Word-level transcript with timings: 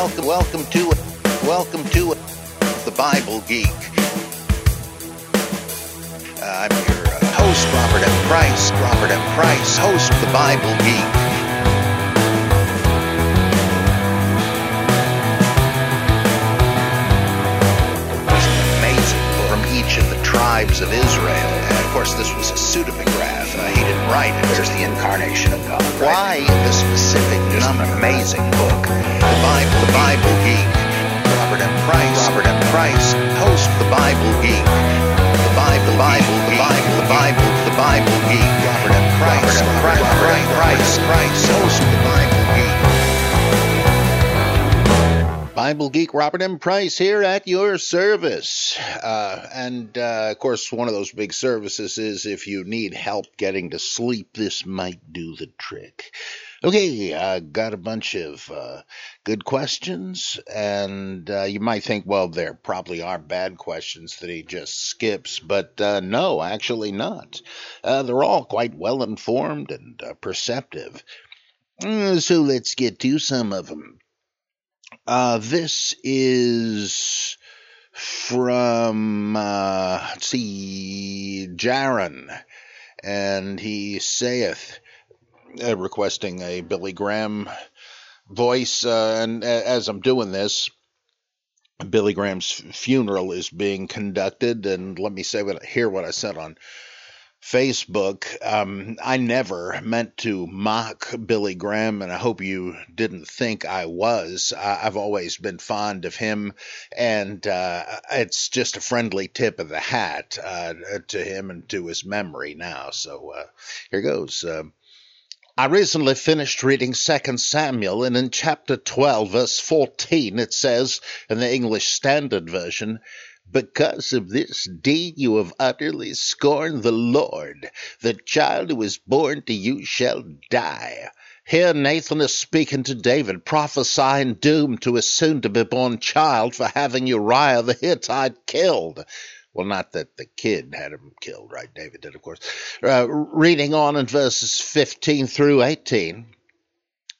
Welcome, 0.00 0.24
welcome 0.24 0.64
to 0.64 0.86
welcome 1.46 1.84
to 1.90 2.14
the 2.86 2.94
Bible 2.96 3.42
Geek. 3.46 3.68
Uh, 6.40 6.64
I'm 6.64 6.72
your 6.88 7.04
uh, 7.04 7.20
host, 7.36 7.68
Robert 7.74 8.08
M. 8.08 8.26
Price. 8.26 8.70
Robert 8.80 9.10
M. 9.12 9.20
Price, 9.34 9.76
host 9.76 10.10
of 10.10 10.20
the 10.22 10.32
Bible 10.32 10.72
Geek. 10.80 11.04
Amazing 18.78 19.20
from 19.50 19.60
each 19.76 19.98
of 19.98 20.08
the 20.08 20.18
tribes 20.24 20.80
of 20.80 20.90
Israel. 20.94 21.59
Of 21.90 21.98
course, 21.98 22.14
this 22.14 22.30
was 22.38 22.54
a 22.54 22.54
pseudepigraph. 22.54 23.50
Uh, 23.58 23.66
he 23.74 23.82
didn't 23.82 24.06
write 24.14 24.30
it. 24.30 24.46
There's 24.54 24.70
the 24.70 24.86
incarnation 24.86 25.50
of 25.52 25.58
God. 25.66 25.82
Why 25.98 26.38
the 26.46 26.70
specific, 26.70 27.42
just 27.50 27.66
an 27.66 27.82
amazing 27.98 28.46
book. 28.54 28.86
The 28.86 29.38
Bible, 29.42 29.74
the 29.82 29.90
Bible 29.90 30.30
Geek. 30.46 30.70
Robert 31.34 31.58
M. 31.58 31.74
Price. 31.90 32.30
Robert 32.30 32.46
M. 32.46 32.62
Price, 32.70 33.10
host 33.42 33.66
the 33.82 33.90
Bible 33.90 34.30
Geek. 34.38 34.62
The 34.62 35.54
Bible, 35.58 35.90
the 35.90 35.98
Bible, 35.98 36.36
the 36.46 36.62
Bible, 36.62 36.94
the 36.94 37.08
Bible, 37.10 37.48
the 37.66 37.74
Bible 37.74 38.16
Geek. 38.30 38.50
Robert 38.70 38.94
M. 38.94 39.06
Price. 39.18 39.58
Robert 39.58 39.98
M. 39.98 40.46
Price. 40.62 40.94
Price. 40.94 40.94
Price, 41.10 41.42
host 41.58 41.82
the 41.82 41.98
Bible 42.06 42.19
Bible 45.60 45.90
Geek 45.90 46.14
Robert 46.14 46.40
M. 46.40 46.58
Price 46.58 46.96
here 46.96 47.22
at 47.22 47.46
your 47.46 47.76
service. 47.76 48.78
Uh, 48.78 49.46
and 49.52 49.98
uh, 49.98 50.28
of 50.30 50.38
course, 50.38 50.72
one 50.72 50.88
of 50.88 50.94
those 50.94 51.12
big 51.12 51.34
services 51.34 51.98
is 51.98 52.24
if 52.24 52.46
you 52.46 52.64
need 52.64 52.94
help 52.94 53.26
getting 53.36 53.68
to 53.68 53.78
sleep, 53.78 54.32
this 54.32 54.64
might 54.64 55.12
do 55.12 55.36
the 55.36 55.48
trick. 55.58 56.14
Okay, 56.64 57.12
I 57.14 57.40
got 57.40 57.74
a 57.74 57.76
bunch 57.76 58.14
of 58.14 58.50
uh, 58.50 58.80
good 59.22 59.44
questions, 59.44 60.40
and 60.50 61.28
uh, 61.28 61.42
you 61.42 61.60
might 61.60 61.84
think, 61.84 62.06
well, 62.06 62.28
there 62.28 62.54
probably 62.54 63.02
are 63.02 63.18
bad 63.18 63.58
questions 63.58 64.16
that 64.20 64.30
he 64.30 64.42
just 64.42 64.82
skips, 64.86 65.40
but 65.40 65.78
uh, 65.78 66.00
no, 66.00 66.40
actually 66.40 66.90
not. 66.90 67.42
Uh, 67.84 68.02
they're 68.02 68.24
all 68.24 68.46
quite 68.46 68.74
well 68.74 69.02
informed 69.02 69.72
and 69.72 70.02
perceptive. 70.22 71.04
So 71.82 72.40
let's 72.40 72.74
get 72.74 72.98
to 73.00 73.18
some 73.18 73.52
of 73.52 73.66
them. 73.66 73.99
Uh, 75.10 75.38
this 75.38 75.92
is 76.04 77.36
from, 77.90 79.34
uh, 79.34 80.06
let's 80.08 80.28
see, 80.28 81.48
Jaron, 81.50 82.28
and 83.02 83.58
he 83.58 83.98
saith, 83.98 84.78
uh, 85.64 85.76
requesting 85.76 86.42
a 86.42 86.60
Billy 86.60 86.92
Graham 86.92 87.50
voice, 88.28 88.84
uh, 88.84 89.18
and 89.20 89.42
as 89.42 89.88
I'm 89.88 89.98
doing 89.98 90.30
this, 90.30 90.70
Billy 91.90 92.14
Graham's 92.14 92.52
funeral 92.52 93.32
is 93.32 93.50
being 93.50 93.88
conducted, 93.88 94.64
and 94.64 94.96
let 94.96 95.12
me 95.12 95.24
say 95.24 95.42
what 95.42 95.64
hear 95.64 95.90
what 95.90 96.04
I 96.04 96.12
said 96.12 96.36
on 96.36 96.56
Facebook. 97.42 98.26
Um, 98.42 98.98
I 99.02 99.16
never 99.16 99.80
meant 99.82 100.16
to 100.18 100.46
mock 100.46 101.08
Billy 101.26 101.54
Graham, 101.54 102.02
and 102.02 102.12
I 102.12 102.18
hope 102.18 102.40
you 102.40 102.76
didn't 102.94 103.26
think 103.28 103.64
I 103.64 103.86
was. 103.86 104.52
I, 104.56 104.74
have 104.76 104.96
always 104.96 105.36
been 105.36 105.58
fond 105.58 106.04
of 106.04 106.14
him, 106.14 106.52
and 106.96 107.46
uh, 107.46 107.84
it's 108.12 108.48
just 108.48 108.76
a 108.76 108.80
friendly 108.80 109.28
tip 109.28 109.58
of 109.58 109.68
the 109.68 109.80
hat 109.80 110.38
uh, 110.42 110.74
to 111.08 111.24
him 111.24 111.50
and 111.50 111.68
to 111.70 111.86
his 111.86 112.04
memory 112.04 112.54
now. 112.54 112.90
So 112.90 113.32
uh, 113.36 113.46
here 113.90 114.02
goes. 114.02 114.44
Uh, 114.44 114.64
I 115.60 115.66
recently 115.66 116.14
finished 116.14 116.62
reading 116.62 116.94
2 116.94 117.36
Samuel, 117.36 118.04
and 118.04 118.16
in 118.16 118.30
chapter 118.30 118.78
12, 118.78 119.30
verse 119.30 119.58
14, 119.58 120.38
it 120.38 120.54
says, 120.54 121.02
in 121.28 121.38
the 121.38 121.52
English 121.52 121.88
Standard 121.88 122.48
Version, 122.48 123.00
because 123.52 124.12
of 124.12 124.28
this 124.28 124.64
deed 124.64 125.14
you 125.16 125.36
have 125.36 125.52
utterly 125.58 126.14
scorned 126.14 126.82
the 126.82 126.92
Lord. 126.92 127.70
The 128.00 128.14
child 128.14 128.70
who 128.70 128.82
is 128.82 128.98
born 128.98 129.42
to 129.42 129.52
you 129.52 129.84
shall 129.84 130.22
die. 130.50 131.10
Here 131.44 131.74
Nathan 131.74 132.20
is 132.20 132.34
speaking 132.34 132.84
to 132.84 132.94
David, 132.94 133.44
prophesying 133.44 134.34
doom 134.34 134.78
to 134.78 134.94
his 134.94 135.10
soon 135.10 135.40
to 135.40 135.48
be 135.48 135.64
born 135.64 135.98
child 135.98 136.54
for 136.54 136.66
having 136.66 137.06
Uriah 137.06 137.62
the 137.62 137.74
Hittite 137.74 138.46
killed. 138.46 139.04
Well, 139.52 139.66
not 139.66 139.92
that 139.92 140.16
the 140.16 140.26
kid 140.26 140.74
had 140.76 140.92
him 140.92 141.12
killed, 141.20 141.50
right? 141.50 141.68
David 141.74 142.02
did, 142.02 142.14
of 142.14 142.22
course. 142.22 142.38
Uh, 142.82 143.08
reading 143.08 143.74
on 143.74 143.96
in 143.96 144.06
verses 144.06 144.60
15 144.60 145.26
through 145.26 145.64
18, 145.64 146.26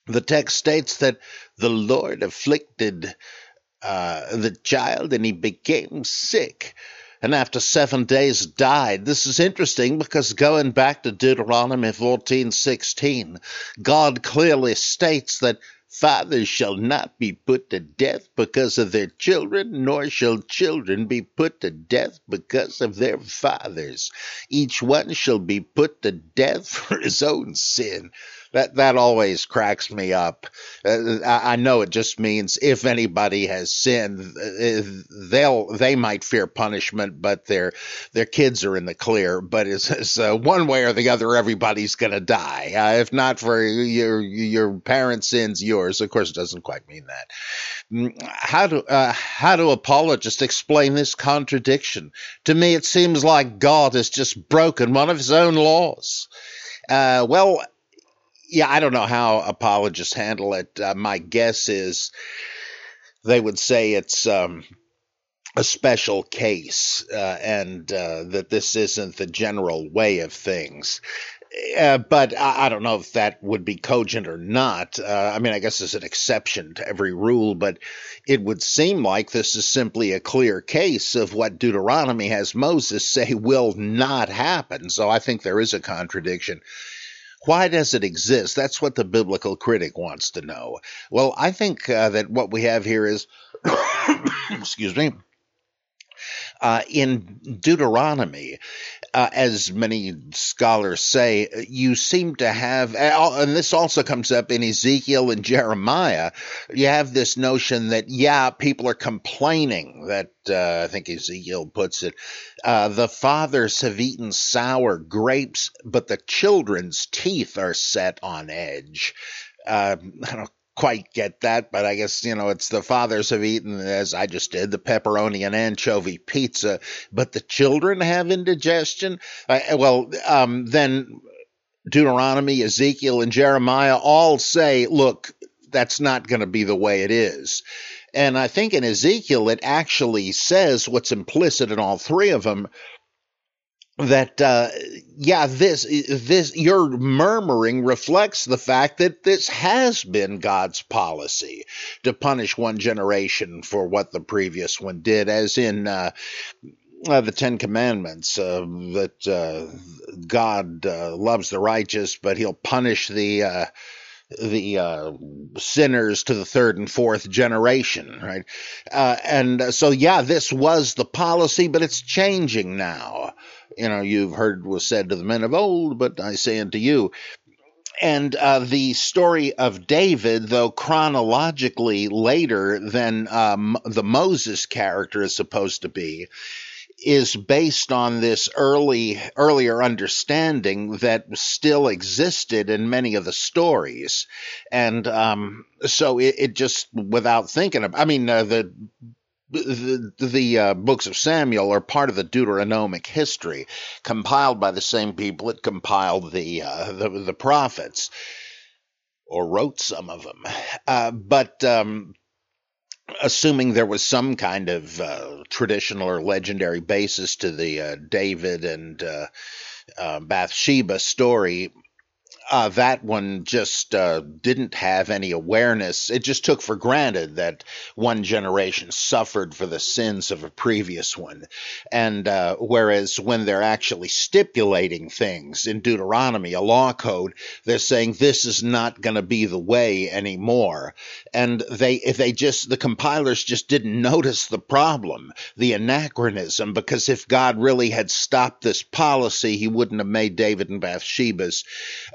the 0.07 0.21
text 0.21 0.57
states 0.57 0.99
that 0.99 1.19
the 1.59 1.71
Lord 1.71 2.23
afflicted 2.23 3.15
uh, 3.83 4.37
the 4.37 4.53
child 4.65 5.13
and 5.13 5.25
he 5.25 5.33
became 5.33 6.05
sick 6.05 6.75
and 7.23 7.35
after 7.35 7.61
seven 7.61 8.05
days 8.05 8.47
died. 8.47 9.05
This 9.05 9.27
is 9.27 9.41
interesting 9.41 9.99
because 9.99 10.33
going 10.33 10.71
back 10.73 11.03
to 11.03 11.13
Deuteronomy 11.13 11.93
14 11.93 12.51
16, 12.51 13.39
God 13.83 14.23
clearly 14.23 14.75
states 14.75 15.39
that 15.41 15.59
fathers 15.89 16.49
shall 16.49 16.77
not 16.77 17.19
be 17.19 17.33
put 17.33 17.71
to 17.71 17.81
death 17.81 18.29
because 18.37 18.79
of 18.79 18.93
their 18.93 19.09
children, 19.09 19.85
nor 19.85 20.09
shall 20.09 20.39
children 20.39 21.07
be 21.07 21.23
put 21.23 21.61
to 21.61 21.71
death 21.71 22.21
because 22.29 22.81
of 22.81 22.97
their 22.97 23.19
fathers. 23.19 24.11
Each 24.49 24.83
one 24.83 25.13
shall 25.13 25.41
be 25.41 25.61
put 25.61 26.03
to 26.03 26.13
death 26.13 26.69
for 26.69 26.99
his 27.01 27.23
own 27.23 27.55
sin 27.55 28.11
that 28.53 28.75
that 28.77 28.97
always 28.97 29.47
cracks 29.47 29.91
me 29.91 30.13
up. 30.13 30.47
Uh, 30.85 31.21
I, 31.25 31.57
know 31.57 31.83
it 31.83 31.91
just 31.91 32.19
means 32.19 32.59
if 32.61 32.85
anybody 32.85 33.47
has 33.47 33.73
sinned, 33.73 34.21
uh, 34.37 34.83
they'll 35.31 35.69
they 35.69 35.95
might 35.95 36.25
fear 36.25 36.47
punishment, 36.47 37.21
but 37.23 37.47
their 37.47 37.73
their 38.13 38.27
kids 38.27 38.65
are 38.65 38.77
in 38.77 38.87
the 38.87 38.95
clear. 38.95 39.41
But 39.41 39.67
it's, 39.67 39.91
it's 39.91 40.19
uh, 40.19 40.37
one 40.37 40.67
way 40.67 40.85
or 40.85 40.93
the 40.93 41.11
other, 41.11 41.37
everybody's 41.37 41.95
gonna 41.95 42.21
die. 42.21 42.73
Uh, 42.77 43.01
if 43.01 43.13
not 43.13 43.39
for 43.39 43.63
your 43.63 44.21
your 44.21 44.79
parents' 44.81 45.29
sins, 45.29 45.63
yours. 45.63 46.01
Of 46.01 46.11
course, 46.11 46.31
it 46.31 46.37
doesn't 46.37 46.63
quite 46.63 46.89
mean 46.89 47.07
that. 47.07 47.31
Mm, 47.93 48.23
how 48.23 48.67
do 48.67 48.79
uh, 48.79 49.13
how 49.13 49.57
do 49.57 49.71
apologists 49.71 50.43
explain 50.43 50.95
this 50.95 51.15
contradiction? 51.15 52.11
To 52.45 52.55
me, 52.55 52.75
it 52.75 52.85
seems 52.85 53.25
like 53.25 53.59
God 53.61 53.95
has 53.95 54.11
just 54.11 54.49
broken 54.49 54.93
one 54.93 55.11
of 55.11 55.19
His 55.19 55.31
own 55.31 55.55
laws. 55.55 56.29
Uh, 56.89 57.25
well, 57.29 57.61
yeah, 58.51 58.69
I 58.69 58.81
don't 58.81 58.93
know 58.93 59.07
how 59.07 59.41
apologists 59.41 60.15
handle 60.15 60.55
it. 60.55 60.79
Uh, 60.81 60.95
my 60.95 61.19
guess 61.19 61.69
is 61.69 62.13
they 63.25 63.41
would 63.41 63.59
say 63.59 63.95
it's 63.95 64.27
um, 64.27 64.65
a 65.57 65.65
special 65.65 66.23
case 66.23 67.05
uh, 67.13 67.39
and 67.43 67.91
uh, 67.93 68.25
that 68.25 68.51
this 68.51 68.77
isn't 68.77 69.17
the 69.17 69.27
general 69.27 69.89
way 69.91 70.21
of 70.21 70.33
things. 70.33 71.01
Uh, 71.77 71.99
but 71.99 72.37
I, 72.39 72.67
I, 72.67 72.69
don't 72.69 72.85
know 72.85 72.95
if 72.95 73.15
that 73.15 73.43
would 73.43 73.65
be 73.65 73.75
cogent 73.75 74.29
or 74.29 74.39
not. 74.39 75.01
Uh, 75.01 75.33
I 75.35 75.41
mean, 75.41 75.53
I 75.53 75.59
guess 75.59 75.79
there's 75.79 75.97
an 75.97 76.05
exception 76.05 76.75
to 76.75 76.87
every 76.87 77.13
rule, 77.13 77.57
but 77.57 77.81
it 78.29 78.41
would 78.41 78.63
seem 78.63 79.03
like 79.03 79.33
this 79.33 79.57
is 79.57 79.67
simply 79.67 80.13
a 80.13 80.21
clear 80.21 80.61
case 80.61 81.17
of 81.17 81.35
what 81.35 81.59
Deuteronomy 81.59 82.29
has 82.29 82.55
Moses 82.55 83.09
say 83.09 83.35
will 83.35 83.75
not 83.77 84.29
happen. 84.29 84.91
So 84.91 85.11
I 85.11 85.19
think 85.19 85.43
there 85.43 85.59
is 85.59 85.75
a 85.75 85.81
contradiction 85.81 86.61
why 87.47 87.69
does 87.69 87.95
it 87.95 88.05
exist? 88.05 88.57
That's 88.57 88.83
what 88.83 88.95
the 88.95 89.05
biblical 89.05 89.57
critic 89.57 89.97
wants 89.97 90.33
to 90.33 90.43
know. 90.43 90.79
Well, 91.11 91.35
I 91.37 91.53
think 91.53 91.89
uh, 91.89 92.11
that 92.11 92.31
what 92.31 92.51
we 92.51 92.63
have 92.63 92.85
here 92.85 93.07
is, 93.07 93.27
excuse 94.51 94.95
me, 94.95 95.13
uh, 96.61 96.83
in 96.89 97.41
Deuteronomy, 97.61 98.59
uh, 99.13 99.29
as 99.33 99.73
many 99.73 100.15
scholars 100.33 101.01
say, 101.01 101.49
you 101.69 101.95
seem 101.95 102.37
to 102.37 102.49
have, 102.51 102.95
and 102.95 103.57
this 103.57 103.73
also 103.73 104.03
comes 104.03 104.31
up 104.31 104.51
in 104.53 104.63
Ezekiel 104.63 105.31
and 105.31 105.45
Jeremiah, 105.45 106.33
you 106.73 106.87
have 106.87 107.13
this 107.13 107.37
notion 107.37 107.89
that, 107.89 108.09
yeah, 108.09 108.51
people 108.51 108.89
are 108.89 108.95
complaining 108.95 110.07
that, 110.07 110.31
uh, 110.49 110.85
I 110.85 110.89
think 110.89 111.09
Ezekiel 111.09 111.67
puts 111.67 112.03
it, 112.03 112.15
uh, 112.65 112.89
the 112.89 113.09
fathers 113.09 113.81
have 113.81 114.01
eaten 114.01 114.33
sour 114.33 114.99
grapes, 114.99 115.71
but 115.85 116.07
the 116.07 116.19
children's 116.19 117.07
teeth 117.07 117.59
are 117.59 117.75
set 117.75 118.21
on 118.23 118.51
edge. 118.51 119.15
Uh, 119.67 119.97
I 120.31 120.37
don't 120.37 120.51
quite 120.81 121.13
get 121.13 121.43
that, 121.43 121.71
but 121.71 121.85
I 121.85 121.95
guess, 121.95 122.25
you 122.25 122.35
know, 122.35 122.49
it's 122.49 122.71
the 122.71 122.83
fathers 122.83 123.29
have 123.29 123.45
eaten, 123.45 123.79
as 123.79 124.15
I 124.15 124.25
just 124.25 124.51
did, 124.51 124.71
the 124.71 124.79
pepperoni 124.79 125.45
and 125.45 125.55
anchovy 125.55 126.17
pizza, 126.17 126.81
but 127.13 127.33
the 127.33 127.43
children 127.43 128.01
have 128.01 128.31
indigestion. 128.31 129.21
Uh, 129.47 129.61
well, 129.77 130.11
um, 130.27 130.65
then 130.65 131.21
Deuteronomy, 131.87 132.63
Ezekiel, 132.63 133.21
and 133.21 133.31
Jeremiah 133.31 133.99
all 133.99 134.39
say, 134.39 134.87
look, 134.87 135.33
that's 135.71 136.01
not 136.01 136.27
going 136.27 136.41
to 136.41 136.47
be 136.47 136.65
the 136.65 136.75
way 136.75 137.03
it 137.03 137.11
is. 137.11 137.63
And 138.15 138.39
I 138.39 138.49
think 138.49 138.73
in 138.73 138.83
Ezekiel, 138.83 139.51
it 139.51 139.61
actually 139.63 140.33
says 140.33 140.89
what's 140.89 141.13
implicit 141.13 141.71
in 141.71 141.79
all 141.79 141.99
three 141.99 142.31
of 142.31 142.43
them 142.43 142.69
that 143.99 144.41
uh, 144.41 144.69
yeah 145.17 145.47
this 145.47 145.85
this 145.85 146.57
your 146.57 146.89
murmuring 146.89 147.85
reflects 147.85 148.45
the 148.45 148.59
fact 148.59 148.99
that 148.99 149.23
this 149.23 149.49
has 149.49 150.03
been 150.03 150.39
God's 150.39 150.83
policy 150.83 151.65
to 152.05 152.13
punish 152.13 152.57
one 152.57 152.79
generation 152.79 153.63
for 153.63 153.87
what 153.87 154.11
the 154.11 154.21
previous 154.21 154.81
one 154.81 155.01
did 155.03 155.29
as 155.29 155.59
in 155.59 155.87
uh, 155.87 156.13
uh, 157.09 157.21
the 157.21 157.33
Ten 157.33 157.59
Commandments 157.59 158.39
uh, 158.39 158.61
that 158.61 159.27
uh, 159.29 159.67
God 160.27 160.87
uh, 160.87 161.17
loves 161.17 161.51
the 161.51 161.59
righteous 161.59 162.17
but 162.17 162.39
he'll 162.39 162.55
punish 162.55 163.09
the 163.09 163.69
the 164.39 164.79
uh, 164.79 165.13
sinners 165.59 166.23
to 166.25 166.35
the 166.35 166.45
third 166.45 166.79
and 166.79 166.89
fourth 166.91 167.29
generation, 167.29 168.21
right? 168.23 168.45
Uh, 168.91 169.17
and 169.25 169.75
so, 169.75 169.91
yeah, 169.91 170.23
this 170.23 170.53
was 170.53 170.95
the 170.95 171.05
policy, 171.05 171.67
but 171.67 171.83
it's 171.83 172.01
changing 172.01 172.77
now 172.77 173.35
you 173.77 173.89
know, 173.89 174.01
you've 174.01 174.35
heard 174.35 174.67
was 174.67 174.87
said 174.87 175.09
to 175.09 175.17
the 175.17 175.25
men 175.25 175.45
of 175.45 175.55
old, 175.55 175.99
but 175.99 176.21
I 176.21 176.35
say 176.35 176.59
unto 176.59 176.79
you. 176.79 177.13
And 178.01 178.35
uh, 178.35 178.61
the 178.61 178.95
story 178.95 179.53
of 179.53 179.87
David, 179.87 180.49
though 180.49 180.71
chronologically 180.71 182.09
later 182.09 182.79
than 182.79 183.29
um, 183.29 183.77
the 183.85 184.03
Moses 184.03 184.65
character 184.67 185.23
is 185.23 185.37
supposed 185.37 185.83
to 185.83 185.91
be, 185.91 186.29
is 187.03 187.35
based 187.35 187.93
on 187.93 188.21
this 188.21 188.49
early 188.57 189.21
earlier 189.37 189.83
understanding 189.83 190.93
that 190.99 191.27
still 191.35 191.89
existed 191.89 192.69
in 192.69 192.91
many 192.91 193.15
of 193.15 193.25
the 193.25 193.33
stories 193.33 194.27
and 194.71 195.07
um, 195.07 195.65
so 195.87 196.19
it, 196.19 196.35
it, 196.39 196.55
just 196.55 196.89
without 196.93 197.49
thinking 197.51 197.85
of 197.85 197.95
i 197.95 198.05
mean 198.05 198.29
uh, 198.29 198.43
the 198.43 198.73
the, 199.51 200.13
the 200.19 200.59
uh, 200.59 200.75
books 200.75 201.07
of 201.07 201.17
Samuel 201.17 201.73
are 201.73 201.81
part 201.81 202.11
of 202.11 202.17
the 202.17 202.25
Deuteronomic 202.25 203.07
history, 203.07 203.67
compiled 204.03 204.61
by 204.61 204.71
the 204.71 204.81
same 204.81 205.15
people 205.15 205.49
that 205.49 205.63
compiled 205.63 206.33
the 206.33 206.63
uh, 206.63 206.93
the, 206.93 207.09
the, 207.09 207.35
prophets, 207.35 208.11
or 209.27 209.47
wrote 209.47 209.81
some 209.81 210.11
of 210.11 210.23
them. 210.23 210.45
Uh, 210.87 211.11
but 211.11 211.63
um, 211.65 212.15
assuming 213.21 213.73
there 213.73 213.87
was 213.87 214.03
some 214.03 214.37
kind 214.37 214.69
of 214.69 215.01
uh, 215.01 215.43
traditional 215.49 216.09
or 216.09 216.23
legendary 216.23 216.81
basis 216.81 217.37
to 217.37 217.51
the 217.51 217.81
uh, 217.81 217.97
David 218.09 218.65
and 218.65 219.03
uh, 219.03 220.21
Bathsheba 220.21 220.99
story, 220.99 221.73
uh, 222.51 222.69
that 222.71 223.05
one 223.05 223.45
just 223.45 223.95
uh, 223.95 224.21
didn't 224.21 224.75
have 224.75 225.09
any 225.09 225.31
awareness. 225.31 226.11
It 226.11 226.25
just 226.25 226.45
took 226.45 226.61
for 226.61 226.75
granted 226.75 227.37
that 227.37 227.63
one 227.95 228.25
generation 228.25 228.91
suffered 228.91 229.55
for 229.55 229.67
the 229.67 229.79
sins 229.79 230.33
of 230.33 230.43
a 230.43 230.51
previous 230.51 231.17
one. 231.17 231.45
And 231.93 232.27
uh, 232.27 232.57
whereas 232.57 233.21
when 233.21 233.45
they're 233.45 233.63
actually 233.63 234.09
stipulating 234.09 235.11
things 235.11 235.69
in 235.69 235.79
Deuteronomy, 235.81 236.55
a 236.55 236.61
law 236.61 236.93
code, 236.93 237.35
they're 237.65 237.79
saying 237.79 238.15
this 238.15 238.45
is 238.45 238.65
not 238.65 239.01
going 239.01 239.15
to 239.15 239.23
be 239.23 239.47
the 239.47 239.59
way 239.59 240.11
anymore. 240.11 240.95
And 241.33 241.63
they, 241.71 241.95
if 241.95 242.17
they 242.17 242.33
just, 242.33 242.69
the 242.69 242.77
compilers 242.77 243.45
just 243.45 243.69
didn't 243.69 244.03
notice 244.03 244.49
the 244.49 244.59
problem, 244.59 245.33
the 245.57 245.75
anachronism, 245.75 246.73
because 246.73 247.09
if 247.09 247.29
God 247.29 247.59
really 247.59 247.91
had 247.91 248.11
stopped 248.11 248.65
this 248.65 248.83
policy, 248.83 249.57
he 249.57 249.69
wouldn't 249.69 250.01
have 250.01 250.09
made 250.09 250.35
David 250.35 250.69
and 250.69 250.81
Bathsheba's 250.81 251.63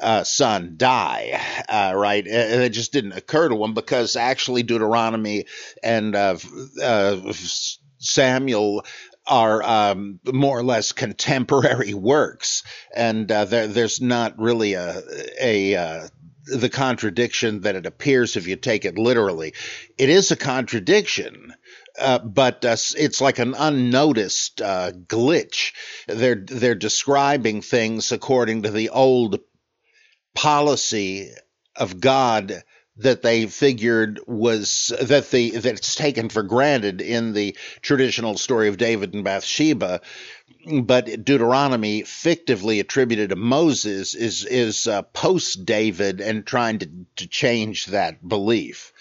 uh, 0.02 0.25
son 0.26 0.76
die, 0.78 1.40
uh, 1.70 1.94
right? 1.96 2.26
It 2.26 2.70
just 2.70 2.92
didn't 2.92 3.14
occur 3.14 3.50
to 3.50 3.64
him 3.64 3.74
because 3.74 4.16
actually 4.16 4.64
Deuteronomy 4.64 5.46
and 5.84 6.16
uh, 6.16 6.38
uh, 6.82 7.34
Samuel 8.00 8.86
are 9.28 9.64
um, 9.64 10.20
more 10.32 10.60
or 10.60 10.64
less 10.64 10.92
contemporary 10.92 11.94
works, 11.96 12.64
and 12.96 13.32
uh, 13.32 13.46
there, 13.46 13.68
there's 13.68 14.02
not 14.02 14.40
really 14.40 14.74
a, 14.74 15.02
a 15.42 15.76
uh, 15.76 16.08
the 16.46 16.70
contradiction 16.70 17.62
that 17.62 17.76
it 17.76 17.86
appears 17.86 18.36
if 18.36 18.48
you 18.48 18.56
take 18.56 18.86
it 18.86 18.98
literally. 18.98 19.54
It 19.98 20.10
is 20.10 20.32
a 20.32 20.36
contradiction. 20.36 21.54
Uh, 21.98 22.20
but 22.20 22.66
uh, 22.66 22.76
it's 22.98 23.22
like 23.22 23.40
an 23.40 23.56
unnoticed 23.58 24.62
uh, 24.62 24.92
glitch. 24.92 25.72
They're 26.08 26.36
they're 26.36 26.76
describing 26.76 27.62
things 27.62 28.12
according 28.12 28.64
to 28.64 28.72
the 28.72 28.90
old 28.90 29.40
policy 30.36 31.32
of 31.76 32.00
God 32.00 32.64
that 32.98 33.22
they 33.22 33.48
figured 33.48 34.20
was 34.26 34.94
that 35.02 35.30
the 35.30 35.52
that's 35.52 35.96
taken 35.96 36.30
for 36.30 36.44
granted 36.44 37.02
in 37.02 37.34
the 37.34 37.58
traditional 37.82 38.38
story 38.38 38.70
of 38.70 38.78
David 38.78 39.14
and 39.14 39.24
Bathsheba, 39.24 40.02
but 40.82 41.26
Deuteronomy 41.26 42.04
fictively 42.04 42.80
attributed 42.80 43.32
to 43.32 43.36
Moses 43.36 44.16
is 44.16 44.46
is 44.46 44.88
uh, 44.88 45.02
post 45.02 45.66
David 45.66 46.22
and 46.22 46.46
trying 46.46 46.80
to 46.80 46.90
to 47.18 47.28
change 47.28 47.88
that 47.88 48.26
belief. 48.26 48.94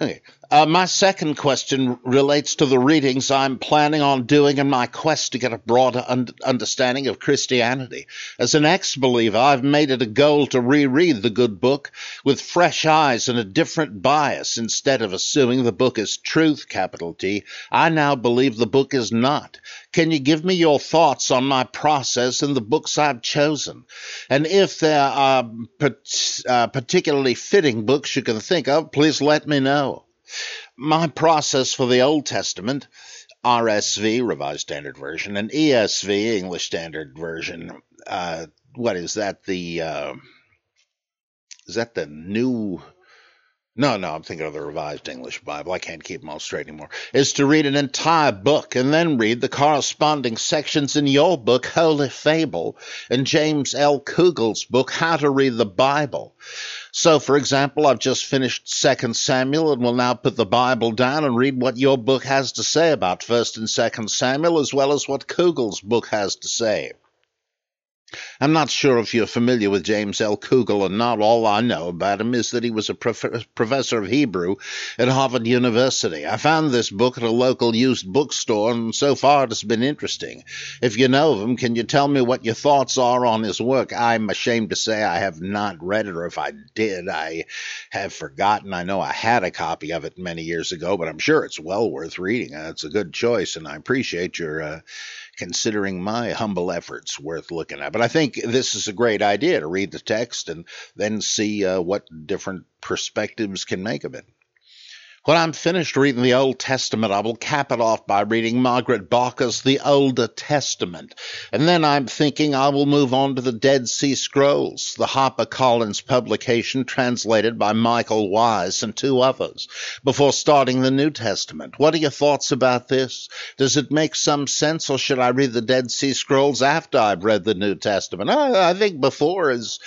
Okay. 0.00 0.20
Uh, 0.50 0.64
my 0.64 0.86
second 0.86 1.34
question 1.34 1.98
relates 2.04 2.54
to 2.54 2.64
the 2.64 2.78
readings 2.78 3.30
I'm 3.30 3.58
planning 3.58 4.00
on 4.00 4.24
doing 4.24 4.56
in 4.56 4.70
my 4.70 4.86
quest 4.86 5.32
to 5.32 5.38
get 5.38 5.52
a 5.52 5.58
broader 5.58 6.02
un- 6.08 6.28
understanding 6.42 7.06
of 7.06 7.18
Christianity. 7.18 8.06
As 8.38 8.54
an 8.54 8.64
ex 8.64 8.96
believer, 8.96 9.36
I've 9.36 9.62
made 9.62 9.90
it 9.90 10.00
a 10.00 10.06
goal 10.06 10.46
to 10.46 10.60
reread 10.62 11.20
the 11.20 11.28
good 11.28 11.60
book 11.60 11.92
with 12.24 12.40
fresh 12.40 12.86
eyes 12.86 13.28
and 13.28 13.38
a 13.38 13.44
different 13.44 14.00
bias. 14.00 14.56
Instead 14.56 15.02
of 15.02 15.12
assuming 15.12 15.64
the 15.64 15.72
book 15.72 15.98
is 15.98 16.16
truth, 16.16 16.66
capital 16.66 17.12
T, 17.12 17.44
I 17.70 17.90
now 17.90 18.16
believe 18.16 18.56
the 18.56 18.66
book 18.66 18.94
is 18.94 19.12
not. 19.12 19.60
Can 19.92 20.10
you 20.10 20.18
give 20.18 20.46
me 20.46 20.54
your 20.54 20.80
thoughts 20.80 21.30
on 21.30 21.44
my 21.44 21.64
process 21.64 22.40
and 22.42 22.56
the 22.56 22.62
books 22.62 22.96
I've 22.96 23.20
chosen? 23.20 23.84
And 24.30 24.46
if 24.46 24.80
there 24.80 24.98
are 24.98 25.50
uh, 26.48 26.66
particularly 26.68 27.34
fitting 27.34 27.84
books 27.84 28.16
you 28.16 28.22
can 28.22 28.40
think 28.40 28.66
of, 28.66 28.92
please 28.92 29.20
let 29.20 29.46
me 29.46 29.60
know. 29.60 30.06
My 30.76 31.06
process 31.08 31.74
for 31.74 31.86
the 31.86 32.00
Old 32.00 32.26
Testament, 32.26 32.88
RSV, 33.44 34.26
Revised 34.26 34.60
Standard 34.60 34.96
Version, 34.96 35.36
and 35.36 35.50
ESV, 35.50 36.36
English 36.36 36.66
Standard 36.66 37.16
Version, 37.16 37.82
uh, 38.06 38.46
what 38.74 38.96
is 38.96 39.14
that? 39.14 39.44
The 39.44 39.82
uh, 39.82 40.14
is 41.66 41.74
that 41.74 41.94
the 41.94 42.06
new 42.06 42.82
no, 43.78 43.96
no, 43.96 44.12
I'm 44.12 44.24
thinking 44.24 44.44
of 44.44 44.54
the 44.54 44.60
Revised 44.60 45.08
English 45.08 45.40
Bible. 45.42 45.70
I 45.70 45.78
can't 45.78 46.02
keep 46.02 46.20
them 46.20 46.30
all 46.30 46.40
straight 46.40 46.66
anymore. 46.66 46.90
Is 47.12 47.34
to 47.34 47.46
read 47.46 47.64
an 47.64 47.76
entire 47.76 48.32
book 48.32 48.74
and 48.74 48.92
then 48.92 49.18
read 49.18 49.40
the 49.40 49.48
corresponding 49.48 50.36
sections 50.36 50.96
in 50.96 51.06
your 51.06 51.38
book, 51.38 51.64
Holy 51.64 52.08
Fable, 52.08 52.76
and 53.08 53.24
James 53.24 53.76
L. 53.76 54.00
Kugel's 54.00 54.64
book, 54.64 54.90
How 54.90 55.16
to 55.16 55.30
Read 55.30 55.56
the 55.56 55.64
Bible. 55.64 56.34
So, 56.92 57.18
for 57.18 57.36
example, 57.36 57.86
I've 57.86 57.98
just 57.98 58.24
finished 58.24 58.68
Second 58.68 59.16
Samuel 59.16 59.72
and 59.72 59.82
will 59.82 59.94
now 59.94 60.14
put 60.14 60.36
the 60.36 60.46
Bible 60.46 60.92
down 60.92 61.24
and 61.24 61.36
read 61.36 61.60
what 61.60 61.76
your 61.76 61.98
book 61.98 62.24
has 62.24 62.52
to 62.52 62.64
say 62.64 62.92
about 62.92 63.22
First 63.22 63.58
and 63.58 63.68
Second 63.68 64.10
Samuel, 64.10 64.58
as 64.58 64.72
well 64.72 64.92
as 64.92 65.06
what 65.06 65.28
Kugel's 65.28 65.80
book 65.80 66.06
has 66.08 66.36
to 66.36 66.48
say. 66.48 66.92
I'm 68.40 68.52
not 68.52 68.70
sure 68.70 68.98
if 68.98 69.12
you're 69.12 69.26
familiar 69.26 69.68
with 69.68 69.84
James 69.84 70.20
L. 70.20 70.36
Kugel 70.36 70.80
or 70.80 70.88
not. 70.88 71.20
All 71.20 71.46
I 71.46 71.60
know 71.60 71.88
about 71.88 72.20
him 72.20 72.34
is 72.34 72.52
that 72.52 72.64
he 72.64 72.70
was 72.70 72.88
a 72.88 72.94
prof- 72.94 73.46
professor 73.54 73.98
of 73.98 74.08
Hebrew 74.08 74.56
at 74.98 75.08
Harvard 75.08 75.46
University. 75.46 76.26
I 76.26 76.38
found 76.38 76.70
this 76.70 76.90
book 76.90 77.18
at 77.18 77.24
a 77.24 77.30
local 77.30 77.76
used 77.76 78.10
bookstore, 78.10 78.70
and 78.72 78.94
so 78.94 79.14
far 79.14 79.44
it 79.44 79.50
has 79.50 79.62
been 79.62 79.82
interesting. 79.82 80.44
If 80.80 80.98
you 80.98 81.08
know 81.08 81.32
of 81.32 81.42
him, 81.42 81.56
can 81.56 81.76
you 81.76 81.82
tell 81.82 82.08
me 82.08 82.20
what 82.20 82.44
your 82.44 82.54
thoughts 82.54 82.96
are 82.96 83.26
on 83.26 83.42
his 83.42 83.60
work? 83.60 83.92
I'm 83.92 84.30
ashamed 84.30 84.70
to 84.70 84.76
say 84.76 85.02
I 85.02 85.18
have 85.18 85.40
not 85.40 85.84
read 85.84 86.06
it, 86.06 86.16
or 86.16 86.24
if 86.26 86.38
I 86.38 86.52
did, 86.74 87.08
I 87.08 87.44
have 87.90 88.12
forgotten. 88.12 88.72
I 88.72 88.84
know 88.84 89.00
I 89.00 89.12
had 89.12 89.44
a 89.44 89.50
copy 89.50 89.92
of 89.92 90.04
it 90.04 90.16
many 90.16 90.42
years 90.42 90.72
ago, 90.72 90.96
but 90.96 91.08
I'm 91.08 91.18
sure 91.18 91.44
it's 91.44 91.60
well 91.60 91.90
worth 91.90 92.18
reading. 92.18 92.54
It's 92.54 92.84
a 92.84 92.88
good 92.88 93.12
choice, 93.12 93.56
and 93.56 93.68
I 93.68 93.76
appreciate 93.76 94.38
your. 94.38 94.62
Uh, 94.62 94.80
considering 95.38 96.02
my 96.02 96.32
humble 96.32 96.70
efforts 96.70 97.18
worth 97.18 97.50
looking 97.50 97.80
at. 97.80 97.92
But 97.92 98.02
I 98.02 98.08
think 98.08 98.34
this 98.34 98.74
is 98.74 98.88
a 98.88 98.92
great 98.92 99.22
idea 99.22 99.60
to 99.60 99.66
read 99.66 99.92
the 99.92 100.00
text 100.00 100.48
and 100.48 100.66
then 100.96 101.20
see 101.20 101.64
uh, 101.64 101.80
what 101.80 102.04
different 102.26 102.64
perspectives 102.80 103.64
can 103.64 103.82
make 103.82 104.04
of 104.04 104.14
it. 104.14 104.26
When 105.28 105.36
I'm 105.36 105.52
finished 105.52 105.94
reading 105.98 106.22
the 106.22 106.32
Old 106.32 106.58
Testament, 106.58 107.12
I 107.12 107.20
will 107.20 107.36
cap 107.36 107.70
it 107.70 107.82
off 107.82 108.06
by 108.06 108.22
reading 108.22 108.62
Margaret 108.62 109.10
Barker's 109.10 109.60
The 109.60 109.78
Older 109.80 110.26
Testament. 110.26 111.14
And 111.52 111.68
then 111.68 111.84
I'm 111.84 112.06
thinking 112.06 112.54
I 112.54 112.70
will 112.70 112.86
move 112.86 113.12
on 113.12 113.34
to 113.34 113.42
the 113.42 113.52
Dead 113.52 113.90
Sea 113.90 114.14
Scrolls, 114.14 114.94
the 114.96 115.04
HarperCollins 115.04 116.06
publication 116.06 116.86
translated 116.86 117.58
by 117.58 117.74
Michael 117.74 118.30
Wise 118.30 118.82
and 118.82 118.96
two 118.96 119.20
others, 119.20 119.68
before 120.02 120.32
starting 120.32 120.80
the 120.80 120.90
New 120.90 121.10
Testament. 121.10 121.74
What 121.76 121.92
are 121.92 121.98
your 121.98 122.08
thoughts 122.08 122.50
about 122.50 122.88
this? 122.88 123.28
Does 123.58 123.76
it 123.76 123.90
make 123.90 124.14
some 124.14 124.46
sense, 124.46 124.88
or 124.88 124.96
should 124.96 125.18
I 125.18 125.28
read 125.28 125.52
the 125.52 125.60
Dead 125.60 125.90
Sea 125.90 126.14
Scrolls 126.14 126.62
after 126.62 126.96
I've 126.96 127.22
read 127.22 127.44
the 127.44 127.52
New 127.52 127.74
Testament? 127.74 128.30
I, 128.30 128.70
I 128.70 128.72
think 128.72 128.98
before 128.98 129.50
is 129.50 129.78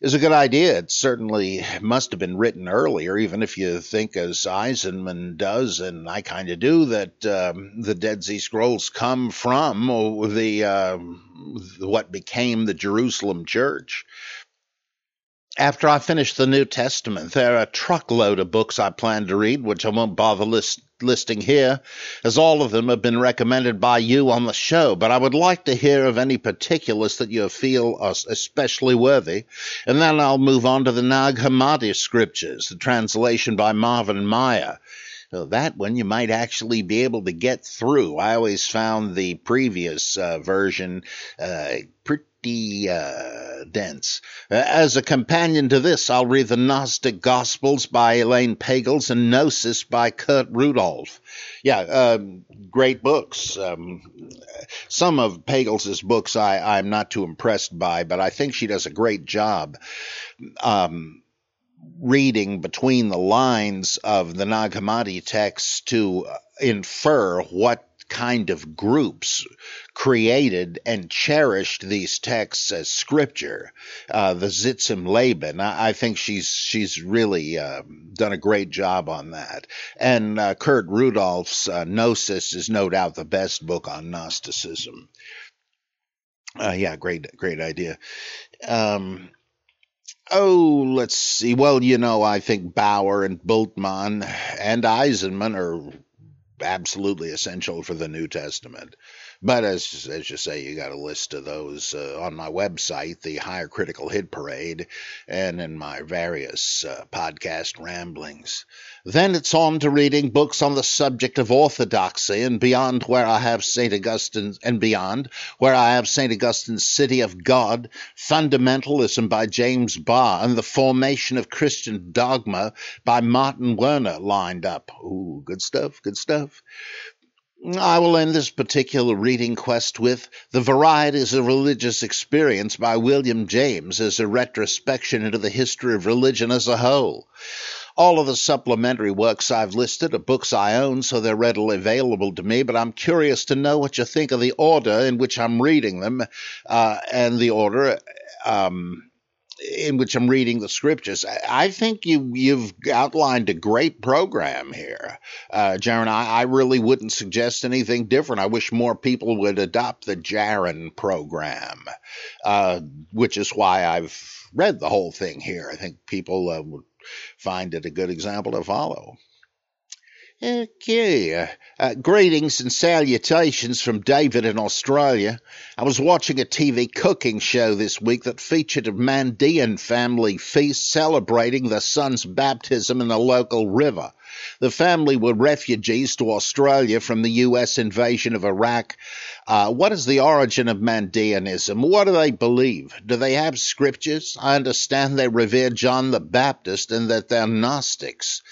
is 0.00 0.14
a 0.14 0.18
good 0.18 0.32
idea. 0.32 0.78
It 0.78 0.90
certainly 0.90 1.64
must 1.80 2.12
have 2.12 2.20
been 2.20 2.36
written 2.36 2.68
earlier, 2.68 3.18
even 3.18 3.42
if 3.42 3.58
you 3.58 3.80
think, 3.80 4.16
as 4.16 4.46
Eisenman 4.46 5.36
does, 5.36 5.80
and 5.80 6.08
I 6.08 6.22
kind 6.22 6.48
of 6.50 6.60
do, 6.60 6.86
that 6.86 7.26
um, 7.26 7.80
the 7.80 7.94
Dead 7.94 8.22
Sea 8.22 8.38
Scrolls 8.38 8.90
come 8.90 9.30
from 9.30 9.86
the 10.34 10.64
uh, 10.64 10.98
what 11.80 12.12
became 12.12 12.64
the 12.64 12.74
Jerusalem 12.74 13.44
Church. 13.44 14.04
After 15.58 15.88
I 15.88 15.98
finish 15.98 16.34
the 16.34 16.46
New 16.46 16.64
Testament, 16.64 17.32
there 17.32 17.56
are 17.56 17.62
a 17.62 17.66
truckload 17.66 18.38
of 18.38 18.52
books 18.52 18.78
I 18.78 18.90
plan 18.90 19.26
to 19.26 19.36
read, 19.36 19.62
which 19.62 19.84
I 19.84 19.88
won't 19.88 20.14
bother 20.14 20.44
list, 20.44 20.80
listing 21.02 21.40
here, 21.40 21.80
as 22.24 22.38
all 22.38 22.62
of 22.62 22.70
them 22.70 22.88
have 22.88 23.02
been 23.02 23.18
recommended 23.18 23.80
by 23.80 23.98
you 23.98 24.30
on 24.30 24.46
the 24.46 24.52
show. 24.52 24.96
But 24.96 25.10
I 25.10 25.18
would 25.18 25.34
like 25.34 25.64
to 25.64 25.74
hear 25.74 26.06
of 26.06 26.18
any 26.18 26.38
particulars 26.38 27.18
that 27.18 27.30
you 27.30 27.48
feel 27.48 27.96
are 28.00 28.14
especially 28.28 28.94
worthy, 28.94 29.44
and 29.86 30.00
then 30.00 30.20
I'll 30.20 30.38
move 30.38 30.66
on 30.66 30.84
to 30.84 30.92
the 30.92 31.02
Nag 31.02 31.36
Hammadi 31.36 31.94
scriptures, 31.94 32.68
the 32.68 32.76
translation 32.76 33.56
by 33.56 33.72
Marvin 33.72 34.26
Meyer. 34.26 34.78
So 35.30 35.44
that 35.46 35.76
one 35.76 35.96
you 35.96 36.04
might 36.04 36.30
actually 36.30 36.80
be 36.80 37.04
able 37.04 37.24
to 37.24 37.32
get 37.32 37.64
through. 37.64 38.16
I 38.16 38.34
always 38.34 38.66
found 38.66 39.14
the 39.14 39.34
previous 39.34 40.16
uh, 40.16 40.38
version 40.38 41.02
uh, 41.38 41.74
pretty 42.04 42.24
pretty 42.48 42.88
uh, 42.88 43.64
dense. 43.70 44.20
As 44.50 44.96
a 44.96 45.02
companion 45.02 45.68
to 45.70 45.80
this, 45.80 46.10
I'll 46.10 46.26
read 46.26 46.48
the 46.48 46.56
Gnostic 46.56 47.20
Gospels 47.20 47.86
by 47.86 48.14
Elaine 48.14 48.56
Pagels 48.56 49.10
and 49.10 49.30
Gnosis 49.30 49.84
by 49.84 50.10
Kurt 50.10 50.48
Rudolph. 50.50 51.20
Yeah, 51.62 51.80
uh, 51.80 52.18
great 52.70 53.02
books. 53.02 53.58
Um, 53.58 54.02
some 54.88 55.18
of 55.18 55.44
Pagels' 55.44 56.02
books 56.02 56.36
I, 56.36 56.78
I'm 56.78 56.88
not 56.88 57.10
too 57.10 57.24
impressed 57.24 57.78
by, 57.78 58.04
but 58.04 58.20
I 58.20 58.30
think 58.30 58.54
she 58.54 58.66
does 58.66 58.86
a 58.86 58.90
great 58.90 59.24
job. 59.24 59.76
Um, 60.62 61.22
reading 62.00 62.60
between 62.60 63.08
the 63.08 63.18
lines 63.18 63.98
of 63.98 64.36
the 64.36 64.46
Nag 64.46 64.72
Hammadi 64.72 65.24
text 65.24 65.88
to 65.88 66.26
infer 66.60 67.42
what 67.42 67.84
kind 68.08 68.50
of 68.50 68.76
groups 68.76 69.46
created 69.98 70.78
and 70.86 71.10
cherished 71.10 71.82
these 71.82 72.20
texts 72.20 72.70
as 72.70 72.88
scripture. 72.88 73.72
Uh, 74.08 74.32
the 74.32 74.48
Sitz 74.48 74.90
im 74.90 75.04
Leben, 75.04 75.58
I, 75.58 75.88
I, 75.88 75.92
think 75.92 76.18
she's 76.18 76.46
she's 76.46 77.02
really 77.02 77.58
uh, 77.58 77.82
done 78.12 78.30
a 78.30 78.36
great 78.36 78.70
job 78.70 79.08
on 79.08 79.32
that. 79.32 79.66
And 79.96 80.38
uh, 80.38 80.54
Kurt 80.54 80.86
Rudolph's 80.86 81.68
uh, 81.68 81.82
Gnosis 81.82 82.54
is 82.54 82.70
no 82.70 82.88
doubt 82.88 83.16
the 83.16 83.24
best 83.24 83.66
book 83.66 83.88
on 83.88 84.12
Gnosticism. 84.12 85.08
Uh, 86.54 86.76
yeah, 86.76 86.94
great 86.94 87.36
great 87.36 87.60
idea. 87.60 87.98
Um, 88.66 89.30
Oh, 90.30 90.84
let's 90.86 91.16
see. 91.16 91.54
Well, 91.54 91.82
you 91.82 91.96
know, 91.96 92.22
I 92.22 92.40
think 92.40 92.74
Bauer 92.74 93.24
and 93.24 93.40
Bultmann 93.42 94.22
and 94.60 94.84
Eisenman 94.84 95.56
are 95.56 95.90
absolutely 96.60 97.30
essential 97.30 97.82
for 97.82 97.94
the 97.94 98.08
New 98.08 98.28
Testament. 98.28 98.94
But 99.40 99.62
as 99.62 100.08
as 100.10 100.28
you 100.28 100.36
say, 100.36 100.64
you 100.64 100.74
got 100.74 100.90
a 100.90 100.98
list 100.98 101.32
of 101.32 101.44
those 101.44 101.94
uh, 101.94 102.20
on 102.20 102.34
my 102.34 102.48
website, 102.48 103.22
the 103.22 103.36
Higher 103.36 103.68
Critical 103.68 104.08
Hit 104.08 104.32
Parade, 104.32 104.88
and 105.28 105.60
in 105.60 105.78
my 105.78 106.02
various 106.02 106.84
uh, 106.84 107.04
podcast 107.12 107.78
ramblings. 107.78 108.66
Then 109.04 109.36
it's 109.36 109.54
on 109.54 109.78
to 109.78 109.90
reading 109.90 110.30
books 110.30 110.60
on 110.60 110.74
the 110.74 110.82
subject 110.82 111.38
of 111.38 111.52
orthodoxy 111.52 112.42
and 112.42 112.58
beyond, 112.58 113.04
where 113.04 113.24
I 113.24 113.38
have 113.38 113.64
St. 113.64 113.94
Augustine, 113.94 114.54
and 114.64 114.80
beyond, 114.80 115.30
where 115.58 115.74
I 115.74 115.92
have 115.92 116.08
St. 116.08 116.32
Augustine's 116.32 116.84
City 116.84 117.20
of 117.20 117.44
God, 117.44 117.90
Fundamentalism 118.16 119.28
by 119.28 119.46
James 119.46 119.96
Barr, 119.96 120.44
and 120.44 120.56
The 120.56 120.64
Formation 120.64 121.38
of 121.38 121.48
Christian 121.48 122.10
Dogma 122.10 122.72
by 123.04 123.20
Martin 123.20 123.76
Werner 123.76 124.18
lined 124.18 124.66
up. 124.66 124.90
Ooh, 125.04 125.42
good 125.44 125.62
stuff, 125.62 126.02
good 126.02 126.16
stuff. 126.16 126.60
I 127.76 127.98
will 127.98 128.16
end 128.16 128.34
this 128.34 128.50
particular 128.50 129.16
reading 129.16 129.56
quest 129.56 129.98
with 129.98 130.28
The 130.52 130.60
Varieties 130.60 131.34
of 131.34 131.46
Religious 131.46 132.04
Experience 132.04 132.76
by 132.76 132.96
William 132.98 133.48
James 133.48 134.00
as 134.00 134.20
a 134.20 134.28
retrospection 134.28 135.24
into 135.24 135.38
the 135.38 135.50
history 135.50 135.96
of 135.96 136.06
religion 136.06 136.52
as 136.52 136.68
a 136.68 136.76
whole. 136.76 137.26
All 137.96 138.20
of 138.20 138.28
the 138.28 138.36
supplementary 138.36 139.10
works 139.10 139.50
I've 139.50 139.74
listed 139.74 140.14
are 140.14 140.20
books 140.20 140.52
I 140.52 140.76
own, 140.76 141.02
so 141.02 141.20
they're 141.20 141.34
readily 141.34 141.74
available 141.74 142.32
to 142.36 142.44
me, 142.44 142.62
but 142.62 142.76
I'm 142.76 142.92
curious 142.92 143.46
to 143.46 143.56
know 143.56 143.76
what 143.78 143.98
you 143.98 144.04
think 144.04 144.30
of 144.30 144.38
the 144.38 144.52
order 144.52 145.00
in 145.00 145.18
which 145.18 145.36
I'm 145.36 145.60
reading 145.60 145.98
them 145.98 146.22
uh, 146.64 146.98
and 147.10 147.40
the 147.40 147.50
order. 147.50 147.98
Um, 148.46 149.07
in 149.60 149.96
which 149.96 150.14
I'm 150.14 150.28
reading 150.28 150.60
the 150.60 150.68
scriptures. 150.68 151.24
I 151.24 151.70
think 151.70 152.06
you 152.06 152.30
you've 152.34 152.72
outlined 152.92 153.48
a 153.48 153.54
great 153.54 154.00
program 154.00 154.72
here, 154.72 155.18
uh, 155.50 155.78
Jaron. 155.80 156.08
I, 156.08 156.26
I 156.26 156.42
really 156.42 156.78
wouldn't 156.78 157.12
suggest 157.12 157.64
anything 157.64 158.06
different. 158.06 158.40
I 158.40 158.46
wish 158.46 158.72
more 158.72 158.94
people 158.96 159.36
would 159.38 159.58
adopt 159.58 160.06
the 160.06 160.16
Jaron 160.16 160.94
program, 160.94 161.84
uh, 162.44 162.80
which 163.12 163.36
is 163.36 163.50
why 163.50 163.84
I've 163.84 164.48
read 164.54 164.80
the 164.80 164.88
whole 164.88 165.12
thing 165.12 165.40
here. 165.40 165.68
I 165.72 165.76
think 165.76 166.06
people 166.06 166.50
uh, 166.50 166.62
would 166.62 166.84
find 167.38 167.74
it 167.74 167.86
a 167.86 167.90
good 167.90 168.10
example 168.10 168.52
to 168.52 168.64
follow. 168.64 169.16
Okay. 170.40 171.48
Uh, 171.80 171.94
greetings 171.94 172.60
and 172.60 172.72
salutations 172.72 173.80
from 173.80 174.02
David 174.02 174.44
in 174.44 174.56
Australia. 174.56 175.40
I 175.76 175.82
was 175.82 175.98
watching 175.98 176.40
a 176.40 176.44
TV 176.44 176.94
cooking 176.94 177.40
show 177.40 177.74
this 177.74 178.00
week 178.00 178.22
that 178.22 178.40
featured 178.40 178.86
a 178.86 178.92
Mandean 178.92 179.80
family 179.80 180.38
feast 180.38 180.92
celebrating 180.92 181.68
the 181.68 181.80
son's 181.80 182.24
baptism 182.24 183.00
in 183.00 183.10
a 183.10 183.18
local 183.18 183.68
river. 183.68 184.12
The 184.60 184.70
family 184.70 185.16
were 185.16 185.34
refugees 185.34 186.14
to 186.16 186.30
Australia 186.30 187.00
from 187.00 187.22
the 187.22 187.32
U.S. 187.48 187.76
invasion 187.76 188.36
of 188.36 188.44
Iraq. 188.44 188.96
Uh, 189.44 189.72
what 189.72 189.90
is 189.90 190.06
the 190.06 190.20
origin 190.20 190.68
of 190.68 190.76
Mandeanism? 190.76 191.80
What 191.80 192.04
do 192.04 192.12
they 192.12 192.30
believe? 192.30 192.94
Do 193.04 193.16
they 193.16 193.32
have 193.32 193.58
scriptures? 193.58 194.36
I 194.40 194.54
understand 194.54 195.18
they 195.18 195.26
revere 195.26 195.70
John 195.70 196.12
the 196.12 196.20
Baptist 196.20 196.92
and 196.92 197.10
that 197.10 197.28
they're 197.28 197.48
Gnostics 197.48 198.42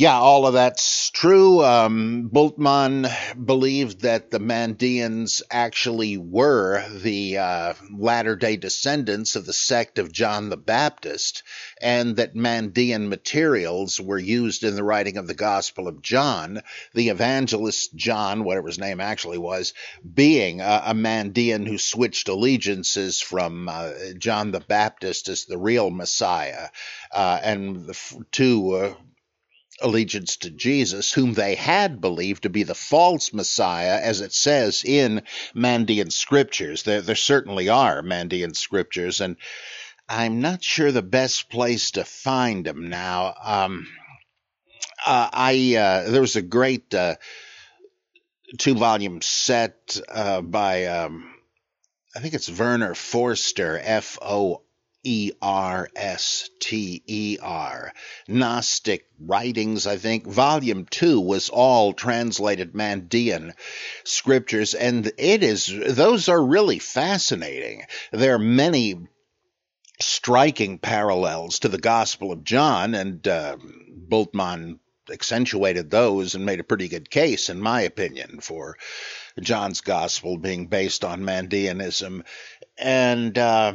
yeah, 0.00 0.18
all 0.18 0.46
of 0.46 0.54
that's 0.54 1.10
true. 1.10 1.62
Um, 1.62 2.30
Bultmann 2.32 3.06
believed 3.44 4.00
that 4.00 4.30
the 4.30 4.40
Mandeans 4.40 5.42
actually 5.50 6.16
were 6.16 6.88
the 6.88 7.36
uh, 7.36 7.74
latter 7.94 8.34
day 8.34 8.56
descendants 8.56 9.36
of 9.36 9.44
the 9.44 9.52
sect 9.52 9.98
of 9.98 10.10
John 10.10 10.48
the 10.48 10.56
Baptist, 10.56 11.42
and 11.82 12.16
that 12.16 12.34
Mandean 12.34 13.08
materials 13.08 14.00
were 14.00 14.18
used 14.18 14.64
in 14.64 14.74
the 14.74 14.82
writing 14.82 15.18
of 15.18 15.26
the 15.26 15.34
Gospel 15.34 15.86
of 15.86 16.00
John, 16.00 16.62
the 16.94 17.10
evangelist 17.10 17.94
John, 17.94 18.44
whatever 18.44 18.68
his 18.68 18.78
name 18.78 19.02
actually 19.02 19.36
was, 19.36 19.74
being 20.14 20.62
a, 20.62 20.82
a 20.86 20.94
Mandean 20.94 21.68
who 21.68 21.76
switched 21.76 22.30
allegiances 22.30 23.20
from 23.20 23.68
uh, 23.68 23.90
John 24.16 24.50
the 24.50 24.60
Baptist 24.60 25.28
as 25.28 25.44
the 25.44 25.58
real 25.58 25.90
Messiah, 25.90 26.68
uh, 27.12 27.38
and 27.42 27.84
the, 27.84 28.24
to 28.32 28.72
uh, 28.72 28.94
allegiance 29.80 30.36
to 30.38 30.50
Jesus, 30.50 31.12
whom 31.12 31.34
they 31.34 31.54
had 31.54 32.00
believed 32.00 32.42
to 32.42 32.50
be 32.50 32.62
the 32.62 32.74
false 32.74 33.32
Messiah, 33.32 34.00
as 34.02 34.20
it 34.20 34.32
says 34.32 34.82
in 34.84 35.22
Mandean 35.54 36.12
scriptures. 36.12 36.82
There, 36.82 37.00
there 37.00 37.16
certainly 37.16 37.68
are 37.68 38.02
Mandean 38.02 38.54
scriptures, 38.54 39.20
and 39.20 39.36
I'm 40.08 40.40
not 40.40 40.62
sure 40.62 40.92
the 40.92 41.02
best 41.02 41.48
place 41.48 41.92
to 41.92 42.04
find 42.04 42.64
them 42.64 42.88
now. 42.88 43.34
Um, 43.42 43.86
uh, 45.06 45.30
I 45.32 45.76
uh, 45.76 46.10
there 46.10 46.20
was 46.20 46.36
a 46.36 46.42
great 46.42 46.92
uh, 46.94 47.16
two 48.58 48.74
volume 48.74 49.22
set 49.22 50.00
uh, 50.08 50.40
by 50.40 50.86
um, 50.86 51.32
I 52.14 52.20
think 52.20 52.34
it's 52.34 52.50
Werner 52.50 52.94
Foerster 52.94 53.80
F 53.82 54.18
O 54.20 54.62
E 55.02 55.32
R 55.40 55.88
S 55.96 56.50
T 56.60 57.02
E 57.06 57.38
R. 57.40 57.92
Gnostic 58.28 59.06
Writings, 59.18 59.86
I 59.86 59.96
think. 59.96 60.26
Volume 60.26 60.86
2 60.90 61.20
was 61.20 61.48
all 61.48 61.92
translated 61.92 62.72
Mandean 62.72 63.54
scriptures, 64.04 64.74
and 64.74 65.10
it 65.16 65.42
is, 65.42 65.66
those 65.66 66.28
are 66.28 66.42
really 66.42 66.78
fascinating. 66.78 67.84
There 68.12 68.34
are 68.34 68.38
many 68.38 68.96
striking 70.00 70.78
parallels 70.78 71.60
to 71.60 71.68
the 71.68 71.78
Gospel 71.78 72.32
of 72.32 72.44
John, 72.44 72.94
and 72.94 73.26
uh, 73.26 73.56
Bultmann 74.08 74.78
accentuated 75.10 75.90
those 75.90 76.34
and 76.34 76.46
made 76.46 76.60
a 76.60 76.64
pretty 76.64 76.88
good 76.88 77.10
case, 77.10 77.48
in 77.48 77.60
my 77.60 77.82
opinion, 77.82 78.40
for 78.40 78.76
John's 79.40 79.80
Gospel 79.80 80.38
being 80.38 80.66
based 80.66 81.04
on 81.04 81.22
Mandeanism. 81.22 82.24
And 82.78 83.36
uh, 83.36 83.74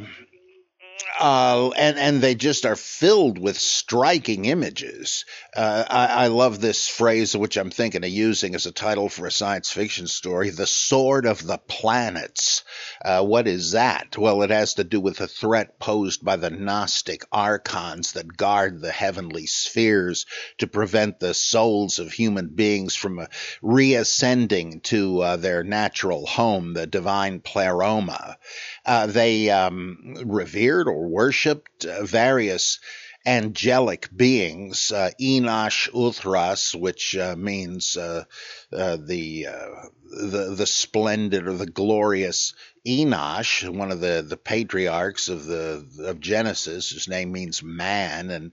uh, 1.18 1.70
and 1.70 1.98
and 1.98 2.20
they 2.20 2.34
just 2.34 2.66
are 2.66 2.76
filled 2.76 3.38
with 3.38 3.58
striking 3.58 4.44
images. 4.44 5.24
Uh, 5.56 5.84
I, 5.88 6.06
I, 6.06 6.26
love 6.26 6.60
this 6.60 6.88
phrase, 6.88 7.34
which 7.34 7.56
I'm 7.56 7.70
thinking 7.70 8.04
of 8.04 8.10
using 8.10 8.54
as 8.54 8.66
a 8.66 8.72
title 8.72 9.08
for 9.08 9.26
a 9.26 9.32
science 9.32 9.70
fiction 9.70 10.06
story: 10.08 10.50
"The 10.50 10.66
Sword 10.66 11.24
of 11.24 11.46
the 11.46 11.58
Planets." 11.58 12.64
Uh, 13.02 13.24
what 13.24 13.48
is 13.48 13.72
that? 13.72 14.18
Well, 14.18 14.42
it 14.42 14.50
has 14.50 14.74
to 14.74 14.84
do 14.84 15.00
with 15.00 15.16
the 15.16 15.28
threat 15.28 15.78
posed 15.78 16.24
by 16.24 16.36
the 16.36 16.50
Gnostic 16.50 17.22
archons 17.32 18.12
that 18.12 18.36
guard 18.36 18.80
the 18.80 18.92
heavenly 18.92 19.46
spheres 19.46 20.26
to 20.58 20.66
prevent 20.66 21.20
the 21.20 21.34
souls 21.34 21.98
of 21.98 22.12
human 22.12 22.48
beings 22.48 22.94
from 22.94 23.20
uh, 23.20 23.26
reascending 23.62 24.80
to 24.80 25.22
uh, 25.22 25.36
their 25.36 25.64
natural 25.64 26.26
home, 26.26 26.74
the 26.74 26.86
divine 26.86 27.40
pleroma. 27.40 28.36
Uh, 28.84 29.06
they 29.06 29.50
um, 29.50 30.16
revered 30.24 30.88
or 30.88 31.05
worshipped 31.06 31.84
uh, 31.84 32.04
various 32.04 32.78
angelic 33.26 34.08
beings, 34.14 34.92
uh, 34.92 35.10
Enosh 35.20 35.90
Uthras, 35.90 36.78
which 36.78 37.16
uh, 37.16 37.34
means 37.36 37.96
uh, 37.96 38.24
uh 38.72 38.96
the, 39.04 39.48
uh, 39.48 39.88
the 40.04 40.54
the 40.56 40.66
splendid 40.66 41.48
or 41.48 41.54
the 41.54 41.66
glorious 41.66 42.54
Enosh, 42.86 43.68
one 43.68 43.90
of 43.90 44.00
the, 44.00 44.24
the 44.26 44.36
patriarchs 44.36 45.28
of 45.28 45.44
the 45.44 45.84
of 46.04 46.20
Genesis. 46.20 46.90
His 46.90 47.08
name 47.08 47.32
means 47.32 47.64
man, 47.64 48.30
and 48.30 48.52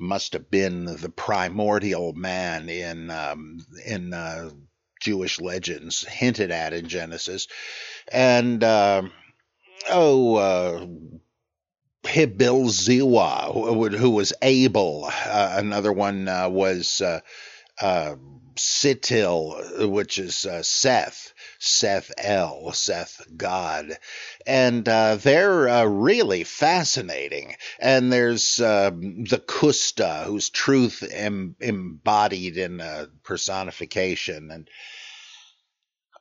must 0.00 0.32
have 0.32 0.50
been 0.50 0.86
the 0.86 1.10
primordial 1.10 2.14
man 2.14 2.70
in 2.70 3.10
um, 3.10 3.58
in 3.84 4.14
Jewish 5.00 5.38
legends 5.38 6.02
hinted 6.08 6.50
at 6.50 6.72
in 6.72 6.88
Genesis, 6.88 7.46
and 8.10 8.64
oh, 8.64 9.10
uh, 12.04 12.08
Hibil 12.08 12.64
Ziwa, 12.68 13.52
who, 13.52 13.88
who, 13.88 14.10
was 14.10 14.32
Abel. 14.42 15.08
Uh, 15.26 15.54
another 15.58 15.92
one 15.92 16.28
uh, 16.28 16.48
was 16.48 17.00
uh, 17.00 17.20
uh, 17.80 18.16
Sitil, 18.56 19.90
which 19.90 20.18
is 20.18 20.46
uh, 20.46 20.62
Seth. 20.62 21.32
Seth 21.58 22.12
El, 22.18 22.72
Seth 22.72 23.22
God. 23.36 23.98
And 24.46 24.88
uh, 24.88 25.16
they're 25.16 25.88
really 25.88 26.44
fascinating. 26.44 27.56
And 27.80 28.12
there's 28.12 28.56
the 28.56 29.42
Kusta, 29.46 30.24
whose 30.24 30.50
truth 30.50 31.02
em- 31.10 31.56
embodied 31.60 32.58
in 32.58 32.80
a 32.80 33.08
personification. 33.22 34.50
And 34.50 34.68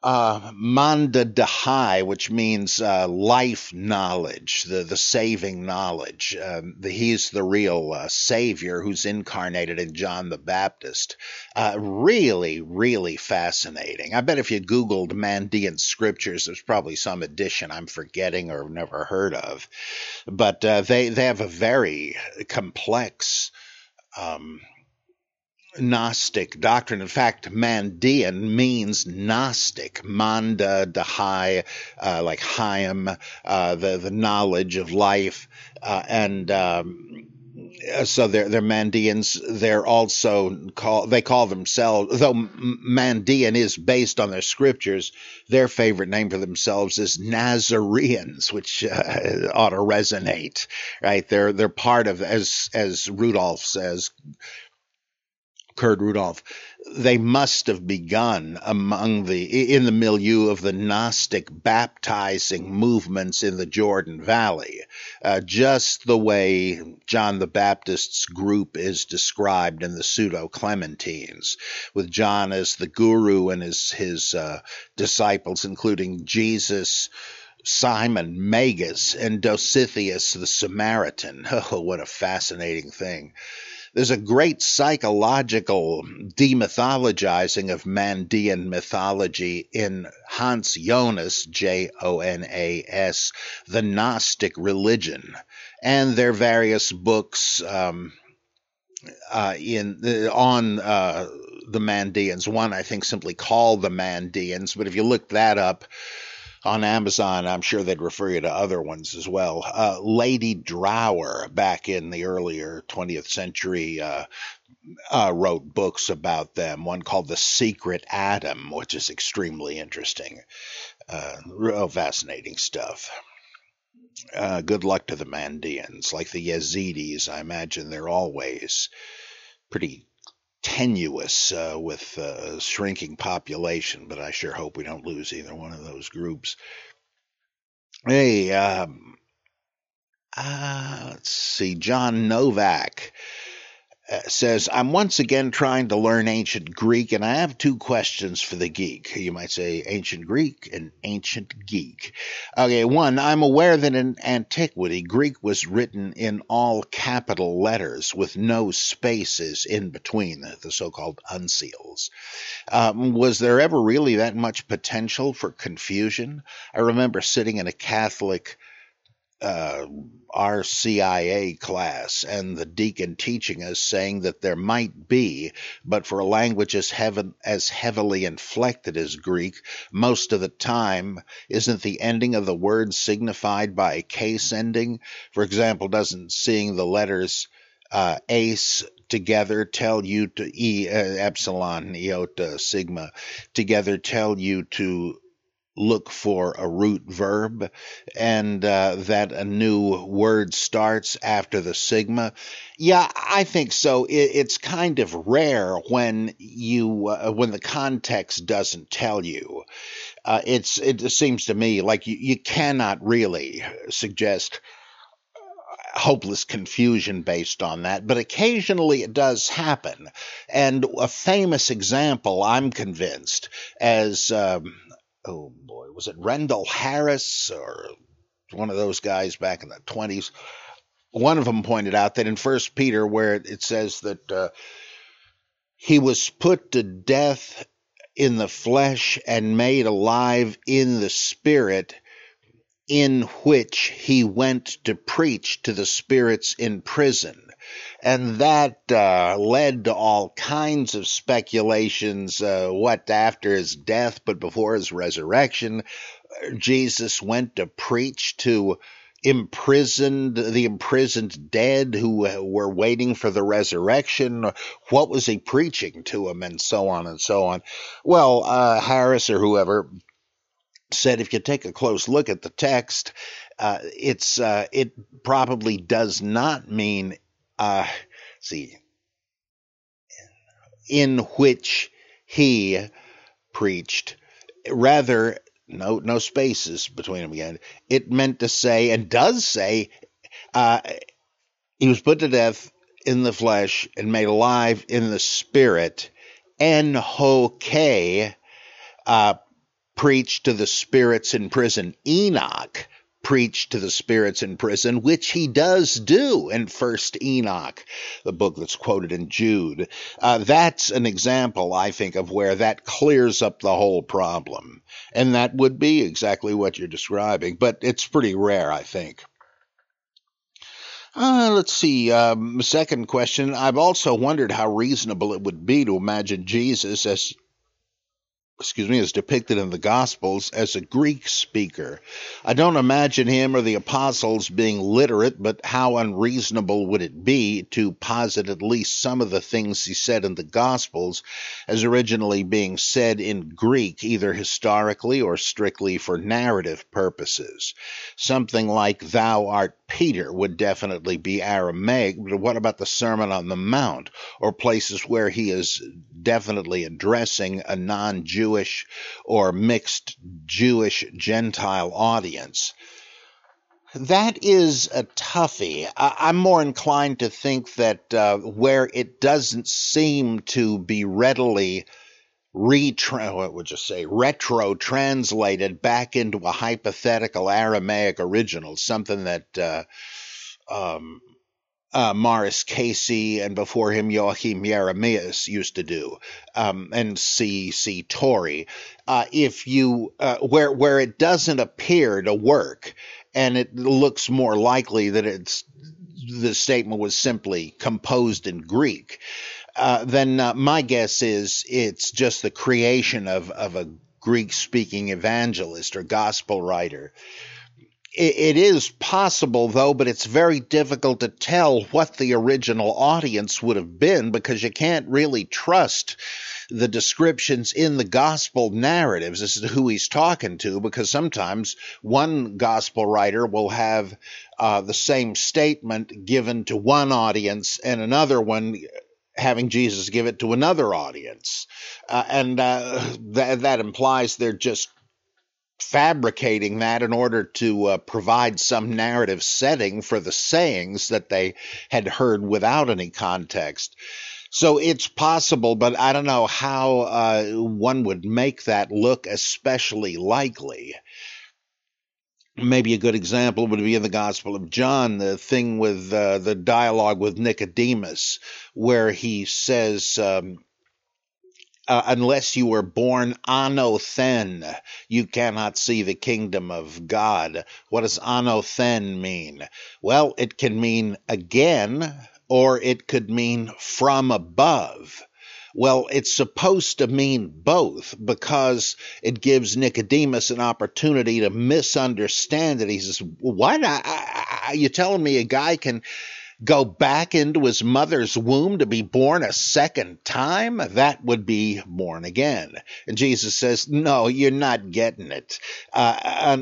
uh, 0.04 0.52
Manda 0.54 1.24
Dahai, 1.24 2.06
which 2.06 2.30
means 2.30 2.82
uh, 2.82 3.08
life 3.08 3.74
knowledge, 3.74 4.64
the, 4.64 4.84
the 4.84 4.98
saving 4.98 5.66
knowledge. 5.66 6.36
Um, 6.42 6.76
the, 6.78 6.90
he's 6.90 7.30
the 7.30 7.44
real 7.44 7.94
uh, 7.94 8.10
savior 8.10 8.82
who's 8.82 9.06
incarnated 9.06 9.80
in 9.80 9.94
John 9.94 10.30
the 10.30 10.38
Baptist. 10.38 11.16
Uh, 11.56 11.76
really, 11.80 12.60
really 12.62 13.16
fascinating. 13.16 14.14
I 14.14 14.22
bet 14.22 14.40
if 14.40 14.52
you 14.52 14.60
Googled 14.60 15.14
Mandean 15.14 15.80
scriptures, 15.80 16.46
there's 16.46 16.62
probably 16.62 16.98
some 16.98 17.24
edition 17.24 17.72
I'm 17.72 17.88
forgetting 17.88 18.52
or 18.52 18.70
never 18.70 19.06
heard 19.06 19.34
of. 19.34 19.70
But 20.28 20.66
uh, 20.66 20.82
they, 20.82 21.10
they 21.10 21.26
have 21.26 21.42
a 21.42 21.48
very 21.48 22.18
complex. 22.50 23.52
Um, 24.18 24.60
Gnostic 25.80 26.60
doctrine. 26.60 27.02
In 27.02 27.08
fact, 27.08 27.52
Mandean 27.52 28.56
means 28.56 29.06
Gnostic. 29.06 30.04
Manda, 30.04 30.86
Dahai, 30.86 31.66
uh, 32.02 32.22
like 32.24 32.40
Chaim, 32.40 33.10
uh, 33.46 33.76
the 33.76 33.98
the 33.98 34.12
knowledge 34.12 34.76
of 34.78 34.92
life, 34.92 35.48
uh, 35.82 36.04
and 36.08 36.52
um, 36.52 37.28
so 38.06 38.28
they're 38.28 38.50
they're 38.50 38.62
Mandeans. 38.62 39.40
They're 39.48 39.86
also 39.86 40.70
call 40.76 41.08
they 41.08 41.22
call 41.22 41.48
themselves 41.48 42.20
though 42.20 42.34
Mandean 42.34 43.56
is 43.56 43.78
based 43.78 44.20
on 44.20 44.32
their 44.32 44.42
scriptures. 44.42 45.12
Their 45.50 45.68
favorite 45.68 46.10
name 46.10 46.30
for 46.30 46.38
themselves 46.38 46.98
is 46.98 47.20
Nazareans, 47.20 48.52
which 48.52 48.84
uh, 48.84 49.50
ought 49.54 49.70
to 49.70 49.78
resonate, 49.78 50.68
right? 51.02 51.28
They're 51.28 51.54
they're 51.54 51.70
part 51.70 52.08
of 52.08 52.22
as 52.22 52.70
as 52.74 53.10
Rudolph 53.10 53.64
says 53.64 54.12
Kurt 55.76 56.00
Rudolph, 56.00 56.44
they 56.96 57.18
must 57.18 57.68
have 57.68 57.88
begun 57.88 58.60
among 58.62 59.26
the 59.26 59.74
in 59.74 59.86
the 59.86 59.92
milieu 59.92 60.50
of 60.50 60.62
the 60.62 60.74
Gnostic 60.74 61.48
baptizing 61.52 62.74
movements 62.74 63.44
in 63.44 63.58
the 63.58 63.66
Jordan 63.66 64.22
Valley, 64.22 64.82
uh, 65.24 65.40
just 65.40 66.06
the 66.06 66.18
way 66.18 66.82
John 67.08 67.40
the 67.40 67.48
Baptist's 67.48 68.26
group 68.26 68.78
is 68.78 69.06
described 69.06 69.84
in 69.84 69.96
the 69.96 70.04
Pseudo 70.04 70.48
Clementines, 70.48 71.58
with 71.94 72.12
John 72.12 72.52
as 72.52 72.76
the 72.76 72.88
guru 72.88 73.50
and 73.50 73.64
his 73.64 73.92
his 73.92 74.34
uh, 74.34 74.62
disciples, 74.96 75.66
including 75.66 76.26
Jesus. 76.26 77.10
Simon 77.66 78.50
Magus 78.50 79.16
and 79.16 79.42
Dositheus 79.42 80.34
the 80.34 80.46
Samaritan. 80.46 81.48
Oh, 81.72 81.80
what 81.80 82.02
a 82.02 82.06
fascinating 82.06 82.92
thing. 82.92 83.34
There's 83.94 84.10
a 84.10 84.18
great 84.18 84.64
psychological 84.64 86.04
demythologizing 86.04 87.72
of 87.72 87.84
Mandean 87.84 88.66
mythology 88.66 89.70
in 89.72 90.08
Hans 90.28 90.74
Jonas, 90.74 91.46
J 91.46 91.92
O 92.02 92.20
N 92.20 92.44
A 92.44 92.84
S, 92.88 93.34
The 93.68 93.84
Gnostic 93.84 94.54
Religion, 94.58 95.36
and 95.84 96.16
their 96.16 96.34
various 96.34 96.92
books 96.92 97.62
um, 97.62 98.14
uh, 99.32 99.54
in 99.60 100.04
on 100.32 100.80
uh, 100.80 101.28
the 101.68 101.80
Mandeans. 101.80 102.48
One 102.48 102.74
I 102.74 102.82
think 102.82 103.06
simply 103.06 103.36
called 103.36 103.84
the 103.84 103.90
Mandeans, 103.90 104.76
but 104.76 104.88
if 104.88 104.96
you 104.96 105.04
look 105.04 105.30
that 105.30 105.60
up, 105.60 105.86
on 106.66 106.84
Amazon. 106.84 107.46
I'm 107.46 107.62
sure 107.62 107.84
they'd 107.84 108.02
refer 108.02 108.30
you 108.30 108.42
to 108.42 108.54
other 108.54 108.82
ones 108.82 109.16
as 109.16 109.28
well. 109.28 109.64
Uh, 109.66 110.00
Lady 110.02 110.56
Drower, 110.56 111.54
back 111.54 111.90
in 111.90 112.10
the 112.10 112.26
earlier 112.26 112.84
20th 112.88 113.28
century, 113.28 114.00
uh, 114.00 114.26
uh, 115.12 115.32
wrote 115.34 115.74
books 115.74 116.10
about 116.10 116.56
them. 116.56 116.86
One 116.86 117.02
called 117.02 117.28
The 117.28 117.38
Secret 117.38 118.06
Adam, 118.10 118.72
which 118.72 118.94
is 118.94 119.10
extremely 119.10 119.80
interesting. 119.80 120.42
Uh, 121.08 121.38
real 121.48 121.88
fascinating 121.88 122.58
stuff. 122.58 123.10
Uh, 124.34 124.62
good 124.62 124.84
luck 124.84 125.08
to 125.08 125.16
the 125.16 125.26
Mandeans. 125.26 126.14
Like 126.14 126.32
the 126.32 126.46
Yazidis, 126.46 127.30
I 127.30 127.40
imagine 127.40 127.90
they're 127.90 128.10
always 128.10 128.90
pretty 129.70 130.06
tenuous 130.74 131.52
uh, 131.52 131.76
with 131.78 132.18
a 132.18 132.60
shrinking 132.60 133.16
population, 133.16 134.08
but 134.08 134.18
I 134.18 134.32
sure 134.32 134.52
hope 134.52 134.76
we 134.76 134.84
don't 134.84 135.06
lose 135.06 135.32
either 135.32 135.54
one 135.54 135.72
of 135.72 135.84
those 135.84 136.10
groups. 136.10 136.56
Hey, 138.08 138.52
um, 138.54 139.16
uh, 140.36 141.10
let's 141.12 141.30
see, 141.30 141.76
John 141.76 142.28
Novak 142.28 143.12
uh, 143.12 143.43
says, 144.28 144.68
I'm 144.72 144.92
once 144.92 145.20
again 145.20 145.52
trying 145.52 145.88
to 145.88 145.96
learn 145.96 146.28
ancient 146.28 146.76
Greek, 146.76 147.14
and 147.14 147.24
I 147.24 147.36
have 147.36 147.58
two 147.58 147.78
questions 147.78 148.42
for 148.42 148.56
the 148.58 148.68
geek. 148.68 149.16
You 149.16 149.32
might 149.32 149.52
say 149.52 149.84
ancient 149.86 150.26
Greek 150.26 150.70
and 150.74 150.92
ancient 151.04 151.66
geek. 151.66 152.14
Okay, 152.58 152.84
one, 152.84 153.18
I'm 153.18 153.44
aware 153.44 153.78
that 153.78 153.96
in 153.96 154.18
antiquity, 154.24 155.04
Greek 155.04 155.42
was 155.42 155.66
written 155.68 156.14
in 156.14 156.42
all 156.50 156.84
capital 156.84 157.62
letters 157.62 158.14
with 158.14 158.36
no 158.36 158.72
spaces 158.72 159.66
in 159.66 159.90
between, 159.90 160.42
the 160.62 160.72
so 160.72 160.92
called 160.92 161.22
uncials. 161.32 162.10
Um, 162.72 163.14
was 163.14 163.40
there 163.40 163.62
ever 163.62 163.82
really 163.82 164.16
that 164.18 164.36
much 164.36 164.68
potential 164.68 165.34
for 165.34 165.52
confusion? 165.52 166.44
I 166.74 166.82
remember 166.82 167.22
sitting 167.22 167.58
in 167.58 167.68
a 167.68 167.72
Catholic 167.72 168.58
uh, 169.44 169.86
RCIA 170.34 171.60
class 171.60 172.24
and 172.24 172.58
the 172.58 172.66
deacon 172.66 173.16
teaching 173.16 173.64
us 173.64 173.80
saying 173.80 174.22
that 174.22 174.42
there 174.42 174.56
might 174.56 175.08
be, 175.08 175.52
but 175.86 176.08
for 176.08 176.20
a 176.20 176.26
language 176.26 176.76
as, 176.76 176.90
heaven, 176.90 177.36
as 177.46 177.70
heavily 177.70 178.26
inflected 178.26 178.98
as 178.98 179.16
Greek, 179.16 179.56
most 179.92 180.34
of 180.34 180.42
the 180.42 180.50
time, 180.50 181.20
isn't 181.50 181.84
the 181.84 182.02
ending 182.02 182.34
of 182.36 182.46
the 182.46 182.56
word 182.56 182.94
signified 182.94 183.76
by 183.76 183.96
a 183.96 184.02
case 184.02 184.52
ending? 184.52 185.00
For 185.32 185.44
example, 185.44 185.88
doesn't 185.88 186.32
seeing 186.32 186.76
the 186.76 186.86
letters 186.86 187.48
uh, 187.92 188.18
ace 188.28 188.84
together 189.10 189.66
tell 189.66 190.04
you 190.04 190.26
to 190.26 190.50
e 190.54 190.90
uh, 190.90 190.94
epsilon 190.94 191.96
iota 191.96 192.58
sigma 192.58 193.12
together 193.54 194.00
tell 194.00 194.40
you 194.40 194.64
to 194.64 195.20
look 195.76 196.10
for 196.10 196.56
a 196.58 196.68
root 196.68 197.04
verb 197.08 197.70
and 198.16 198.64
uh, 198.64 198.96
that 198.98 199.32
a 199.32 199.44
new 199.44 200.06
word 200.06 200.54
starts 200.54 201.18
after 201.24 201.62
the 201.62 201.74
sigma. 201.74 202.34
Yeah 202.78 203.10
i 203.34 203.44
think 203.44 203.72
so. 203.72 204.06
It, 204.06 204.14
it's 204.14 204.58
kind 204.58 205.00
of 205.00 205.14
rare 205.14 205.76
when 205.90 206.34
you 206.38 207.08
uh, 207.08 207.32
when 207.32 207.52
the 207.52 207.60
context 207.60 208.46
doesn't 208.46 208.92
tell 208.92 209.26
you. 209.26 209.64
Uh, 210.24 210.42
it's 210.46 210.78
it 210.78 211.12
seems 211.12 211.46
to 211.46 211.54
me 211.54 211.82
like 211.82 212.08
you, 212.08 212.16
you 212.20 212.40
cannot 212.40 213.04
really 213.06 213.64
suggest 213.90 214.62
hopeless 215.96 216.44
confusion 216.44 217.22
based 217.22 217.62
on 217.62 217.84
that, 217.84 218.06
but 218.08 218.18
occasionally 218.18 219.04
it 219.04 219.14
does 219.14 219.48
happen. 219.48 220.10
And 220.50 220.86
a 220.98 221.08
famous 221.08 221.70
example, 221.70 222.42
I'm 222.42 222.72
convinced, 222.72 223.50
as 223.80 224.32
um, 224.32 224.74
oh 225.26 225.52
boy, 225.56 225.92
was 225.92 226.08
it 226.08 226.16
Rendel 226.18 226.66
Harris 226.66 227.50
or 227.52 227.90
one 228.52 228.70
of 228.70 228.76
those 228.76 229.00
guys 229.00 229.36
back 229.36 229.64
in 229.64 229.70
the 229.70 229.80
20s? 229.86 230.32
One 231.12 231.38
of 231.38 231.46
them 231.46 231.64
pointed 231.64 231.96
out 231.96 232.16
that 232.16 232.28
in 232.28 232.36
First 232.36 232.76
Peter, 232.76 233.06
where 233.06 233.36
it 233.36 233.62
says 233.62 234.00
that 234.02 234.32
uh, 234.32 234.50
he 235.76 236.00
was 236.00 236.30
put 236.30 236.72
to 236.72 236.84
death 236.84 237.66
in 238.16 238.38
the 238.38 238.48
flesh 238.48 239.20
and 239.28 239.58
made 239.58 239.86
alive 239.86 240.58
in 240.68 241.00
the 241.00 241.10
spirit, 241.10 241.96
in 242.88 243.24
which 243.44 243.94
he 243.96 244.24
went 244.24 244.78
to 244.86 244.96
preach 244.96 245.62
to 245.64 245.74
the 245.74 245.86
spirits 245.86 246.56
in 246.58 246.82
prison 246.82 247.53
and 248.04 248.36
that 248.36 248.82
uh, 248.92 249.38
led 249.38 249.86
to 249.86 249.94
all 249.94 250.30
kinds 250.30 250.94
of 250.94 251.08
speculations. 251.08 252.42
Uh, 252.42 252.70
what 252.70 253.10
after 253.10 253.56
his 253.56 253.78
death, 253.78 254.20
but 254.26 254.42
before 254.42 254.76
his 254.76 254.92
resurrection, 254.92 255.84
Jesus 256.58 257.22
went 257.22 257.56
to 257.56 257.66
preach 257.66 258.36
to 258.38 258.78
imprisoned 259.24 260.36
the 260.36 260.66
imprisoned 260.66 261.50
dead 261.50 261.96
who 261.96 262.28
were 262.44 262.70
waiting 262.70 263.16
for 263.16 263.32
the 263.32 263.42
resurrection 263.42 264.52
what 264.90 265.10
was 265.10 265.26
he 265.26 265.38
preaching 265.38 266.04
to 266.04 266.28
them 266.28 266.44
and 266.44 266.60
so 266.60 266.90
on 266.90 267.08
and 267.08 267.22
so 267.22 267.46
on 267.46 267.62
well 268.04 268.44
uh, 268.44 268.82
harris 268.82 269.30
or 269.30 269.40
whoever 269.40 269.90
said 270.92 271.22
if 271.22 271.32
you 271.32 271.40
take 271.40 271.64
a 271.64 271.72
close 271.72 272.10
look 272.10 272.28
at 272.28 272.42
the 272.42 272.50
text 272.50 273.14
uh, 273.60 273.80
it's 273.82 274.42
uh, 274.42 274.68
it 274.74 274.92
probably 275.24 275.78
does 275.78 276.22
not 276.22 276.70
mean 276.70 277.16
uh, 277.64 277.88
see, 278.42 278.76
in 280.90 281.20
which 281.20 281.92
he 282.26 282.88
preached. 283.54 284.18
Rather, 284.70 285.38
no 285.68 286.00
no 286.00 286.20
spaces 286.20 286.88
between 286.90 287.22
them 287.22 287.32
again. 287.32 287.60
It 287.90 288.12
meant 288.12 288.40
to 288.40 288.50
say 288.50 288.92
and 288.92 289.10
does 289.10 289.46
say 289.46 289.92
uh, 290.54 290.82
he 291.80 291.88
was 291.88 292.02
put 292.02 292.20
to 292.20 292.28
death 292.28 292.72
in 293.06 293.24
the 293.24 293.34
flesh 293.34 293.88
and 293.98 294.12
made 294.12 294.28
alive 294.28 294.86
in 294.90 295.10
the 295.10 295.20
spirit. 295.20 296.10
En 296.60 296.94
ho 296.94 297.58
uh, 299.06 299.34
preached 299.96 300.46
to 300.46 300.54
the 300.54 300.68
spirits 300.68 301.34
in 301.34 301.50
prison. 301.50 301.96
Enoch 302.08 302.88
preach 303.24 303.70
to 303.70 303.80
the 303.80 303.90
spirits 303.90 304.44
in 304.44 304.58
prison, 304.58 305.02
which 305.02 305.32
he 305.32 305.48
does 305.48 305.96
do 305.96 306.50
in 306.50 306.68
First 306.68 307.18
Enoch, 307.24 307.84
the 308.24 308.34
book 308.34 308.56
that's 308.58 308.76
quoted 308.76 309.12
in 309.12 309.30
Jude. 309.30 309.88
Uh, 310.20 310.40
that's 310.40 310.92
an 310.92 311.06
example, 311.06 311.74
I 311.74 311.92
think, 311.92 312.16
of 312.16 312.30
where 312.30 312.56
that 312.56 312.84
clears 312.84 313.42
up 313.42 313.62
the 313.62 313.76
whole 313.76 314.04
problem. 314.04 314.84
And 315.14 315.36
that 315.36 315.56
would 315.56 315.80
be 315.80 316.04
exactly 316.04 316.54
what 316.54 316.78
you're 316.78 316.88
describing, 316.88 317.56
but 317.56 317.80
it's 317.82 318.08
pretty 318.08 318.36
rare, 318.36 318.72
I 318.72 318.84
think. 318.84 319.24
Uh, 321.16 321.52
let's 321.54 321.72
see. 321.72 322.12
Um, 322.12 322.62
second 322.62 323.06
question. 323.08 323.54
I've 323.54 323.78
also 323.78 324.16
wondered 324.16 324.52
how 324.52 324.74
reasonable 324.74 325.34
it 325.34 325.44
would 325.44 325.66
be 325.66 325.86
to 325.86 325.96
imagine 325.96 326.46
Jesus 326.46 327.06
as 327.06 327.34
excuse 328.64 328.88
me, 328.88 328.98
is 328.98 329.12
depicted 329.12 329.58
in 329.58 329.72
the 329.72 329.78
Gospels 329.78 330.50
as 330.52 330.78
a 330.78 330.82
Greek 330.82 331.28
speaker. 331.28 332.00
I 332.46 332.54
don't 332.54 332.78
imagine 332.78 333.28
him 333.28 333.58
or 333.58 333.62
the 333.62 333.76
apostles 333.76 334.48
being 334.48 334.80
literate, 334.80 335.36
but 335.38 335.66
how 335.66 335.98
unreasonable 335.98 336.88
would 336.88 337.02
it 337.02 337.26
be 337.26 337.64
to 337.72 337.92
posit 337.92 338.48
at 338.48 338.62
least 338.62 339.02
some 339.02 339.20
of 339.20 339.30
the 339.30 339.42
things 339.42 339.84
he 339.84 339.94
said 339.94 340.24
in 340.24 340.36
the 340.36 340.46
Gospels 340.46 341.24
as 341.68 341.84
originally 341.84 342.44
being 342.44 342.78
said 342.78 343.20
in 343.20 343.50
Greek, 343.50 344.02
either 344.02 344.32
historically 344.32 345.22
or 345.22 345.36
strictly 345.36 345.98
for 345.98 346.18
narrative 346.18 346.90
purposes? 346.90 347.74
Something 348.16 348.70
like, 348.70 349.04
Thou 349.04 349.48
art 349.48 349.78
Peter 349.94 350.34
would 350.34 350.58
definitely 350.58 351.18
be 351.18 351.40
Aramaic, 351.40 352.16
but 352.18 352.40
what 352.40 352.58
about 352.58 352.80
the 352.80 352.86
Sermon 352.86 353.32
on 353.32 353.48
the 353.48 353.56
Mount, 353.56 354.10
or 354.42 354.52
places 354.52 355.04
where 355.04 355.30
he 355.30 355.52
is 355.52 355.84
definitely 356.20 356.84
addressing 356.84 357.62
a 357.68 357.76
non 357.76 358.26
Jewish 358.26 358.88
or 359.24 359.52
mixed 359.52 360.18
Jewish 360.48 361.06
Gentile 361.16 361.92
audience. 361.94 362.74
That 363.94 364.44
is 364.44 364.90
a 364.92 365.04
toughie. 365.04 365.88
I, 365.96 366.30
am 366.30 366.38
more 366.38 366.64
inclined 366.64 367.20
to 367.20 367.30
think 367.30 367.76
that 367.76 368.12
uh, 368.16 368.38
where 368.40 368.90
it 368.92 369.22
doesn't 369.22 369.68
seem 369.68 370.40
to 370.40 370.80
be 370.80 371.06
readily 371.06 371.86
retra- 372.56 373.36
what 373.36 373.54
would 373.54 373.72
you 373.72 373.78
say 373.78 374.06
retro 374.06 374.76
translated 374.76 375.82
back 375.82 376.16
into 376.16 376.38
a 376.40 376.52
hypothetical 376.52 377.50
Aramaic 377.50 378.20
original, 378.20 378.76
something 378.76 379.24
that 379.26 379.58
uh, 379.58 379.84
um, 380.70 381.22
uh, 381.94 382.14
Maurice 382.14 382.64
Casey 382.64 383.40
and 383.40 383.56
before 383.56 383.92
him 383.92 384.10
Joachim 384.10 384.64
Jeremias 384.64 385.48
used 385.48 385.76
to 385.76 385.84
do, 385.84 386.18
um, 386.56 386.90
and 386.92 387.18
C. 387.18 387.72
C. 387.72 388.04
Torrey. 388.04 388.68
Uh, 389.08 389.26
if 389.32 389.68
you 389.68 390.14
uh, 390.20 390.38
where 390.38 390.72
where 390.72 391.00
it 391.00 391.20
doesn't 391.20 391.60
appear 391.60 392.22
to 392.22 392.34
work, 392.34 392.96
and 393.36 393.58
it 393.58 393.76
looks 393.76 394.30
more 394.30 394.58
likely 394.58 395.12
that 395.12 395.26
it's 395.26 395.64
the 396.40 396.56
statement 396.56 397.00
was 397.00 397.16
simply 397.16 397.76
composed 397.80 398.48
in 398.48 398.62
Greek, 398.62 399.20
uh, 399.76 400.06
then 400.06 400.40
uh, 400.40 400.54
my 400.54 400.82
guess 400.82 401.22
is 401.22 401.66
it's 401.68 402.12
just 402.12 402.42
the 402.42 402.52
creation 402.52 403.28
of 403.28 403.50
of 403.52 403.76
a 403.76 403.90
Greek 404.20 404.54
speaking 404.54 405.10
evangelist 405.10 405.96
or 405.96 406.04
gospel 406.04 406.62
writer. 406.62 407.12
It 408.16 408.58
is 408.58 408.90
possible, 408.90 409.70
though, 409.70 409.96
but 409.96 410.08
it's 410.08 410.28
very 410.28 410.60
difficult 410.60 411.22
to 411.22 411.30
tell 411.30 411.82
what 411.86 412.16
the 412.16 412.36
original 412.36 412.94
audience 412.96 413.62
would 413.62 413.76
have 413.76 413.98
been 413.98 414.30
because 414.30 414.62
you 414.62 414.70
can't 414.70 415.10
really 415.10 415.46
trust 415.46 416.18
the 416.70 416.88
descriptions 416.88 417.74
in 417.74 417.98
the 417.98 418.04
gospel 418.04 418.70
narratives. 418.70 419.42
As 419.42 419.56
to 419.56 419.68
who 419.68 419.88
he's 419.88 420.08
talking 420.08 420.60
to 420.60 420.80
because 420.80 421.10
sometimes 421.10 421.76
one 422.04 422.58
gospel 422.58 423.04
writer 423.06 423.48
will 423.48 423.70
have 423.70 424.16
uh, 424.60 424.82
the 424.82 424.94
same 424.94 425.34
statement 425.34 426.26
given 426.26 426.66
to 426.66 426.78
one 426.78 427.12
audience 427.12 427.80
and 427.80 428.00
another 428.00 428.40
one 428.40 428.76
having 429.36 429.70
Jesus 429.70 430.10
give 430.10 430.28
it 430.28 430.40
to 430.40 430.54
another 430.54 430.94
audience. 430.94 431.68
Uh, 432.10 432.24
and 432.30 432.60
uh, 432.60 433.00
th- 433.34 433.60
that 433.60 433.80
implies 433.80 434.36
they're 434.36 434.54
just 434.54 434.90
fabricating 435.80 436.80
that 436.80 437.04
in 437.04 437.14
order 437.14 437.44
to 437.44 437.86
uh, 437.86 437.98
provide 437.98 438.60
some 438.60 438.96
narrative 438.96 439.44
setting 439.44 440.02
for 440.02 440.20
the 440.20 440.32
sayings 440.32 441.10
that 441.10 441.30
they 441.30 441.56
had 441.90 442.08
heard 442.08 442.42
without 442.44 442.90
any 442.90 443.10
context. 443.10 443.96
So 444.50 444.78
it's 444.78 445.08
possible, 445.08 445.76
but 445.76 445.98
I 445.98 446.14
don't 446.14 446.26
know 446.26 446.46
how 446.46 447.00
uh, 447.02 447.46
one 447.54 448.04
would 448.04 448.24
make 448.24 448.66
that 448.66 448.92
look 448.92 449.26
especially 449.26 450.18
likely. 450.18 450.96
Maybe 452.56 452.94
a 452.94 453.00
good 453.00 453.16
example 453.16 453.66
would 453.66 453.80
be 453.80 453.96
in 453.96 454.04
the 454.04 454.10
Gospel 454.10 454.56
of 454.56 454.70
John, 454.70 455.18
the 455.18 455.40
thing 455.40 455.80
with 455.80 456.14
uh, 456.14 456.38
the 456.38 456.54
dialogue 456.54 457.20
with 457.20 457.40
Nicodemus, 457.40 458.40
where 458.76 459.12
he 459.12 459.46
says, 459.46 460.20
um, 460.20 460.60
uh, 461.88 462.04
unless 462.06 462.56
you 462.56 462.68
were 462.68 462.84
born 462.84 463.36
anothen, 463.48 464.72
you 465.10 465.26
cannot 465.26 465.80
see 465.80 466.04
the 466.04 466.14
kingdom 466.14 466.70
of 466.70 467.08
God. 467.08 467.66
What 467.90 468.02
does 468.02 468.20
anothen 468.20 469.20
mean? 469.20 469.68
Well, 470.04 470.36
it 470.38 470.56
can 470.56 470.80
mean 470.80 471.18
again, 471.28 472.14
or 472.48 472.80
it 472.80 473.08
could 473.08 473.32
mean 473.32 473.72
from 473.80 474.30
above. 474.30 475.24
Well, 475.74 476.08
it's 476.12 476.34
supposed 476.34 477.00
to 477.00 477.08
mean 477.08 477.52
both 477.54 478.16
because 478.24 478.96
it 479.24 479.42
gives 479.42 479.76
Nicodemus 479.76 480.52
an 480.52 480.60
opportunity 480.60 481.42
to 481.42 481.50
misunderstand 481.50 482.82
it. 482.82 482.90
He 482.90 483.00
says, 483.00 483.20
What? 483.40 483.84
I, 483.84 484.02
I, 484.04 484.60
I, 484.70 484.74
you 484.74 484.90
telling 484.90 485.24
me 485.24 485.38
a 485.38 485.44
guy 485.44 485.78
can 485.78 486.04
go 486.64 486.86
back 486.86 487.36
into 487.36 487.66
his 487.66 487.84
mother's 487.84 488.38
womb 488.38 488.80
to 488.80 488.86
be 488.86 489.02
born 489.02 489.44
a 489.44 489.54
second 489.54 490.24
time, 490.26 490.78
that 490.78 491.24
would 491.24 491.46
be 491.46 491.82
born 491.86 492.26
again. 492.26 492.74
And 493.08 493.18
Jesus 493.18 493.56
says, 493.56 493.88
No, 493.88 494.28
you're 494.28 494.52
not 494.52 494.92
getting 494.92 495.32
it. 495.32 495.60
Uh, 495.92 496.20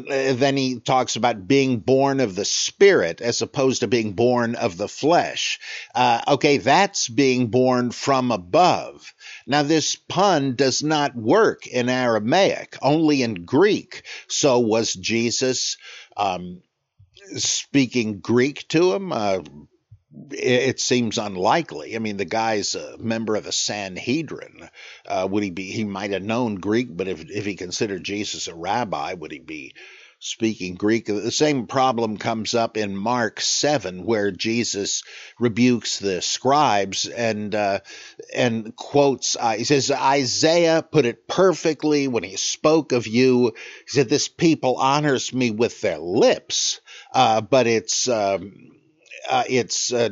and 0.08 0.40
then 0.40 0.58
he 0.58 0.80
talks 0.80 1.16
about 1.16 1.48
being 1.48 1.80
born 1.80 2.20
of 2.20 2.36
the 2.36 2.46
Spirit 2.46 3.22
as 3.22 3.42
opposed 3.42 3.82
to 3.82 3.88
being 3.88 4.14
born 4.14 4.56
of 4.56 4.78
the 4.78 4.88
flesh. 4.88 5.60
Uh, 5.96 6.22
okay, 6.28 6.58
that's 6.58 7.08
being 7.08 7.48
born 7.48 7.92
from 7.92 8.32
above. 8.32 9.14
Now, 9.48 9.64
this 9.64 9.96
pun 9.96 10.56
does 10.56 10.84
not 10.84 11.16
work 11.16 11.68
in 11.68 11.90
Aramaic, 11.90 12.78
only 12.82 13.24
in 13.24 13.46
Greek. 13.46 14.04
So 14.28 14.60
was 14.60 14.94
Jesus. 14.94 15.78
Um, 16.16 16.62
speaking 17.38 18.20
Greek 18.20 18.68
to 18.70 18.94
him, 18.94 19.12
uh, 19.12 19.40
it 20.32 20.80
seems 20.80 21.18
unlikely. 21.18 21.96
I 21.96 22.00
mean, 22.00 22.18
the 22.18 22.26
guy's 22.26 22.76
a 22.76 22.98
member 22.98 23.36
of 23.36 23.46
the 23.46 23.52
Sanhedrin. 23.52 24.70
Uh, 25.08 25.28
would 25.30 25.44
he 25.44 25.52
be? 25.52 25.72
He 25.72 25.84
might 25.84 26.12
have 26.12 26.24
known 26.24 26.56
Greek, 26.56 26.96
but 26.96 27.08
if 27.08 27.30
if 27.30 27.46
he 27.46 27.56
considered 27.56 28.04
Jesus 28.04 28.48
a 28.48 28.56
rabbi, 28.56 29.14
would 29.14 29.32
he 29.32 29.40
be 29.40 29.74
speaking 30.20 30.76
Greek? 30.76 31.06
The 31.06 31.32
same 31.32 31.66
problem 31.66 32.18
comes 32.18 32.54
up 32.54 32.76
in 32.76 32.96
Mark 32.96 33.40
seven, 33.40 34.06
where 34.06 34.32
Jesus 34.32 35.04
rebukes 35.40 36.00
the 36.00 36.22
scribes 36.22 37.08
and 37.08 37.56
uh, 37.56 37.80
and 38.34 38.76
quotes. 38.76 39.38
Uh, 39.40 39.52
he 39.52 39.64
says 39.64 39.92
Isaiah 39.92 40.84
put 40.90 41.06
it 41.06 41.26
perfectly 41.28 42.10
when 42.10 42.24
he 42.24 42.36
spoke 42.36 42.92
of 42.92 43.08
you. 43.08 43.54
He 43.86 43.88
said, 43.88 44.10
"This 44.10 44.28
people 44.28 44.76
honors 44.76 45.34
me 45.34 45.52
with 45.52 45.80
their 45.80 46.00
lips, 46.00 46.82
uh, 47.14 47.40
but 47.42 47.66
it's." 47.66 48.10
Um, 48.10 48.72
uh, 49.30 49.44
it's 49.50 49.94
uh, 49.94 50.10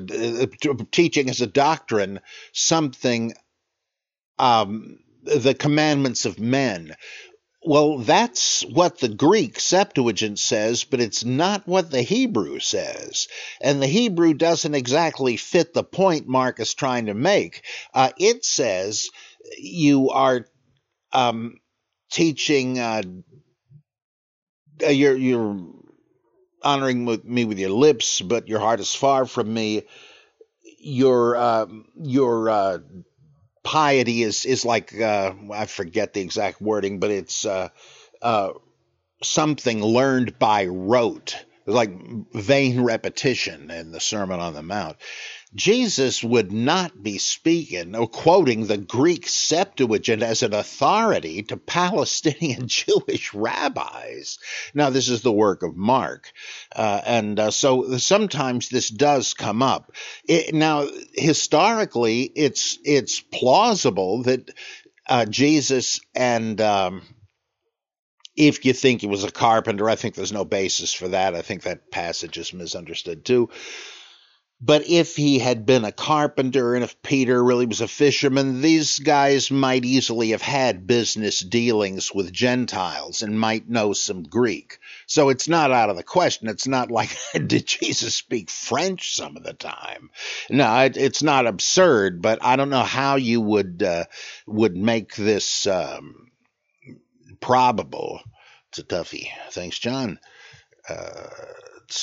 teaching 0.92 1.30
as 1.30 1.42
a 1.42 1.48
doctrine 1.48 2.20
something 2.54 3.34
um, 4.40 5.00
the 5.24 5.54
commandments 5.54 6.26
of 6.26 6.40
men. 6.40 6.96
Well, 7.64 8.00
that's 8.00 8.62
what 8.64 9.00
the 9.00 9.10
Greek 9.10 9.60
Septuagint 9.60 10.40
says, 10.40 10.86
but 10.86 11.02
it's 11.02 11.26
not 11.26 11.68
what 11.68 11.92
the 11.92 12.02
Hebrew 12.02 12.60
says. 12.60 13.28
And 13.62 13.82
the 13.82 13.88
Hebrew 13.88 14.34
doesn't 14.34 14.76
exactly 14.76 15.36
fit 15.36 15.74
the 15.74 15.84
point 15.84 16.28
Mark 16.28 16.62
is 16.62 16.74
trying 16.74 17.08
to 17.08 17.14
make. 17.14 17.64
Uh, 17.94 18.12
it 18.18 18.46
says 18.46 19.10
you 19.58 20.10
are 20.12 20.46
um, 21.12 21.58
teaching, 22.12 22.80
uh, 22.80 23.04
you're, 24.90 25.18
you're 25.18 25.60
honoring 26.64 27.20
me 27.24 27.46
with 27.46 27.60
your 27.60 27.70
lips, 27.70 28.22
but 28.22 28.48
your 28.48 28.60
heart 28.60 28.80
is 28.80 28.94
far 28.94 29.26
from 29.26 29.54
me. 29.54 29.84
Your 30.80 31.36
uh, 31.36 31.66
your 32.02 32.50
uh, 32.50 32.78
piety 33.64 34.24
is 34.24 34.46
is 34.46 34.66
like 34.66 35.00
uh, 35.00 35.34
I 35.54 35.66
forget 35.66 36.14
the 36.14 36.22
exact 36.22 36.62
wording, 36.62 37.00
but 37.00 37.12
it's 37.12 37.46
uh, 37.46 37.70
uh, 38.22 38.52
something 39.22 39.82
learned 39.84 40.40
by 40.40 40.66
rote. 40.66 41.36
Like 41.66 41.92
vain 42.34 42.82
repetition 42.82 43.70
in 43.70 43.92
the 43.92 44.00
Sermon 44.00 44.40
on 44.40 44.56
the 44.56 44.64
Mount. 44.64 44.98
Jesus 45.56 46.24
would 46.24 46.52
not 46.52 47.02
be 47.02 47.18
speaking 47.18 47.96
or 47.96 48.08
quoting 48.08 48.68
the 48.68 48.78
Greek 48.78 49.28
Septuagint 49.28 50.22
as 50.22 50.44
an 50.44 50.54
authority 50.54 51.42
to 51.44 51.58
Palestinian 51.58 52.68
Jewish 52.68 53.34
rabbis. 53.34 54.38
Now, 54.76 54.92
this 54.92 55.10
is 55.10 55.24
the 55.24 55.32
work 55.32 55.64
of 55.64 55.76
Mark. 55.76 56.32
Uh, 56.76 57.02
and 57.04 57.40
uh, 57.40 57.52
so 57.52 57.98
sometimes 57.98 58.70
this 58.70 58.90
does 58.90 59.34
come 59.34 59.64
up. 59.64 59.92
It, 60.28 60.54
now, 60.54 60.88
historically, 61.14 62.24
it's, 62.24 62.78
it's 62.86 63.20
plausible 63.20 64.24
that 64.24 64.52
uh, 65.08 65.26
Jesus 65.26 66.00
and. 66.16 66.60
Um, 66.62 67.02
if 68.36 68.64
you 68.64 68.72
think 68.72 69.02
he 69.02 69.08
was 69.08 69.26
a 69.26 69.32
carpenter, 69.32 69.90
I 69.90 69.96
think 69.96 70.16
there's 70.16 70.32
no 70.32 70.46
basis 70.46 70.94
for 70.94 71.10
that. 71.10 71.36
I 71.36 71.42
think 71.42 71.64
that 71.64 71.92
passage 71.92 72.38
is 72.38 72.54
misunderstood 72.54 73.26
too. 73.26 73.50
But 74.62 74.90
if 74.90 75.16
he 75.16 75.40
had 75.40 75.66
been 75.66 75.86
a 75.86 75.92
carpenter 75.92 76.76
and 76.76 76.84
if 76.84 77.02
Peter 77.02 77.42
really 77.42 77.66
was 77.66 77.80
a 77.80 77.88
fisherman, 77.88 78.62
these 78.62 79.00
guys 79.00 79.50
might 79.50 79.86
easily 79.86 80.32
have 80.32 80.42
had 80.42 80.86
business 80.86 81.40
dealings 81.40 82.14
with 82.14 82.34
Gentiles 82.34 83.22
and 83.22 83.40
might 83.40 83.70
know 83.70 83.94
some 83.94 84.24
Greek. 84.24 84.80
So 85.08 85.30
it's 85.30 85.48
not 85.48 85.72
out 85.72 85.90
of 85.90 85.96
the 85.96 86.04
question. 86.04 86.50
It's 86.50 86.68
not 86.68 86.92
like, 86.92 87.16
did 87.34 87.68
Jesus 87.68 88.16
speak 88.16 88.50
French 88.50 89.16
some 89.16 89.38
of 89.38 89.44
the 89.44 89.54
time? 89.54 90.10
No, 90.50 90.80
it, 90.80 90.98
it's 90.98 91.24
not 91.24 91.48
absurd, 91.48 92.22
but 92.22 92.40
I 92.44 92.58
don't 92.58 92.70
know 92.70 92.84
how 92.84 93.16
you 93.16 93.40
would, 93.40 93.82
uh, 93.82 94.06
would 94.46 94.76
make 94.76 95.16
this 95.16 95.68
um, 95.68 96.32
probable. 97.40 98.20
It's 98.70 98.80
a 98.80 98.84
toughie. 98.84 99.30
Thanks, 99.52 99.80
John. 99.80 100.20
Uh, 100.88 101.28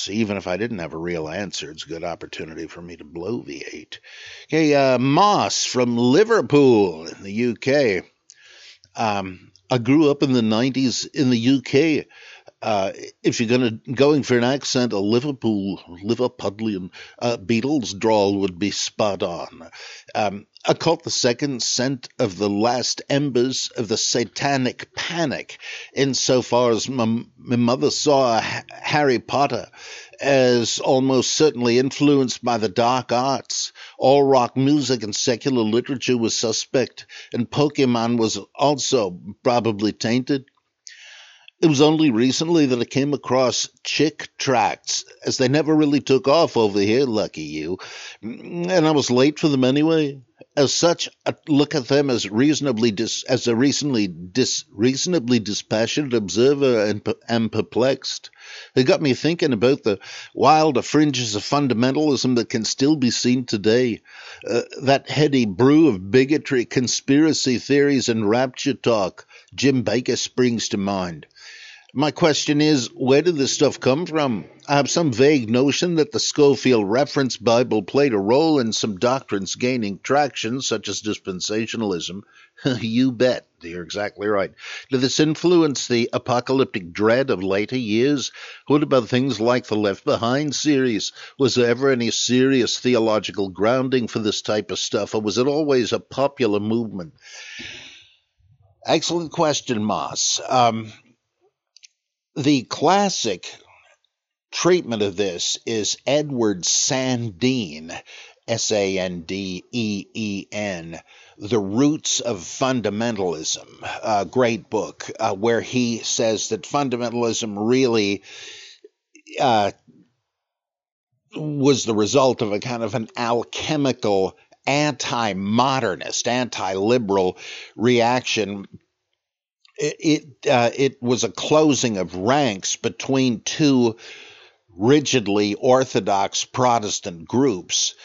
even 0.09 0.37
if 0.37 0.47
I 0.47 0.57
didn't 0.57 0.79
have 0.79 0.93
a 0.93 0.97
real 0.97 1.29
answer, 1.29 1.71
it's 1.71 1.85
a 1.85 1.89
good 1.89 2.03
opportunity 2.03 2.67
for 2.67 2.81
me 2.81 2.97
to 2.97 3.05
bloviate. 3.05 3.99
Okay, 4.45 4.73
uh, 4.75 4.97
Moss 4.97 5.65
from 5.65 5.97
Liverpool 5.97 7.07
in 7.07 7.23
the 7.23 7.47
UK. 7.51 8.05
Um, 8.95 9.51
I 9.69 9.77
grew 9.77 10.09
up 10.09 10.23
in 10.23 10.33
the 10.33 10.41
90s 10.41 11.07
in 11.13 11.29
the 11.29 11.57
UK 11.57 12.07
uh, 12.61 12.91
if 13.21 13.39
you're 13.39 13.49
going 13.49 13.81
to 13.85 13.91
going 13.93 14.23
for 14.23 14.37
an 14.37 14.43
accent, 14.43 14.93
a 14.93 14.99
Liverpool 14.99 15.79
Liverpudlian 16.03 16.89
uh, 17.19 17.37
Beatles 17.37 17.97
drawl 17.97 18.39
would 18.39 18.57
be 18.57 18.71
spot 18.71 19.21
on. 19.21 19.69
Um, 20.15 20.47
I 20.65 20.73
caught 20.73 21.03
the 21.03 21.11
second 21.11 21.61
scent 21.61 22.09
of 22.17 22.37
the 22.37 22.49
last 22.49 23.01
embers 23.09 23.69
of 23.77 23.87
the 23.87 23.97
satanic 23.97 24.93
panic, 24.95 25.59
insofar 25.93 26.71
as 26.71 26.89
my, 26.89 27.23
my 27.37 27.55
mother 27.55 27.91
saw 27.91 28.41
Harry 28.71 29.19
Potter 29.19 29.67
as 30.19 30.79
almost 30.79 31.33
certainly 31.33 31.77
influenced 31.77 32.43
by 32.43 32.57
the 32.57 32.69
dark 32.69 33.11
arts. 33.11 33.71
All 33.99 34.23
rock 34.23 34.57
music 34.57 35.03
and 35.03 35.15
secular 35.15 35.61
literature 35.61 36.17
was 36.17 36.35
suspect, 36.35 37.05
and 37.33 37.49
Pokemon 37.49 38.17
was 38.17 38.39
also 38.55 39.19
probably 39.43 39.91
tainted. 39.91 40.45
It 41.59 41.65
was 41.65 41.81
only 41.81 42.11
recently 42.11 42.67
that 42.67 42.79
I 42.79 42.85
came 42.85 43.15
across 43.15 43.67
chick 43.83 44.29
tracts, 44.37 45.03
as 45.25 45.39
they 45.39 45.47
never 45.47 45.75
really 45.75 46.01
took 46.01 46.27
off 46.27 46.55
over 46.55 46.79
here, 46.79 47.03
lucky 47.05 47.41
you. 47.41 47.79
And 48.21 48.85
I 48.85 48.91
was 48.91 49.09
late 49.09 49.39
for 49.39 49.47
them 49.47 49.63
anyway. 49.63 50.21
As 50.55 50.71
such, 50.71 51.09
I 51.25 51.33
look 51.47 51.73
at 51.73 51.87
them 51.87 52.11
as 52.11 52.29
reasonably 52.29 52.91
dis, 52.91 53.23
as 53.23 53.47
a 53.47 53.55
recently 53.55 54.07
dis, 54.07 54.65
reasonably 54.71 55.39
dispassionate 55.39 56.13
observer 56.13 56.85
and, 56.85 57.01
and 57.27 57.51
perplexed. 57.51 58.29
It 58.75 58.83
got 58.83 59.01
me 59.01 59.15
thinking 59.15 59.51
about 59.51 59.81
the 59.81 59.99
wilder 60.35 60.83
fringes 60.83 61.35
of 61.35 61.41
fundamentalism 61.41 62.35
that 62.35 62.49
can 62.49 62.65
still 62.65 62.95
be 62.95 63.09
seen 63.09 63.45
today. 63.45 64.01
Uh, 64.47 64.61
that 64.83 65.09
heady 65.09 65.45
brew 65.45 65.87
of 65.87 66.11
bigotry, 66.11 66.65
conspiracy 66.65 67.57
theories, 67.57 68.09
and 68.09 68.29
rapture 68.29 68.75
talk. 68.75 69.25
Jim 69.55 69.83
Bakker 69.83 70.17
springs 70.17 70.69
to 70.69 70.77
mind. 70.77 71.25
My 71.99 72.11
question 72.11 72.61
is, 72.61 72.91
where 72.93 73.23
did 73.23 73.37
this 73.37 73.53
stuff 73.53 73.79
come 73.79 74.05
from? 74.05 74.45
I 74.67 74.75
have 74.75 74.87
some 74.87 75.11
vague 75.11 75.49
notion 75.49 75.95
that 75.95 76.11
the 76.11 76.19
Scofield 76.19 76.87
Reference 76.87 77.37
Bible 77.37 77.81
played 77.81 78.13
a 78.13 78.19
role 78.19 78.59
in 78.59 78.71
some 78.71 78.97
doctrines 78.99 79.55
gaining 79.55 79.97
traction, 80.03 80.61
such 80.61 80.89
as 80.89 81.01
dispensationalism. 81.01 82.21
you 82.81 83.11
bet. 83.11 83.47
You're 83.61 83.81
exactly 83.81 84.27
right. 84.27 84.51
Did 84.91 85.01
this 85.01 85.19
influence 85.19 85.87
the 85.87 86.07
apocalyptic 86.13 86.93
dread 86.93 87.31
of 87.31 87.41
later 87.41 87.79
years? 87.79 88.31
What 88.67 88.83
about 88.83 89.07
things 89.07 89.41
like 89.41 89.65
the 89.65 89.75
Left 89.75 90.05
Behind 90.05 90.53
series? 90.53 91.13
Was 91.39 91.55
there 91.55 91.67
ever 91.67 91.89
any 91.89 92.11
serious 92.11 92.77
theological 92.77 93.49
grounding 93.49 94.07
for 94.07 94.19
this 94.19 94.43
type 94.43 94.69
of 94.69 94.77
stuff, 94.77 95.15
or 95.15 95.21
was 95.21 95.39
it 95.39 95.47
always 95.47 95.93
a 95.93 95.99
popular 95.99 96.59
movement? 96.59 97.15
Excellent 98.85 99.31
question, 99.31 99.83
Moss. 99.83 100.39
Um, 100.47 100.93
the 102.37 102.61
classic 102.63 103.51
treatment 104.51 105.01
of 105.01 105.17
this 105.17 105.57
is 105.65 105.97
Edward 106.05 106.63
Sandeen. 106.63 107.99
S 108.47 108.71
A 108.71 108.97
N 108.99 109.23
D 109.23 109.65
E 109.73 110.05
E 110.13 110.47
N, 110.53 111.01
The 111.37 111.59
Roots 111.59 112.21
of 112.21 112.39
Fundamentalism, 112.39 113.67
a 114.01 114.23
great 114.23 114.69
book 114.69 115.11
uh, 115.19 115.35
where 115.35 115.59
he 115.59 115.99
says 115.99 116.47
that 116.49 116.61
fundamentalism 116.61 117.55
really 117.57 118.23
uh, 119.37 119.71
was 121.35 121.83
the 121.83 121.93
result 121.93 122.41
of 122.41 122.53
a 122.53 122.59
kind 122.59 122.83
of 122.83 122.95
an 122.95 123.09
alchemical 123.17 124.37
anti 124.65 125.33
modernist, 125.33 126.27
anti 126.27 126.73
liberal 126.75 127.37
reaction. 127.75 128.65
It, 129.79 130.47
uh, 130.49 130.71
it 130.75 131.01
was 131.01 131.23
a 131.23 131.31
closing 131.31 131.97
of 131.97 132.15
ranks 132.15 132.75
between 132.75 133.41
two 133.41 133.97
rigidly 134.75 135.53
orthodox 135.55 136.45
Protestant 136.45 137.27
groups 137.27 137.95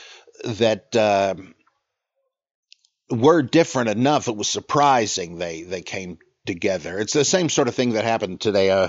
that 0.44 0.94
uh, 0.96 1.34
were 3.10 3.42
different 3.42 3.90
enough. 3.90 4.28
It 4.28 4.36
was 4.36 4.48
surprising 4.48 5.36
they 5.36 5.62
they 5.62 5.82
came 5.82 6.18
together. 6.44 6.98
It's 6.98 7.12
the 7.12 7.24
same 7.24 7.48
sort 7.48 7.68
of 7.68 7.74
thing 7.74 7.90
that 7.92 8.04
happened 8.04 8.40
today. 8.40 8.70
Uh, 8.70 8.88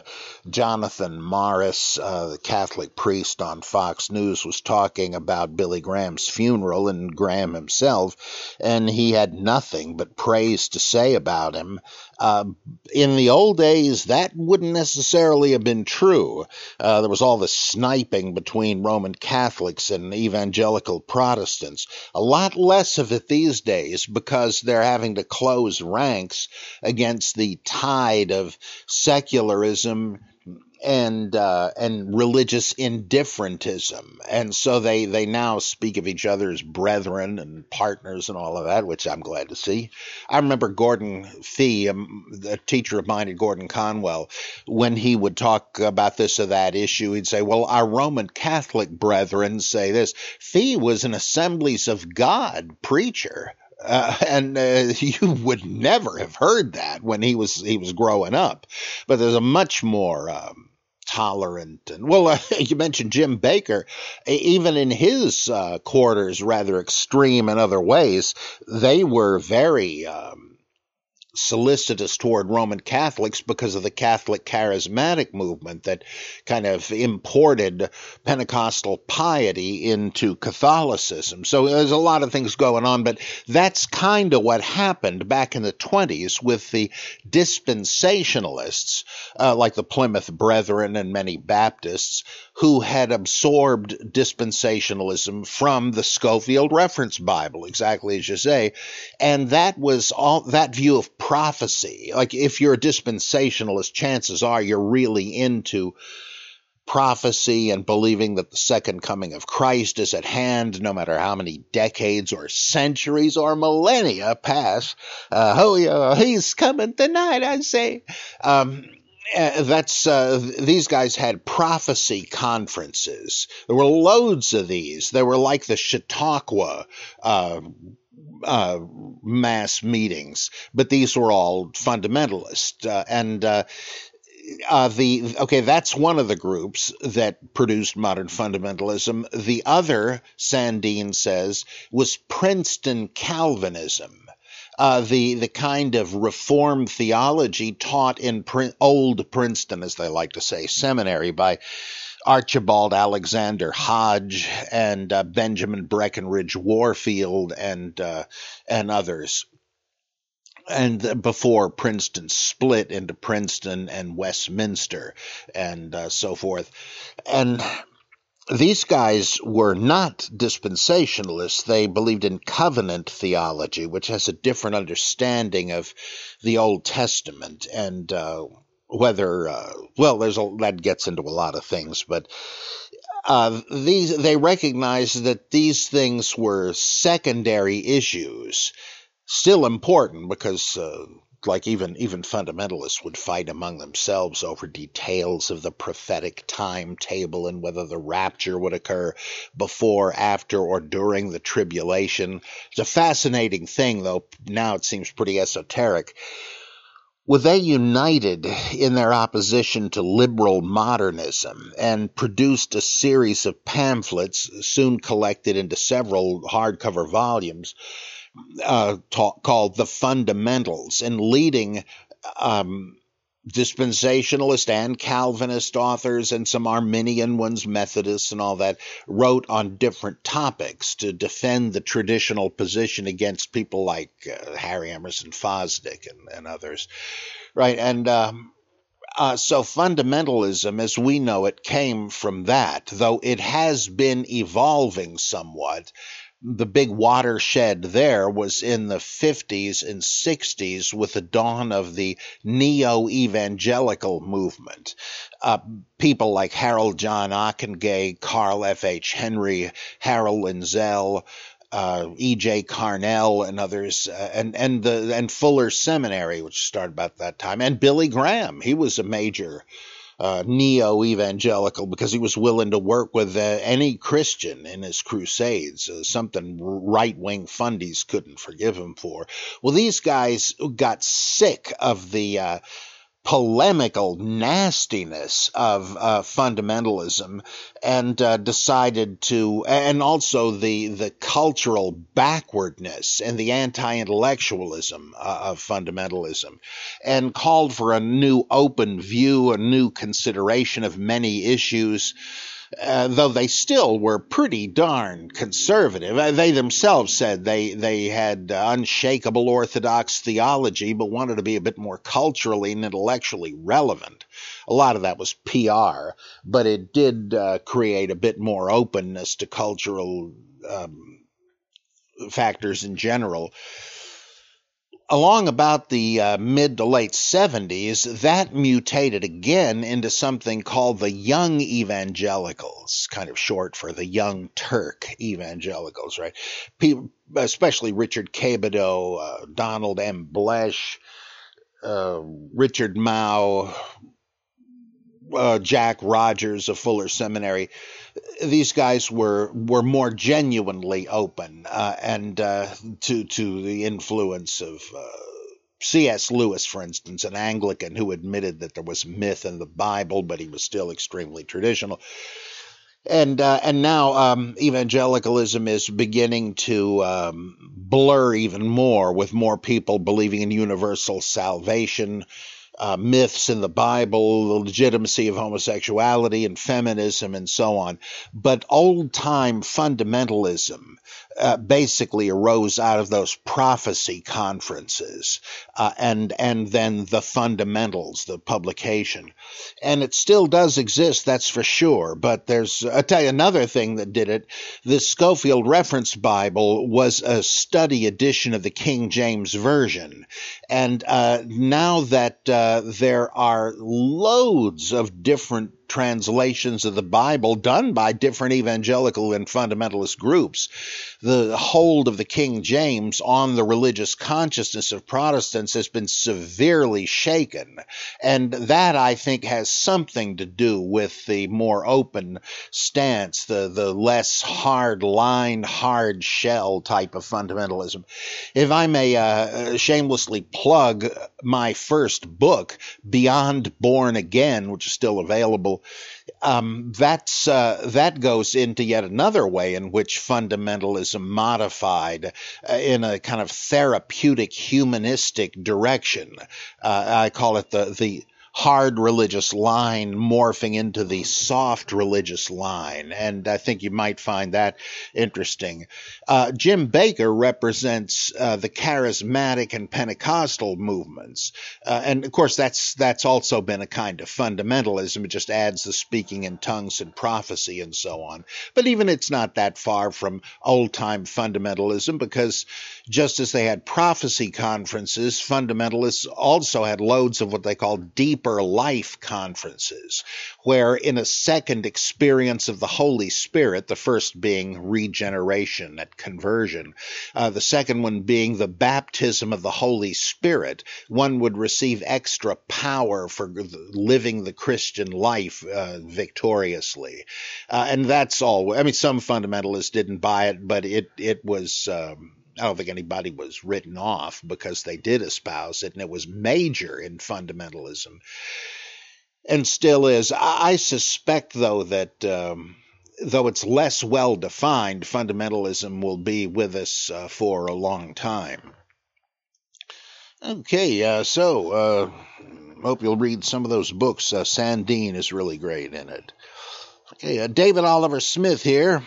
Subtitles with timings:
[0.49, 6.87] Jonathan Morris, uh, the Catholic priest on Fox News, was talking about Billy Graham's funeral
[6.87, 11.79] and Graham himself, and he had nothing but praise to say about him.
[12.23, 12.45] Uh,
[12.93, 16.45] in the old days, that wouldn't necessarily have been true.
[16.79, 21.85] Uh, there was all this sniping between Roman Catholics and evangelical Protestants.
[22.15, 26.47] A lot less of it these days because they're having to close ranks
[26.81, 28.57] against the tide of
[28.87, 30.19] secularism
[30.83, 36.61] and uh, and religious indifferentism, and so they they now speak of each other as
[36.61, 39.91] brethren and partners and all of that, which I'm glad to see.
[40.29, 44.29] I remember Gordon Fee, um, a teacher of mine at Gordon Conwell,
[44.67, 48.89] when he would talk about this or that issue, he'd say, "Well, our Roman Catholic
[48.89, 53.53] brethren say this." Fee was an Assemblies of God preacher.
[53.83, 58.33] Uh, and uh, you would never have heard that when he was he was growing
[58.33, 58.67] up,
[59.07, 60.69] but there's a much more um,
[61.13, 63.83] tolerant and well uh, you mentioned jim Bakker.
[64.25, 68.33] even in his uh, quarters rather extreme in other ways
[68.67, 70.52] they were very um,
[71.35, 76.03] solicitous toward Roman Catholics because of the Catholic charismatic movement that
[76.45, 77.89] kind of imported
[78.23, 81.43] Pentecostal piety into Catholicism.
[81.43, 85.55] So there's a lot of things going on, but that's kind of what happened back
[85.55, 86.91] in the 20s with the
[87.27, 89.03] dispensationalists,
[89.39, 92.23] uh, like the Plymouth Brethren and many Baptists,
[92.55, 98.73] who had absorbed dispensationalism from the Scofield Reference Bible, exactly as you say.
[99.19, 102.11] And that was all that view of prophecy.
[102.15, 105.95] Like if you're a dispensationalist, chances are you're really into
[106.85, 111.33] prophecy and believing that the second coming of Christ is at hand, no matter how
[111.33, 114.95] many decades or centuries or millennia pass.
[115.31, 118.03] Uh, oh, yeah, he's coming tonight, I say.
[118.43, 118.85] Um,
[119.35, 123.47] uh, that's uh, these guys had prophecy conferences.
[123.67, 125.11] There were loads of these.
[125.11, 126.87] They were like the Chautauqua
[127.21, 127.61] uh,
[128.43, 128.79] uh,
[129.23, 132.85] mass meetings, but these were all fundamentalist.
[132.85, 133.63] Uh, and uh,
[134.69, 139.29] uh, the okay, that's one of the groups that produced modern fundamentalism.
[139.31, 144.27] The other, Sandeen says, was Princeton Calvinism.
[144.77, 148.43] Uh, the the kind of reform theology taught in
[148.81, 151.59] old Princeton, as they like to say, seminary by
[152.25, 158.23] Archibald Alexander Hodge and uh, Benjamin Breckinridge Warfield and uh,
[158.67, 159.45] and others.
[160.69, 165.13] And before Princeton split into Princeton and Westminster
[165.53, 166.71] and uh, so forth.
[167.25, 167.61] And
[168.49, 171.65] these guys were not dispensationalists.
[171.65, 175.93] They believed in covenant theology, which has a different understanding of
[176.41, 178.45] the Old Testament and uh,
[178.93, 182.27] whether uh, well there's a that gets into a lot of things but
[183.25, 188.71] uh, these they recognized that these things were secondary issues
[189.25, 191.05] still important because uh,
[191.47, 197.61] like even even fundamentalists would fight among themselves over details of the prophetic timetable and
[197.61, 199.13] whether the rapture would occur
[199.55, 202.41] before after or during the tribulation.
[202.71, 204.25] It's a fascinating thing though.
[204.47, 206.15] Now it seems pretty esoteric.
[207.25, 214.49] Well, they united in their opposition to liberal modernism and produced a series of pamphlets,
[214.67, 217.75] soon collected into several hardcover volumes,
[218.63, 221.83] uh, ta- called The Fundamentals, and leading
[222.39, 222.97] um,
[223.47, 230.23] dispensationalist and Calvinist authors and some Arminian ones, Methodists and all that, wrote on different
[230.23, 236.47] topics to defend the traditional position against people like uh, Harry Emerson Fosdick and, and,
[236.47, 236.87] others.
[237.53, 237.77] Right.
[237.77, 238.53] And um,
[239.15, 245.19] Uh, so fundamentalism, as we know it, came from that, though it has been evolving
[245.19, 245.91] somewhat.
[246.45, 252.17] The big watershed there was in the 50s and 60s with the dawn of the
[252.43, 254.95] neo evangelical movement.
[255.41, 255.59] Uh,
[255.97, 259.13] people like Harold John Ockenga, Carl F.H.
[259.13, 261.23] Henry, Harold Lindsell,
[261.71, 262.63] uh, E.J.
[262.63, 267.61] Carnell and others, uh, and and the and Fuller Seminary, which started about that time,
[267.61, 268.61] and Billy Graham.
[268.61, 269.63] He was a major
[270.19, 275.01] uh, neo evangelical because he was willing to work with uh, any Christian in his
[275.01, 279.27] crusades, uh, something right wing fundies couldn't forgive him for.
[279.61, 282.59] Well, these guys got sick of the uh,
[283.23, 287.39] polemical nastiness of uh, fundamentalism
[287.81, 295.59] and uh, decided to and also the the cultural backwardness and the anti-intellectualism uh, of
[295.59, 296.59] fundamentalism
[297.03, 302.13] and called for a new open view a new consideration of many issues
[302.81, 306.17] uh, though they still were pretty darn conservative.
[306.17, 311.61] Uh, they themselves said they they had unshakable orthodox theology, but wanted to be a
[311.61, 314.25] bit more culturally and intellectually relevant.
[314.67, 316.15] A lot of that was PR,
[316.45, 320.33] but it did uh, create a bit more openness to cultural
[320.69, 321.19] um,
[322.29, 323.53] factors in general
[325.13, 331.11] along about the uh, mid to late 70s, that mutated again into something called the
[331.11, 336.35] Young Evangelicals, kind of short for the Young Turk Evangelicals, right?
[336.79, 340.29] People, especially Richard Quebedeaux, uh, Donald M.
[340.31, 340.97] Bloesch,
[341.83, 342.19] uh,
[342.55, 343.71] Richard Mouw,
[345.31, 347.69] uh, Jack Rogers of Fuller Seminary
[348.41, 352.67] these guys were were more genuinely open uh, and uh,
[353.01, 355.01] to to the influence of uh,
[355.81, 356.31] C.S.
[356.31, 360.39] Lewis, for instance, an Anglican who admitted that there was myth in the Bible, but
[360.39, 361.99] he was still extremely traditional.
[363.05, 369.57] And uh, and now um, evangelicalism is beginning to um, blur even more, with more
[369.57, 372.23] people believing in universal salvation,
[372.77, 377.99] uh, myths in the Bible, the legitimacy of homosexuality and feminism, and so on.
[378.33, 380.97] But old time fundamentalism
[381.39, 385.39] uh, basically arose out of those prophecy conferences
[385.75, 389.31] uh, and and then the fundamentals, the publication,
[389.81, 392.15] and it still does exist, that's for sure.
[392.15, 394.45] But there's I tell you another thing that did it.
[394.85, 400.25] The Scofield Reference Bible was a study edition of the King James Version,
[400.69, 407.55] and uh, now that uh, Uh, there are loads of different translations of the Bible
[407.55, 410.69] done by different evangelical and fundamentalist groups.
[411.21, 417.05] The hold of the King James on the religious consciousness of Protestants has been severely
[417.05, 417.77] shaken.
[418.21, 422.39] And that, I think, has something to do with the more open
[422.71, 428.03] stance, the, the less hard line, hard shell type of fundamentalism.
[428.55, 431.05] If I may uh, shamelessly plug
[431.43, 432.77] my first book,
[433.07, 435.82] Beyond Born Again, which is still available
[436.41, 442.33] um, that's uh, that goes into yet another way in which fundamentalism modified
[442.67, 446.35] uh, in a kind of therapeutic humanistic direction.
[446.81, 448.25] Uh, I call it the the
[448.55, 453.11] hard religious line morphing into the soft religious line.
[453.11, 454.77] And I think you might find that
[455.11, 455.87] interesting.
[456.27, 461.51] Uh, Jim Bakker represents uh, the charismatic and Pentecostal movements.
[461.83, 465.25] Uh, and of course, that's, that's also been a kind of fundamentalism.
[465.25, 468.45] It just adds the speaking in tongues and prophecy and so on.
[468.75, 472.67] But even it's not that far from old time fundamentalism because
[473.09, 478.42] just as they had prophecy conferences, fundamentalists also had loads of what they call deep
[478.43, 480.25] deeper life conferences,
[480.63, 486.93] where in a second experience of the Holy Spirit, the first being regeneration at conversion,
[487.35, 492.57] uh, the second one being the baptism of the Holy Spirit, one would receive extra
[492.67, 497.23] power for living the Christian life uh, victoriously.
[497.69, 498.73] Uh, and that's all.
[498.77, 501.87] I mean, some fundamentalists didn't buy it, but it, it was.
[501.87, 506.09] Um, I don't think anybody was written off because they did espouse it, and it
[506.09, 508.19] was major in fundamentalism,
[509.47, 510.31] and still is.
[510.31, 512.23] I, suspect, though, that.
[512.23, 512.75] Um,
[513.21, 518.73] though it's less well defined, fundamentalism will be with us uh, for a long time.
[520.41, 522.11] Okay, uh, so uh,
[522.81, 524.33] hope you'll read some of those books.
[524.33, 526.33] Uh, Sandeen is really great in it.
[527.13, 529.03] Okay, uh, David Oliver Smith here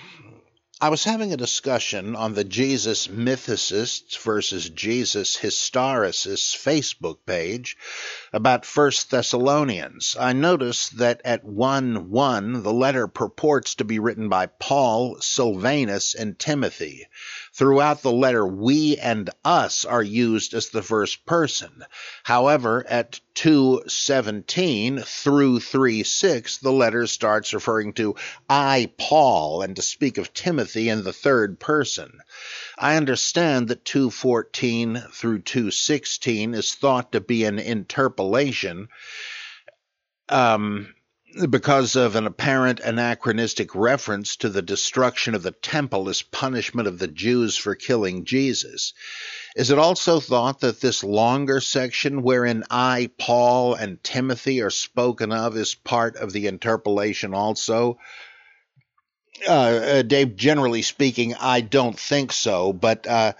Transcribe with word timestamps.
I 0.78 0.90
was 0.90 1.04
having 1.04 1.32
a 1.32 1.38
discussion 1.38 2.14
on 2.14 2.34
the 2.34 2.44
Jesus 2.44 3.06
Mythicists 3.06 4.18
versus 4.18 4.68
Jesus 4.68 5.34
Historicists 5.34 6.54
Facebook 6.54 7.16
page 7.24 7.78
about 8.30 8.66
First 8.66 9.10
Thessalonians. 9.10 10.16
I 10.20 10.34
noticed 10.34 10.98
that 10.98 11.22
at 11.24 11.44
1 11.44 12.10
1, 12.10 12.62
the 12.62 12.74
letter 12.74 13.08
purports 13.08 13.76
to 13.76 13.84
be 13.84 13.98
written 13.98 14.28
by 14.28 14.48
Paul, 14.48 15.16
Silvanus, 15.22 16.14
and 16.14 16.38
Timothy. 16.38 17.06
Throughout 17.56 18.02
the 18.02 18.12
letter, 18.12 18.46
we 18.46 18.98
and 18.98 19.30
us 19.42 19.86
are 19.86 20.02
used 20.02 20.52
as 20.52 20.68
the 20.68 20.82
first 20.82 21.24
person. 21.24 21.86
However, 22.22 22.84
at 22.86 23.18
217 23.32 24.98
through 24.98 25.60
3 25.60 26.02
6, 26.02 26.58
the 26.58 26.70
letter 26.70 27.06
starts 27.06 27.54
referring 27.54 27.94
to 27.94 28.14
I, 28.50 28.90
Paul, 28.98 29.62
and 29.62 29.74
to 29.76 29.80
speak 29.80 30.18
of 30.18 30.34
Timothy 30.34 30.90
in 30.90 31.02
the 31.02 31.14
third 31.14 31.58
person. 31.58 32.20
I 32.76 32.96
understand 32.96 33.68
that 33.68 33.86
214 33.86 35.04
through 35.12 35.40
216 35.40 36.52
is 36.52 36.74
thought 36.74 37.12
to 37.12 37.22
be 37.22 37.44
an 37.44 37.58
interpolation. 37.58 38.88
Um, 40.28 40.94
because 41.50 41.96
of 41.96 42.16
an 42.16 42.26
apparent 42.26 42.80
anachronistic 42.80 43.74
reference 43.74 44.36
to 44.36 44.48
the 44.48 44.62
destruction 44.62 45.34
of 45.34 45.42
the 45.42 45.50
temple 45.50 46.08
as 46.08 46.22
punishment 46.22 46.88
of 46.88 46.98
the 46.98 47.08
Jews 47.08 47.56
for 47.56 47.74
killing 47.74 48.24
Jesus. 48.24 48.94
Is 49.54 49.70
it 49.70 49.78
also 49.78 50.20
thought 50.20 50.60
that 50.60 50.80
this 50.80 51.04
longer 51.04 51.60
section, 51.60 52.22
wherein 52.22 52.64
I, 52.70 53.10
Paul, 53.18 53.74
and 53.74 54.02
Timothy 54.02 54.62
are 54.62 54.70
spoken 54.70 55.32
of, 55.32 55.56
is 55.56 55.74
part 55.74 56.16
of 56.16 56.32
the 56.32 56.46
interpolation 56.46 57.34
also? 57.34 57.98
Uh, 59.46 59.50
uh, 59.50 60.02
Dave, 60.02 60.36
generally 60.36 60.82
speaking, 60.82 61.34
I 61.34 61.60
don't 61.60 61.98
think 61.98 62.32
so, 62.32 62.72
but 62.72 63.06
uh, 63.06 63.34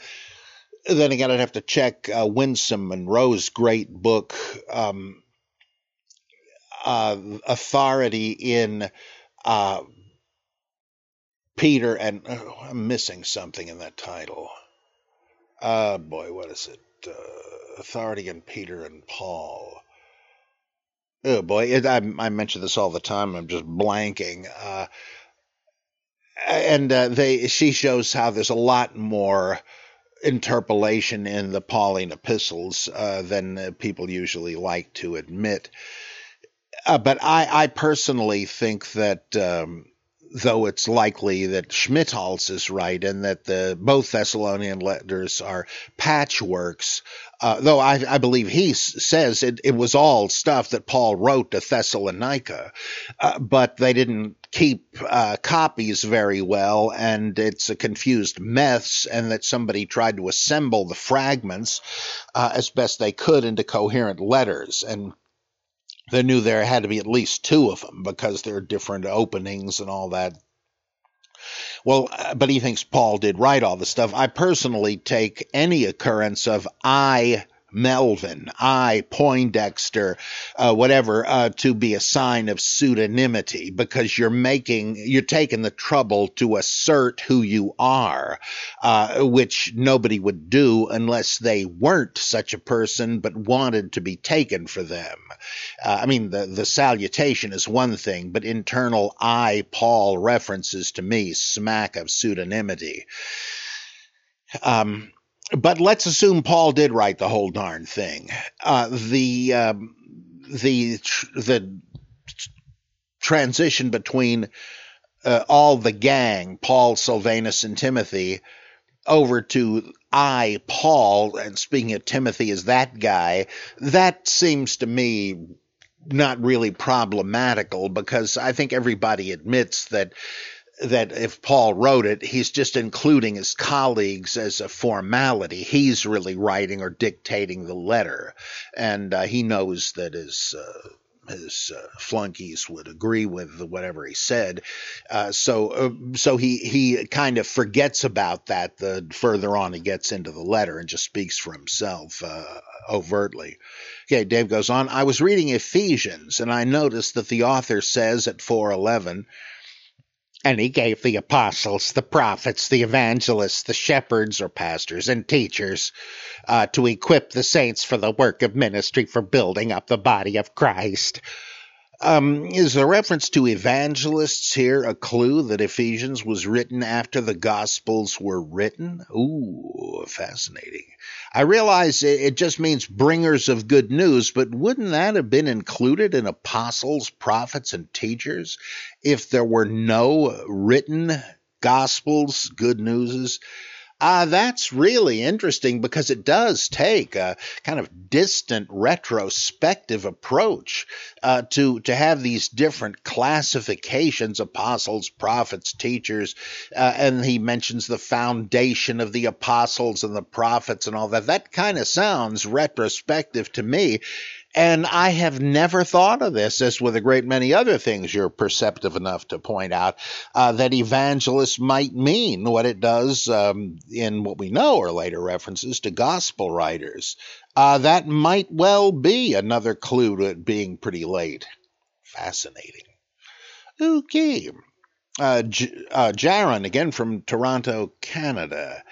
then 0.87 1.13
again, 1.13 1.31
I'd 1.31 1.41
have 1.41 1.53
to 1.53 1.61
check 1.61 2.09
uh, 2.09 2.27
Winsome 2.27 2.89
Munro's 2.89 3.49
great 3.49 3.91
book. 3.91 4.35
Um, 4.71 5.23
uh, 6.87 7.19
authority 7.47 8.31
in 8.31 8.89
uh, 9.45 9.83
Peter 11.57 11.97
and 11.97 12.23
oh, 12.29 12.57
I'm 12.63 12.87
missing 12.87 13.25
something 13.25 13.67
in 13.67 13.81
that 13.81 13.97
title. 13.97 14.49
Uh, 15.61 15.99
boy, 15.99 16.33
what 16.33 16.51
is 16.51 16.69
it? 16.69 16.81
Uh, 17.09 17.81
authority 17.81 18.29
in 18.29 18.41
Peter 18.41 18.85
and 18.85 19.07
Paul. 19.07 19.81
Oh 21.25 21.43
boy, 21.43 21.67
it, 21.67 21.87
I, 21.87 21.97
I, 21.97 22.29
mention 22.29 22.61
this 22.61 22.79
all 22.79 22.91
the 22.91 23.01
time. 23.01 23.35
I'm 23.35 23.49
just 23.49 23.65
blanking. 23.65 24.47
Uh, 24.63 24.87
and 26.47 26.93
uh, 26.93 27.09
they, 27.09 27.49
she 27.49 27.73
shows 27.73 28.13
how 28.13 28.31
there's 28.31 28.51
a 28.51 28.55
lot 28.55 28.97
more 28.97 29.59
interpolation 30.23 31.27
in 31.27 31.51
the 31.51 31.61
Pauline 31.61 32.13
epistles 32.13 32.89
uh, 32.95 33.23
than 33.23 33.59
uh, 33.59 33.71
people 33.79 34.09
usually 34.09 34.55
like 34.57 34.93
to 34.95 35.17
admit. 35.17 35.71
Uh, 36.85 36.99
but 36.99 37.19
I, 37.23 37.49
I, 37.51 37.67
personally 37.69 38.45
think 38.45 38.93
that 38.93 39.35
um, 39.37 39.87
though 40.37 40.67
it's 40.67 40.89
likely 40.89 41.47
that 41.47 41.69
Schmithals 41.69 42.51
is 42.51 42.69
right 42.69 43.03
and 43.03 43.25
that 43.25 43.45
the 43.45 43.77
both 43.81 44.13
Thessalonian 44.13 44.81
letters 44.81 45.41
are 45.41 45.67
patchworks, 45.97 47.03
uh, 47.41 47.61
though 47.61 47.79
I, 47.79 48.03
I, 48.07 48.19
believe 48.19 48.49
he 48.49 48.73
says 48.75 49.43
it, 49.43 49.61
it, 49.65 49.75
was 49.75 49.95
all 49.95 50.29
stuff 50.29 50.71
that 50.71 50.87
Paul 50.87 51.17
wrote 51.17 51.53
to 51.53 51.61
Thessalonica, 51.61 52.73
uh, 53.21 53.39
but 53.39 53.77
they 53.77 53.93
didn't 53.93 54.37
keep 54.51 54.97
uh, 55.01 55.37
copies 55.43 56.03
very 56.03 56.43
well, 56.43 56.93
and 56.97 57.39
it's 57.39 57.71
a 57.71 57.77
confused 57.77 58.41
mess, 58.41 59.07
and 59.11 59.31
that 59.31 59.45
somebody 59.45 59.87
tried 59.87 60.17
to 60.17 60.29
assemble 60.29 60.87
the 60.87 60.95
fragments 60.95 61.81
uh, 62.35 62.51
as 62.55 62.71
best 62.71 62.99
they 62.99 63.13
could 63.13 63.45
into 63.45 63.65
coherent 63.65 64.21
letters. 64.21 64.83
And 64.83 65.13
they 66.11 66.23
knew 66.23 66.41
there 66.41 66.65
had 66.65 66.83
to 66.85 66.89
be 66.89 66.99
at 66.99 67.07
least 67.07 67.45
two 67.45 67.71
of 67.71 67.81
them 67.81 68.03
because 68.03 68.43
there 68.43 68.57
are 68.57 68.61
different 68.61 69.07
openings 69.07 69.81
and 69.81 69.91
all 69.91 70.11
that. 70.11 70.35
Well, 71.85 72.09
uh, 72.11 72.35
but 72.35 72.49
he 72.49 72.61
thinks 72.61 72.85
Paul 72.85 73.19
did 73.19 73.39
write 73.39 73.63
all 73.63 73.77
the 73.77 73.87
stuff. 73.87 74.15
I 74.15 74.27
personally 74.27 74.97
take 74.97 75.49
any 75.53 75.85
occurrence 75.85 76.47
of 76.47 76.67
I 76.83 77.45
Melvin, 77.73 78.51
I, 78.59 79.05
Poindexter, 79.11 80.17
uh, 80.57 80.75
whatever, 80.75 81.27
uh, 81.27 81.51
to 81.57 81.75
be 81.75 81.95
a 81.95 82.01
sign 82.01 82.49
of 82.49 82.59
pseudonymity 82.59 83.75
because 83.75 84.17
you're 84.17 84.31
making, 84.31 84.97
you're 84.97 85.23
taking 85.23 85.63
the 85.63 85.71
trouble 85.71 86.29
to 86.29 86.57
assert 86.57 87.21
who 87.21 87.43
you 87.43 87.75
are, 87.79 88.39
uh, 88.83 89.23
which 89.25 89.73
nobody 89.75 90.19
would 90.19 90.49
do 90.49 90.89
unless 90.89 91.39
they 91.39 91.65
weren't 91.65 92.19
such 92.19 92.55
a 92.55 92.59
person 92.59 93.19
but 93.21 93.37
wanted 93.37 93.93
to 93.93 94.01
be 94.01 94.17
taken 94.17 94.67
for 94.67 94.83
them. 94.83 95.19
Uh, 95.85 95.99
I 96.03 96.07
mean, 96.07 96.31
the, 96.31 96.47
the 96.47 96.67
salutation 96.67 97.53
is 97.53 97.69
one 97.69 97.97
thing, 97.97 98.31
but 98.31 98.45
internal 98.45 99.15
I, 99.21 99.65
Paul 99.71 100.19
references 100.19 100.93
to 100.93 101.03
me 101.03 101.33
smack 101.35 101.97
of 101.97 102.07
pseudonymity. 102.07 103.03
Um, 104.63 105.13
but 105.53 105.81
let's 105.81 106.07
assume 106.07 106.43
Paul 106.43 106.73
did 106.73 106.93
write 106.93 107.19
the 107.19 107.29
whole 107.29 107.51
darn 107.51 107.87
thing. 107.87 108.31
Uh, 108.63 108.89
the 108.91 109.55
um, 109.55 109.95
the 110.49 110.97
the 111.35 111.81
transition 113.21 113.91
between 113.91 114.49
uh, 115.25 115.45
all 115.49 115.77
the 115.77 115.93
gang, 115.93 116.59
Paul, 116.61 116.97
Sylvanus, 116.97 117.65
and 117.65 117.77
Timothy, 117.77 118.41
over 119.07 119.43
to 119.43 119.93
I, 120.13 120.61
Paul, 120.67 121.37
and 121.37 121.59
speaking 121.59 121.93
of 121.95 122.05
Timothy 122.05 122.51
as 122.51 122.65
that 122.65 122.99
guy, 122.99 123.47
that 123.79 124.29
seems 124.29 124.79
to 124.79 124.87
me 124.87 125.47
not 126.07 126.43
really 126.43 126.71
problematical 126.71 127.89
because 127.89 128.37
I 128.37 128.53
think 128.53 128.73
everybody 128.73 129.33
admits 129.33 129.87
that 129.87 130.13
that 130.83 131.13
if 131.13 131.41
Paul 131.41 131.75
wrote 131.75 132.07
it, 132.07 132.23
he's 132.23 132.51
just 132.51 132.77
including 132.77 133.37
his 133.37 133.55
colleagues 133.55 134.37
as 134.37 134.61
a 134.61 134.69
formality. 134.69 135.63
He's 135.63 136.05
really 136.05 136.37
writing 136.37 136.83
or 136.83 136.91
dictating 136.91 137.67
the 137.67 137.75
letter, 137.75 138.35
and 138.77 139.13
uh, 139.15 139.23
he 139.23 139.43
knows 139.43 139.93
that 139.93 140.15
his. 140.15 140.55
Uh, 140.57 140.89
his 141.29 141.73
uh, 141.77 141.89
flunkies 141.99 142.69
would 142.69 142.87
agree 142.87 143.27
with 143.27 143.61
whatever 143.61 144.07
he 144.07 144.15
said, 144.15 144.63
uh, 145.11 145.33
so 145.33 145.69
uh, 145.71 145.91
so 146.15 146.37
he 146.37 146.59
he 146.59 147.05
kind 147.09 147.39
of 147.39 147.49
forgets 147.49 148.05
about 148.05 148.47
that 148.47 148.77
the 148.77 149.05
further 149.13 149.57
on 149.57 149.73
he 149.73 149.81
gets 149.81 150.13
into 150.13 150.31
the 150.31 150.41
letter 150.41 150.79
and 150.79 150.89
just 150.89 151.03
speaks 151.03 151.37
for 151.37 151.53
himself 151.53 152.23
uh, 152.25 152.61
overtly. 152.89 153.59
Okay, 154.07 154.25
Dave 154.25 154.49
goes 154.49 154.71
on. 154.71 154.89
I 154.89 155.03
was 155.03 155.21
reading 155.21 155.49
Ephesians 155.49 156.39
and 156.39 156.53
I 156.53 156.63
noticed 156.63 157.15
that 157.15 157.27
the 157.27 157.43
author 157.43 157.81
says 157.81 158.29
at 158.29 158.41
four 158.41 158.71
eleven 158.71 159.27
and 160.47 160.61
he 160.61 160.69
gave 160.69 161.03
the 161.03 161.17
apostles, 161.17 161.91
the 161.91 162.03
prophets, 162.03 162.69
the 162.69 162.85
evangelists, 162.85 163.65
the 163.65 163.75
shepherds 163.75 164.41
or 164.41 164.49
pastors 164.49 165.09
and 165.09 165.27
teachers 165.27 165.91
uh, 166.47 166.69
to 166.69 166.87
equip 166.87 167.31
the 167.31 167.43
saints 167.43 167.83
for 167.83 167.97
the 167.97 168.13
work 168.13 168.43
of 168.43 168.55
ministry 168.55 169.07
for 169.07 169.23
building 169.23 169.73
up 169.73 169.89
the 169.89 169.99
body 169.99 170.37
of 170.37 170.55
Christ. 170.55 171.21
Um, 172.01 172.47
is 172.47 172.75
the 172.75 172.85
reference 172.85 173.31
to 173.31 173.47
evangelists 173.47 174.53
here 174.53 174.85
a 174.85 174.95
clue 174.95 175.43
that 175.45 175.61
Ephesians 175.61 176.25
was 176.25 176.47
written 176.47 176.83
after 176.83 177.21
the 177.21 177.35
Gospels 177.35 178.21
were 178.21 178.41
written? 178.41 179.03
Ooh, 179.11 180.05
fascinating. 180.07 180.87
I 181.33 181.43
realize 181.43 182.03
it 182.03 182.37
just 182.37 182.61
means 182.61 182.87
bringers 182.87 183.49
of 183.49 183.69
good 183.69 183.91
news, 183.91 184.31
but 184.31 184.55
wouldn't 184.55 184.91
that 184.91 185.17
have 185.17 185.31
been 185.31 185.49
included 185.49 186.15
in 186.15 186.27
apostles, 186.27 187.09
prophets, 187.09 187.73
and 187.73 187.93
teachers 187.93 188.59
if 189.03 189.31
there 189.31 189.45
were 189.45 189.67
no 189.67 190.45
written 190.47 191.13
Gospels, 191.61 192.51
good 192.55 192.79
newses? 192.79 193.41
Uh, 193.99 194.27
that's 194.27 194.75
really 194.75 195.23
interesting 195.23 195.81
because 195.81 196.11
it 196.11 196.23
does 196.23 196.69
take 196.69 197.17
a 197.17 197.35
kind 197.65 197.81
of 197.81 198.11
distant 198.11 198.69
retrospective 198.71 200.05
approach 200.05 200.87
uh, 201.23 201.41
to 201.43 201.81
to 201.81 201.95
have 201.95 202.23
these 202.23 202.49
different 202.49 203.03
classifications 203.05 204.39
apostles 204.39 205.09
prophets 205.09 205.73
teachers 205.73 206.35
uh, 206.77 206.93
and 206.95 207.25
he 207.25 207.39
mentions 207.39 207.87
the 207.87 207.97
foundation 207.97 209.01
of 209.01 209.13
the 209.13 209.25
apostles 209.25 210.05
and 210.05 210.15
the 210.15 210.23
prophets 210.23 210.87
and 210.87 210.95
all 210.95 211.09
that. 211.09 211.27
That 211.27 211.51
kind 211.51 211.79
of 211.79 211.89
sounds 211.89 212.45
retrospective 212.45 213.51
to 213.53 213.63
me 213.63 214.01
and 214.57 214.87
I 214.87 215.11
have 215.11 215.39
never 215.41 215.85
thought 215.85 216.23
of 216.23 216.33
this, 216.33 216.63
as 216.63 216.81
with 216.81 216.97
a 216.97 217.01
great 217.03 217.27
many 217.27 217.53
other 217.53 217.77
things 217.77 218.13
you're 218.13 218.31
perceptive 218.31 218.97
enough 218.97 219.29
to 219.29 219.39
point 219.39 219.75
out, 219.75 219.99
uh, 220.35 220.53
that 220.53 220.73
evangelist 220.73 221.61
might 221.61 221.93
mean 221.93 222.43
what 222.43 222.65
it 222.65 222.81
does 222.81 223.29
um, 223.29 223.79
in 223.93 224.25
what 224.25 224.39
we 224.39 224.49
know 224.49 224.81
are 224.81 224.91
later 224.91 225.21
references 225.21 225.81
to 225.81 225.91
gospel 225.91 226.51
writers. 226.51 227.17
Uh, 227.55 227.79
that 227.79 228.09
might 228.09 228.51
well 228.51 228.93
be 228.93 229.35
another 229.35 229.75
clue 229.75 230.17
to 230.17 230.25
it 230.25 230.43
being 230.43 230.79
pretty 230.79 231.05
late. 231.05 231.47
Fascinating. 232.03 232.87
Okay. 233.79 234.51
Uh, 235.21 235.43
J- 235.43 235.85
uh, 235.91 236.13
Jaron, 236.17 236.65
again 236.65 236.93
from 236.93 237.21
Toronto, 237.23 237.93
Canada. 238.01 238.83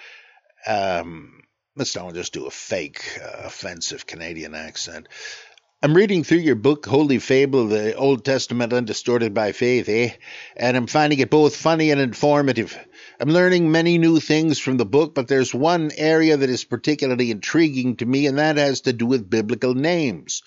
Um, 0.67 1.41
let's 1.75 1.95
not 1.95 2.13
just 2.13 2.33
do 2.33 2.45
a 2.45 2.51
fake, 2.51 3.19
uh, 3.23 3.43
offensive 3.45 4.05
Canadian 4.05 4.53
accent. 4.53 5.07
I'm 5.83 5.93
reading 5.93 6.23
through 6.23 6.39
your 6.39 6.55
book, 6.55 6.85
Holy 6.85 7.19
Fable, 7.19 7.67
the 7.67 7.93
Old 7.95 8.23
Testament 8.23 8.71
Undistorted 8.73 9.33
by 9.33 9.51
Faith, 9.51 9.87
eh? 9.89 10.13
And 10.55 10.75
I'm 10.75 10.87
finding 10.87 11.19
it 11.19 11.29
both 11.29 11.57
funny 11.57 11.91
and 11.91 11.99
informative. 11.99 12.75
I'm 13.19 13.29
learning 13.29 13.71
many 13.71 13.97
new 13.97 14.19
things 14.19 14.57
from 14.57 14.77
the 14.77 14.85
book, 14.85 15.13
but 15.13 15.27
there's 15.27 15.53
one 15.53 15.91
area 15.95 16.37
that 16.37 16.49
is 16.49 16.63
particularly 16.63 17.29
intriguing 17.29 17.97
to 17.97 18.05
me, 18.05 18.25
and 18.25 18.39
that 18.39 18.55
has 18.55 18.81
to 18.81 18.93
do 18.93 19.05
with 19.05 19.29
biblical 19.29 19.75
names. 19.75 20.43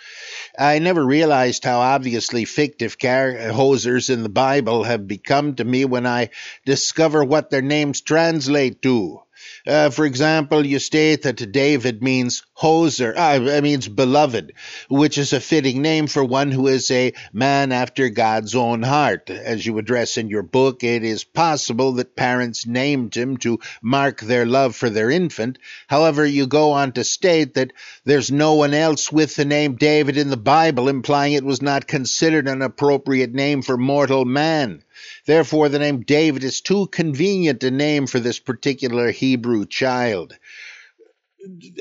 I 0.59 0.79
never 0.79 1.05
realized 1.05 1.63
how 1.63 1.81
obviously 1.81 2.45
fictive 2.45 2.99
car- 2.99 3.35
hosers 3.35 4.11
in 4.11 4.23
the 4.23 4.29
Bible 4.31 4.83
have 4.83 5.07
become 5.07 5.55
to 5.57 5.65
me 5.65 5.85
when 5.85 6.07
I 6.07 6.31
discover 6.65 7.23
what 7.23 7.51
their 7.51 7.63
names 7.63 8.01
translate 8.01 8.83
to. 8.83 9.21
Uh, 9.67 9.91
for 9.91 10.05
example, 10.05 10.65
you 10.65 10.79
state 10.79 11.23
that 11.23 11.53
David 11.53 12.03
means 12.03 12.43
hoser, 12.57 13.15
uh, 13.17 13.61
means 13.61 13.89
beloved, 13.89 14.53
which 14.89 15.19
is 15.19 15.33
a 15.33 15.41
fitting 15.41 15.83
name 15.83 16.07
for 16.07 16.25
one 16.25 16.51
who 16.51 16.67
is 16.67 16.91
a 16.91 17.13
man 17.33 17.73
after 17.73 18.09
God's 18.09 18.55
own 18.55 18.83
heart. 18.83 19.31
As 19.31 19.65
you 19.65 19.79
address 19.79 20.17
in 20.17 20.29
your 20.29 20.43
book, 20.43 20.85
it 20.85 21.05
is 21.05 21.25
possible 21.25 21.93
that 21.95 22.17
parents 22.17 22.67
named 22.67 23.15
him 23.15 23.37
to 23.39 23.59
mark 23.83 24.21
their 24.21 24.47
love 24.47 24.75
for 24.75 24.91
their 24.91 25.11
infant. 25.11 25.59
However, 25.87 26.25
you 26.25 26.47
go 26.47 26.73
on 26.73 26.93
to 26.93 27.05
state 27.05 27.55
that 27.55 27.73
there's 28.05 28.31
no 28.31 28.55
one 28.55 28.75
else 28.75 29.13
with 29.13 29.37
the 29.37 29.45
name 29.45 29.77
David 29.77 30.17
in 30.17 30.31
the 30.31 30.37
Bible, 30.37 30.89
implying 30.89 31.35
it 31.35 31.45
was 31.45 31.63
not 31.63 31.87
considered 31.87 32.49
an 32.49 32.63
appropriate 32.63 33.35
name 33.35 33.63
for 33.63 33.77
mortal 33.77 34.25
man. 34.25 34.83
Therefore, 35.27 35.69
the 35.69 35.79
name 35.79 36.03
David 36.03 36.45
is 36.45 36.61
too 36.61 36.87
convenient 36.87 37.63
a 37.65 37.71
name 37.71 38.07
for 38.07 38.21
this 38.21 38.39
particular 38.39 39.11
Hebrew 39.11 39.67
child. 39.67 40.37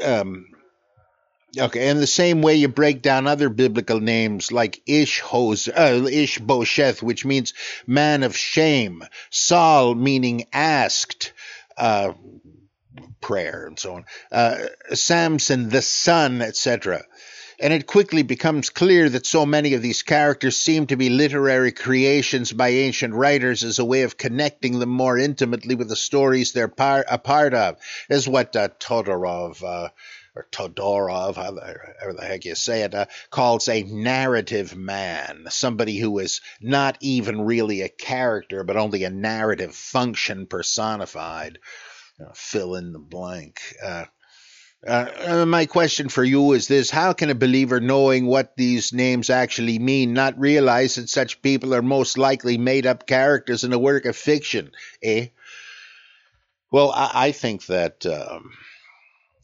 Um, 0.03 0.45
okay, 1.57 1.89
in 1.89 1.97
the 1.97 2.07
same 2.07 2.41
way 2.41 2.55
you 2.55 2.67
break 2.67 3.01
down 3.01 3.27
other 3.27 3.49
biblical 3.49 3.99
names 3.99 4.51
like 4.51 4.81
Ishhoz, 4.87 5.67
uh, 5.69 7.05
which 7.05 7.25
means 7.25 7.53
man 7.85 8.23
of 8.23 8.35
shame, 8.35 9.03
Saul, 9.29 9.95
meaning 9.95 10.45
asked, 10.53 11.33
uh, 11.77 12.13
prayer, 13.21 13.65
and 13.67 13.79
so 13.79 13.95
on, 13.95 14.05
uh, 14.31 14.57
Samson, 14.93 15.69
the 15.69 15.81
son, 15.81 16.41
etc 16.41 17.03
and 17.59 17.73
it 17.73 17.87
quickly 17.87 18.21
becomes 18.21 18.69
clear 18.69 19.09
that 19.09 19.25
so 19.25 19.45
many 19.45 19.73
of 19.73 19.81
these 19.81 20.03
characters 20.03 20.57
seem 20.57 20.87
to 20.87 20.95
be 20.95 21.09
literary 21.09 21.71
creations 21.71 22.53
by 22.53 22.69
ancient 22.69 23.13
writers 23.13 23.63
as 23.63 23.79
a 23.79 23.85
way 23.85 24.03
of 24.03 24.17
connecting 24.17 24.79
them 24.79 24.89
more 24.89 25.17
intimately 25.17 25.75
with 25.75 25.89
the 25.89 25.95
stories 25.95 26.51
they're 26.51 26.67
par- 26.67 27.05
a 27.09 27.17
part 27.17 27.53
of, 27.53 27.77
is 28.09 28.27
what 28.27 28.55
uh, 28.55 28.69
Todorov. 28.79 29.63
Uh, 29.63 29.89
or 30.35 30.47
Todorov, 30.51 31.35
however 31.35 32.13
the 32.15 32.23
heck 32.23 32.45
you 32.45 32.53
say 32.53 32.83
it, 32.83 32.93
uh, 32.93 33.07
calls 33.31 33.67
a 33.67 33.81
narrative 33.81 34.75
man, 34.75 35.45
somebody 35.49 35.97
who 35.97 36.19
is 36.19 36.41
not 36.61 36.95
even 37.01 37.41
really 37.41 37.81
a 37.81 37.89
character, 37.89 38.63
but 38.63 38.77
only 38.77 39.03
a 39.03 39.09
narrative 39.09 39.75
function 39.75 40.45
personified. 40.45 41.57
Fill 42.35 42.75
in 42.75 42.93
the 42.93 42.99
blank. 42.99 43.59
Uh, 43.83 44.05
uh, 44.85 45.09
uh, 45.25 45.45
my 45.45 45.65
question 45.65 46.07
for 46.09 46.23
you 46.23 46.53
is 46.53 46.67
this 46.67 46.91
How 46.91 47.13
can 47.13 47.29
a 47.29 47.35
believer, 47.35 47.79
knowing 47.79 48.25
what 48.27 48.55
these 48.55 48.93
names 48.93 49.29
actually 49.29 49.79
mean, 49.79 50.13
not 50.13 50.39
realize 50.39 50.95
that 50.95 51.09
such 51.09 51.41
people 51.41 51.73
are 51.73 51.81
most 51.81 52.17
likely 52.17 52.57
made 52.57 52.85
up 52.85 53.07
characters 53.07 53.63
in 53.63 53.73
a 53.73 53.79
work 53.79 54.05
of 54.05 54.15
fiction? 54.15 54.71
Eh? 55.01 55.27
Well, 56.71 56.91
I, 56.91 57.11
I 57.13 57.31
think 57.31 57.65
that 57.67 58.05
um, 58.05 58.51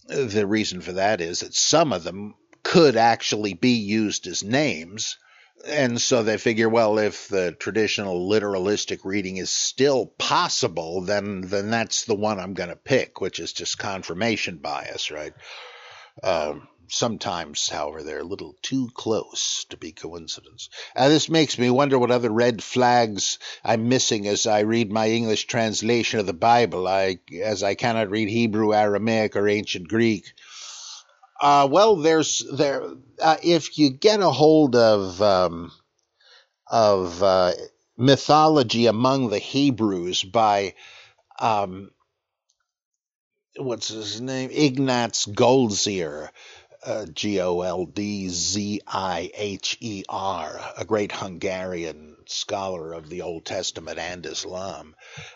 the 0.08 0.46
reason 0.46 0.82
for 0.82 0.94
that 0.94 1.20
is 1.20 1.40
that 1.40 1.56
some 1.56 1.94
of 1.94 2.04
them 2.04 2.36
could 2.62 2.96
actually 2.96 3.54
be 3.54 3.78
used 3.78 4.28
as 4.28 4.44
names 4.44 5.18
and 5.66 6.02
so 6.02 6.24
they 6.24 6.38
figure, 6.38 6.68
well, 6.68 7.00
if 7.00 7.28
the 7.28 7.54
traditional 7.54 8.30
literalistic 8.30 9.00
reading 9.06 9.38
is 9.38 9.50
still 9.50 10.06
possible, 10.06 11.02
then 11.02 11.42
then 11.42 11.70
that's 11.70 12.06
the 12.06 12.16
one 12.16 12.40
I'm 12.40 12.54
going 12.54 12.70
to 12.70 12.76
pick, 12.76 13.22
which 13.22 13.40
is 13.40 13.54
just 13.54 13.78
confirmation 13.78 14.58
bias, 14.58 15.10
right? 15.12 15.34
Um, 16.22 16.68
sometimes, 16.90 17.70
however, 17.70 18.04
they're 18.04 18.20
a 18.20 18.24
little 18.24 18.56
too 18.62 18.90
close 18.94 19.66
to 19.70 19.78
be 19.78 19.92
coincidence. 19.92 20.70
Uh, 20.96 21.10
this 21.10 21.30
makes 21.30 21.58
me 21.58 21.70
wonder 21.70 21.98
what 21.98 22.12
other 22.12 22.32
red 22.32 22.62
flags 22.62 23.40
I'm 23.64 23.90
missing 23.90 24.28
as 24.28 24.46
I 24.46 24.62
read 24.62 24.92
my 24.92 25.10
English 25.10 25.46
translation 25.46 26.20
of 26.20 26.26
the 26.26 26.34
Bible. 26.34 26.88
I, 26.88 27.20
as 27.42 27.64
I 27.64 27.76
cannot 27.76 28.12
read 28.12 28.30
Hebrew, 28.30 28.74
Aramaic, 28.74 29.36
or 29.36 29.48
ancient 29.48 29.88
Greek. 29.88 30.34
Uh, 31.44 31.68
well, 31.70 31.98
there's 31.98 32.40
there. 32.54 32.86
Uh, 33.22 33.38
if 33.44 33.78
you 33.78 33.92
get 33.92 34.22
a 34.22 34.32
hold 34.32 34.78
of 34.78 35.22
um, 35.22 35.74
of 36.68 37.22
uh, 37.22 37.52
mythology 37.98 38.88
among 38.88 39.30
the 39.30 39.40
Hebrews 39.40 40.24
by 40.24 40.76
um, 41.40 41.92
what's 43.58 43.90
his 43.90 44.22
name, 44.22 44.52
Ignatz 44.54 45.26
Goldziher, 45.26 46.30
uh, 46.86 47.08
G 47.08 47.42
O 47.42 47.62
L 47.62 47.88
D 47.88 48.30
Z 48.30 48.82
I 48.88 49.30
H 49.36 49.78
E 49.82 50.06
R, 50.08 50.62
a 50.78 50.86
great 50.86 51.12
Hungarian 51.12 52.16
scholar 52.30 52.94
of 52.94 53.10
the 53.10 53.22
Old 53.22 53.46
Testament 53.46 54.00
and 54.00 54.26
Islam. 54.26 54.96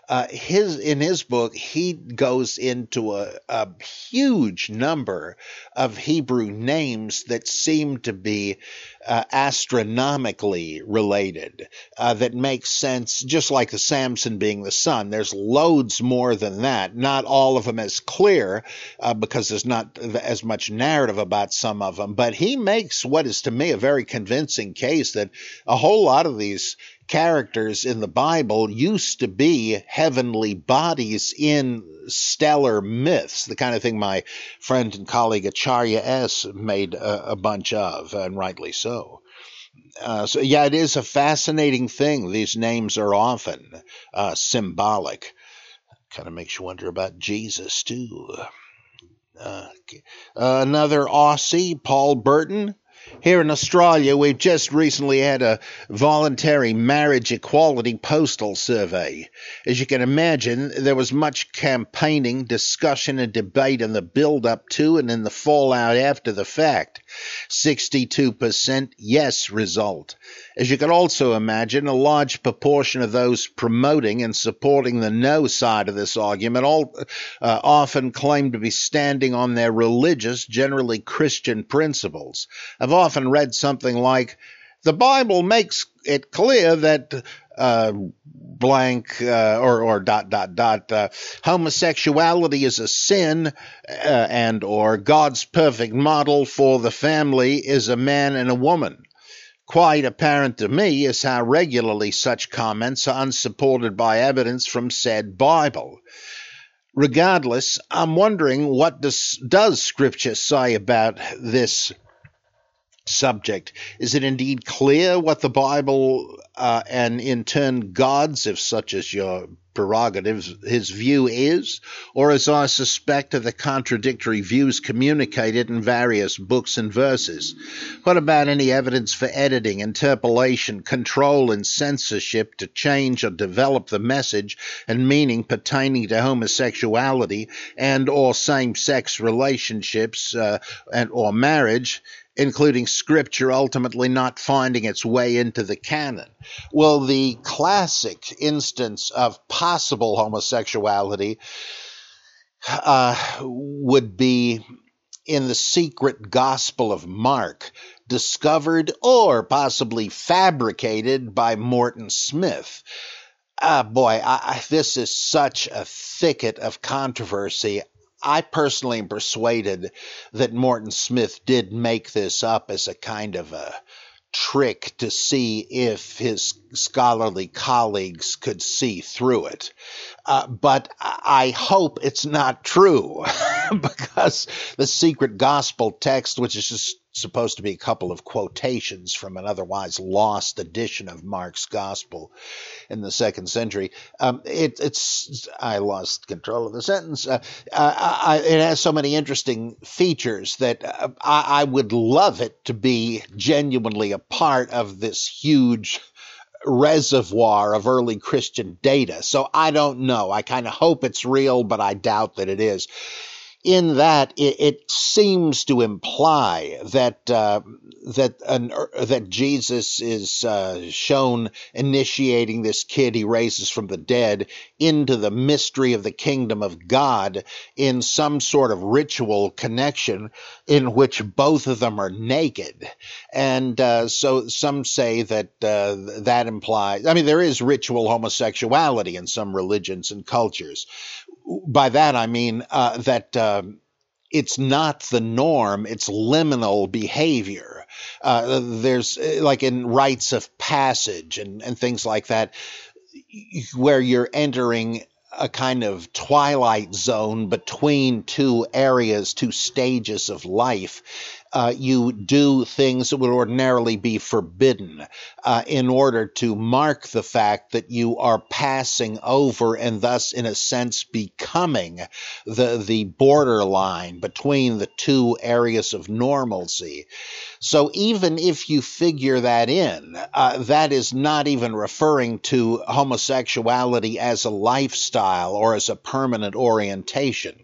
Uh, 0.09 0.27
his 0.29 0.79
in 0.79 1.01
his 1.01 1.23
book, 1.23 1.55
he 1.55 1.93
goes 1.93 2.57
into 2.57 3.15
a, 3.15 3.31
a 3.49 3.67
huge 4.09 4.69
number 4.69 5.37
of 5.75 5.97
Hebrew 5.97 6.49
names 6.49 7.23
that 7.25 7.47
seem 7.47 7.97
to 7.99 8.13
be 8.13 8.57
uh, 9.05 9.23
astronomically 9.31 10.81
related 10.81 11.67
uh, 11.97 12.13
that 12.15 12.33
makes 12.33 12.69
sense, 12.69 13.21
just 13.21 13.51
like 13.51 13.71
the 13.71 13.79
Samson 13.79 14.37
being 14.37 14.63
the 14.63 14.71
sun. 14.71 15.09
There's 15.09 15.33
loads 15.33 16.01
more 16.01 16.35
than 16.35 16.63
that. 16.63 16.95
Not 16.95 17.25
all 17.25 17.57
of 17.57 17.65
them 17.65 17.79
as 17.79 17.99
clear 17.99 18.63
uh, 18.99 19.13
because 19.13 19.49
there's 19.49 19.65
not 19.65 19.97
as 19.97 20.43
much 20.43 20.71
narrative 20.71 21.17
about 21.17 21.53
some 21.53 21.81
of 21.81 21.95
them. 21.97 22.13
But 22.13 22.33
he 22.35 22.57
makes 22.57 23.05
what 23.05 23.25
is 23.25 23.43
to 23.43 23.51
me 23.51 23.71
a 23.71 23.77
very 23.77 24.05
convincing 24.05 24.73
case 24.73 25.13
that 25.13 25.29
a 25.65 25.75
whole 25.75 26.03
lot 26.05 26.25
of 26.25 26.37
these 26.37 26.76
characters 27.07 27.85
in 27.85 27.99
the 27.99 28.07
Bible 28.07 28.69
used 28.69 29.19
to 29.21 29.27
be 29.27 29.81
heavenly 29.87 30.53
bodies 30.53 31.33
in 31.37 31.83
stellar 32.07 32.81
myths, 32.81 33.45
the 33.45 33.55
kind 33.55 33.75
of 33.75 33.81
thing 33.81 33.97
my 33.99 34.23
friend 34.59 34.93
and 34.95 35.07
colleague 35.07 35.45
Acharya 35.45 36.01
S. 36.03 36.45
made 36.53 36.93
a, 36.93 37.31
a 37.31 37.35
bunch 37.35 37.73
of, 37.73 38.13
and 38.13 38.37
rightly 38.37 38.71
so. 38.71 39.21
Uh, 40.01 40.25
so, 40.25 40.39
yeah, 40.39 40.65
it 40.65 40.73
is 40.73 40.95
a 40.95 41.03
fascinating 41.03 41.87
thing. 41.87 42.31
These 42.31 42.55
names 42.55 42.97
are 42.97 43.15
often 43.15 43.71
uh, 44.13 44.35
symbolic. 44.35 45.33
Kind 46.11 46.27
of 46.27 46.33
makes 46.33 46.59
you 46.59 46.65
wonder 46.65 46.87
about 46.87 47.17
Jesus, 47.17 47.83
too. 47.83 48.35
Uh, 49.39 49.67
another 50.35 51.05
Aussie, 51.05 51.81
Paul 51.81 52.15
Burton. 52.15 52.75
Here 53.21 53.39
in 53.39 53.49
Australia, 53.49 54.17
we've 54.17 54.37
just 54.37 54.73
recently 54.73 55.19
had 55.19 55.41
a 55.41 55.59
voluntary 55.89 56.73
marriage 56.73 57.31
equality 57.31 57.95
postal 57.95 58.55
survey. 58.55 59.29
As 59.65 59.79
you 59.79 59.85
can 59.85 60.01
imagine, 60.01 60.71
there 60.77 60.95
was 60.95 61.13
much 61.13 61.53
campaigning, 61.53 62.43
discussion, 62.43 63.17
and 63.17 63.31
debate 63.31 63.81
in 63.81 63.93
the 63.93 64.01
build 64.01 64.45
up 64.45 64.67
to 64.69 64.97
and 64.97 65.09
in 65.09 65.23
the 65.23 65.29
fallout 65.29 65.95
after 65.95 66.33
the 66.33 66.45
fact. 66.45 67.01
62% 67.49 68.91
yes 68.97 69.49
result. 69.49 70.15
As 70.55 70.69
you 70.69 70.77
can 70.77 70.91
also 70.91 71.33
imagine, 71.33 71.87
a 71.87 71.93
large 71.93 72.43
proportion 72.43 73.01
of 73.01 73.11
those 73.11 73.47
promoting 73.47 74.23
and 74.23 74.35
supporting 74.35 74.99
the 74.99 75.11
no 75.11 75.47
side 75.47 75.89
of 75.89 75.95
this 75.95 76.17
argument 76.17 76.65
all 76.65 76.95
uh, 77.41 77.59
often 77.63 78.11
claim 78.11 78.51
to 78.51 78.59
be 78.59 78.69
standing 78.69 79.33
on 79.33 79.53
their 79.53 79.71
religious, 79.71 80.45
generally 80.45 80.99
Christian 80.99 81.63
principles. 81.63 82.47
I've 82.79 82.93
often 82.93 83.29
read 83.29 83.53
something 83.53 83.95
like, 83.95 84.37
the 84.83 84.93
Bible 84.93 85.43
makes 85.43 85.87
it 86.05 86.31
clear 86.31 86.75
that 86.75 87.23
uh, 87.57 87.91
blank 88.23 89.21
uh, 89.21 89.59
or 89.61 89.83
or 89.83 89.99
dot 89.99 90.29
dot 90.29 90.55
dot 90.55 90.91
uh, 90.91 91.09
homosexuality 91.43 92.63
is 92.63 92.79
a 92.79 92.87
sin 92.87 93.47
uh, 93.47 93.51
and 94.29 94.63
or 94.63 94.97
God's 94.97 95.45
perfect 95.45 95.93
model 95.93 96.45
for 96.45 96.79
the 96.79 96.91
family 96.91 97.57
is 97.57 97.89
a 97.89 97.95
man 97.95 98.35
and 98.35 98.49
a 98.49 98.55
woman. 98.55 99.03
Quite 99.67 100.05
apparent 100.05 100.59
to 100.59 100.67
me 100.69 101.05
is 101.05 101.21
how 101.21 101.43
regularly 101.43 102.11
such 102.11 102.49
comments 102.49 103.07
are 103.07 103.21
unsupported 103.21 103.97
by 103.97 104.19
evidence 104.19 104.65
from 104.65 104.89
said 104.89 105.37
Bible. 105.37 105.99
Regardless, 106.95 107.77
I'm 107.91 108.15
wondering 108.15 108.65
what 108.67 109.01
does, 109.01 109.37
does 109.45 109.83
Scripture 109.83 110.35
say 110.35 110.73
about 110.73 111.19
this 111.39 111.91
subject. 113.05 113.73
Is 113.99 114.15
it 114.15 114.23
indeed 114.23 114.65
clear 114.65 115.19
what 115.19 115.41
the 115.41 115.49
Bible 115.49 116.39
uh, 116.57 116.81
and 116.89 117.21
in 117.21 117.43
turn 117.43 117.93
God's, 117.93 118.47
if 118.47 118.59
such 118.59 118.93
is 118.93 119.13
your 119.13 119.47
prerogative, 119.77 120.43
his 120.63 120.89
view 120.89 121.27
is? 121.27 121.81
Or 122.15 122.31
as 122.31 122.47
I 122.47 122.65
suspect 122.65 123.35
of 123.35 123.43
the 123.43 123.51
contradictory 123.51 124.41
views 124.41 124.79
communicated 124.79 125.69
in 125.69 125.81
various 125.81 126.35
books 126.35 126.79
and 126.79 126.91
verses? 126.91 127.53
What 128.03 128.17
about 128.17 128.47
any 128.47 128.71
evidence 128.71 129.13
for 129.13 129.29
editing, 129.31 129.81
interpolation, 129.81 130.81
control, 130.81 131.51
and 131.51 131.65
censorship 131.65 132.55
to 132.55 132.65
change 132.65 133.23
or 133.23 133.29
develop 133.29 133.89
the 133.89 133.99
message 133.99 134.57
and 134.87 135.07
meaning 135.07 135.43
pertaining 135.43 136.07
to 136.07 136.23
homosexuality 136.23 137.49
and 137.77 138.09
or 138.09 138.33
same-sex 138.33 139.19
relationships 139.19 140.33
uh, 140.33 140.57
and 140.91 141.11
or 141.11 141.31
marriage? 141.31 142.01
Including 142.37 142.87
scripture 142.87 143.51
ultimately 143.51 144.07
not 144.07 144.39
finding 144.39 144.85
its 144.85 145.03
way 145.03 145.37
into 145.37 145.63
the 145.63 145.75
canon. 145.75 146.29
Well, 146.71 147.01
the 147.01 147.37
classic 147.41 148.33
instance 148.39 149.09
of 149.09 149.45
possible 149.47 150.15
homosexuality 150.15 151.39
uh, 152.67 153.39
would 153.41 154.15
be 154.15 154.63
in 155.25 155.47
the 155.47 155.55
secret 155.55 156.29
gospel 156.29 156.93
of 156.93 157.05
Mark, 157.05 157.71
discovered 158.07 158.93
or 159.01 159.43
possibly 159.43 160.07
fabricated 160.07 161.35
by 161.35 161.57
Morton 161.57 162.09
Smith. 162.09 162.81
Ah, 163.61 163.83
boy, 163.83 164.21
I, 164.23 164.63
this 164.69 164.95
is 164.95 165.13
such 165.13 165.67
a 165.67 165.83
thicket 165.85 166.59
of 166.59 166.81
controversy. 166.81 167.81
I 168.21 168.41
personally 168.41 168.99
am 168.99 169.07
persuaded 169.07 169.91
that 170.33 170.53
Morton 170.53 170.91
Smith 170.91 171.45
did 171.45 171.71
make 171.71 172.11
this 172.11 172.43
up 172.43 172.71
as 172.71 172.87
a 172.87 172.95
kind 172.95 173.35
of 173.35 173.53
a 173.53 173.73
trick 174.33 174.93
to 174.97 175.09
see 175.09 175.59
if 175.59 176.17
his 176.17 176.53
scholarly 176.73 177.47
colleagues 177.47 178.35
could 178.35 178.61
see 178.61 179.01
through 179.01 179.47
it. 179.47 179.73
Uh, 180.25 180.47
but 180.47 180.89
I 180.99 181.53
hope 181.55 181.99
it's 182.03 182.25
not 182.25 182.63
true 182.63 183.25
because 183.71 184.47
the 184.77 184.87
secret 184.87 185.37
gospel 185.37 185.91
text, 185.91 186.39
which 186.39 186.55
is 186.55 186.67
just 186.67 186.97
supposed 187.17 187.57
to 187.57 187.63
be 187.63 187.71
a 187.71 187.77
couple 187.77 188.11
of 188.11 188.23
quotations 188.23 189.13
from 189.13 189.37
an 189.37 189.45
otherwise 189.45 189.99
lost 189.99 190.59
edition 190.59 191.09
of 191.09 191.23
Mark's 191.23 191.65
Gospel 191.65 192.31
in 192.89 193.01
the 193.01 193.11
second 193.11 193.49
century. 193.49 193.91
Um, 194.19 194.41
it, 194.45 194.79
it's 194.79 195.47
I 195.59 195.79
lost 195.79 196.27
control 196.27 196.67
of 196.67 196.73
the 196.73 196.81
sentence. 196.81 197.27
Uh, 197.27 197.39
I, 197.71 198.41
it 198.43 198.61
has 198.61 198.79
so 198.79 198.91
many 198.91 199.15
interesting 199.15 199.75
features 199.83 200.55
that 200.57 200.83
uh, 200.83 201.09
I, 201.21 201.61
I 201.61 201.63
would 201.63 201.91
love 201.91 202.41
it 202.41 202.63
to 202.65 202.73
be 202.73 203.23
genuinely 203.35 204.11
a 204.11 204.19
part 204.19 204.71
of 204.71 204.99
this 204.99 205.27
huge 205.27 205.99
reservoir 206.65 207.73
of 207.73 207.87
early 207.87 208.17
Christian 208.17 208.77
data. 208.81 209.23
So 209.23 209.49
I 209.53 209.71
don't 209.71 210.01
know. 210.01 210.31
I 210.31 210.41
kind 210.41 210.67
of 210.67 210.73
hope 210.73 211.03
it's 211.03 211.25
real, 211.25 211.63
but 211.63 211.79
I 211.79 211.93
doubt 211.93 212.35
that 212.35 212.49
it 212.49 212.59
is 212.59 212.87
in 213.63 213.97
that 213.97 214.33
it, 214.37 214.55
it 214.59 214.91
seems 214.91 215.65
to 215.65 215.81
imply 215.81 216.79
that 216.85 217.29
uh, 217.29 217.61
that 218.15 218.35
an, 218.47 218.71
that 219.01 219.29
Jesus 219.29 219.99
is 219.99 220.43
uh, 220.43 220.89
shown 220.89 221.49
initiating 221.73 222.61
this 222.61 222.83
kid 222.83 223.15
he 223.15 223.23
raises 223.23 223.69
from 223.69 223.87
the 223.87 223.97
dead 223.97 224.47
into 224.79 225.17
the 225.17 225.31
mystery 225.31 225.93
of 225.93 226.03
the 226.03 226.11
kingdom 226.11 226.63
of 226.63 226.87
God 226.87 227.43
in 227.75 228.01
some 228.01 228.39
sort 228.39 228.71
of 228.71 228.83
ritual 228.83 229.51
connection 229.51 230.31
in 230.67 230.93
which 230.93 231.21
both 231.23 231.67
of 231.67 231.79
them 231.79 231.99
are 231.99 232.09
naked, 232.11 232.89
and 233.33 233.79
uh, 233.81 234.07
so 234.07 234.47
some 234.47 234.85
say 234.85 235.23
that 235.23 235.49
uh, 235.63 235.95
that 236.21 236.47
implies. 236.47 237.05
I 237.05 237.13
mean, 237.13 237.25
there 237.25 237.41
is 237.41 237.61
ritual 237.61 238.07
homosexuality 238.07 239.15
in 239.15 239.27
some 239.27 239.55
religions 239.55 240.11
and 240.11 240.25
cultures 240.25 240.85
by 241.67 241.89
that 241.89 242.15
I 242.15 242.27
mean 242.27 242.63
uh, 242.69 242.97
that 242.97 243.35
uh, 243.35 243.63
it's 244.31 244.57
not 244.57 245.01
the 245.03 245.21
norm, 245.21 245.85
it's 245.85 246.09
liminal 246.09 246.91
behavior. 246.91 247.85
Uh, 248.21 248.59
there's 248.61 249.17
uh, 249.17 249.39
like 249.41 249.63
in 249.63 249.87
rites 249.87 250.33
of 250.33 250.55
passage 250.57 251.37
and, 251.37 251.61
and 251.61 251.77
things 251.77 252.05
like 252.05 252.27
that, 252.27 252.53
where 253.75 253.99
you're 253.99 254.29
entering 254.33 255.03
a 255.37 255.47
kind 255.49 255.83
of 255.83 256.11
twilight 256.13 256.93
zone 256.93 257.47
between 257.47 258.23
two 258.23 258.65
areas, 258.73 259.33
two 259.33 259.51
stages 259.51 260.29
of 260.29 260.45
life 260.45 261.36
uh, 261.53 261.73
you 261.75 262.11
do 262.11 262.65
things 262.65 263.09
that 263.09 263.17
would 263.17 263.29
ordinarily 263.29 263.97
be 263.97 264.17
forbidden 264.17 265.05
uh, 265.43 265.63
in 265.65 265.89
order 265.89 266.27
to 266.27 266.55
mark 266.55 267.07
the 267.07 267.23
fact 267.23 267.71
that 267.71 267.89
you 267.89 268.17
are 268.17 268.41
passing 268.49 269.19
over 269.23 269.75
and 269.75 270.01
thus, 270.01 270.33
in 270.33 270.45
a 270.45 270.55
sense, 270.55 271.03
becoming 271.03 272.01
the, 272.45 272.77
the 272.77 273.05
borderline 273.05 274.19
between 274.19 274.77
the 274.77 274.89
two 274.97 275.37
areas 275.41 275.93
of 275.93 276.09
normalcy. 276.09 277.05
So 277.59 277.89
even 277.93 278.37
if 278.37 278.69
you 278.69 278.81
figure 278.81 279.39
that 279.39 279.69
in, 279.69 280.17
uh, 280.33 280.57
that 280.59 280.91
is 280.91 281.13
not 281.13 281.47
even 281.47 281.75
referring 281.75 282.39
to 282.39 282.83
homosexuality 282.87 284.19
as 284.19 284.45
a 284.45 284.49
lifestyle 284.49 285.53
or 285.53 285.75
as 285.75 285.89
a 285.89 285.95
permanent 285.95 286.55
orientation. 286.55 287.55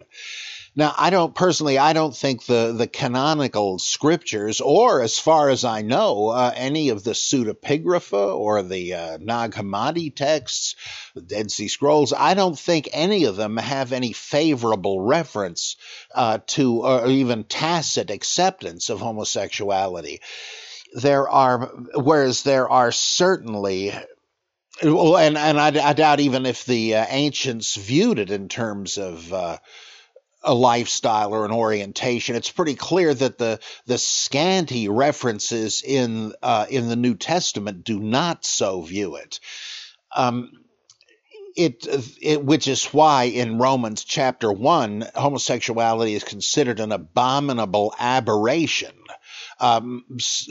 Now, 0.76 0.92
I 0.96 1.10
don't 1.10 1.32
personally, 1.32 1.78
I 1.78 1.92
don't 1.92 2.16
think 2.16 2.46
the, 2.46 2.74
the 2.76 2.88
canonical 2.88 3.78
scriptures, 3.78 4.60
or 4.60 5.02
as 5.02 5.20
far 5.20 5.48
as 5.50 5.64
I 5.64 5.82
know, 5.82 6.30
uh, 6.30 6.52
any 6.56 6.88
of 6.88 7.04
the 7.04 7.12
pseudepigrapha 7.12 8.36
or 8.36 8.60
the 8.62 8.94
uh, 8.94 9.18
Nag 9.20 9.52
Hammadi 9.52 10.14
texts, 10.14 10.74
the 11.14 11.20
Dead 11.20 11.52
Sea 11.52 11.68
Scrolls, 11.68 12.12
I 12.12 12.34
don't 12.34 12.58
think 12.58 12.88
any 12.92 13.24
of 13.24 13.36
them 13.36 13.56
have 13.56 13.92
any 13.92 14.12
favorable 14.12 15.00
reference 15.00 15.76
uh, 16.12 16.38
to, 16.48 16.84
or 16.84 17.06
even 17.06 17.44
tacit 17.44 18.10
acceptance 18.10 18.90
of 18.90 18.98
homosexuality. 18.98 20.22
There 20.94 21.28
are, 21.28 21.66
whereas 21.94 22.42
there 22.42 22.68
are 22.68 22.90
certainly 22.90 23.92
well, 24.82 25.16
and 25.16 25.38
and 25.38 25.60
I, 25.60 25.66
I, 25.66 25.92
doubt 25.92 26.18
even 26.18 26.46
if 26.46 26.64
the 26.64 26.96
uh, 26.96 27.06
ancients 27.08 27.76
viewed 27.76 28.18
it 28.18 28.30
in 28.30 28.48
terms 28.48 28.98
of 28.98 29.32
uh, 29.32 29.58
a 30.44 30.54
lifestyle 30.54 31.32
or 31.32 31.44
an 31.44 31.50
orientation. 31.52 32.36
It's 32.36 32.50
pretty 32.50 32.74
clear 32.74 33.12
that 33.14 33.38
the 33.38 33.60
the 33.86 33.98
scanty 33.98 34.88
references 34.88 35.82
in 35.82 36.32
uh, 36.42 36.66
in 36.68 36.88
the 36.88 36.96
New 36.96 37.14
Testament 37.14 37.84
do 37.84 37.98
not 37.98 38.44
so 38.44 38.82
view 38.82 39.16
it. 39.16 39.40
Um, 40.14 40.52
it, 41.56 41.86
it, 42.20 42.44
which 42.44 42.66
is 42.66 42.86
why 42.86 43.24
in 43.24 43.58
Romans 43.58 44.04
chapter 44.04 44.52
1, 44.52 45.06
homosexuality 45.14 46.14
is 46.14 46.24
considered 46.24 46.80
an 46.80 46.90
abominable 46.90 47.94
aberration, 47.98 48.94
um, 49.60 50.04
s- 50.16 50.48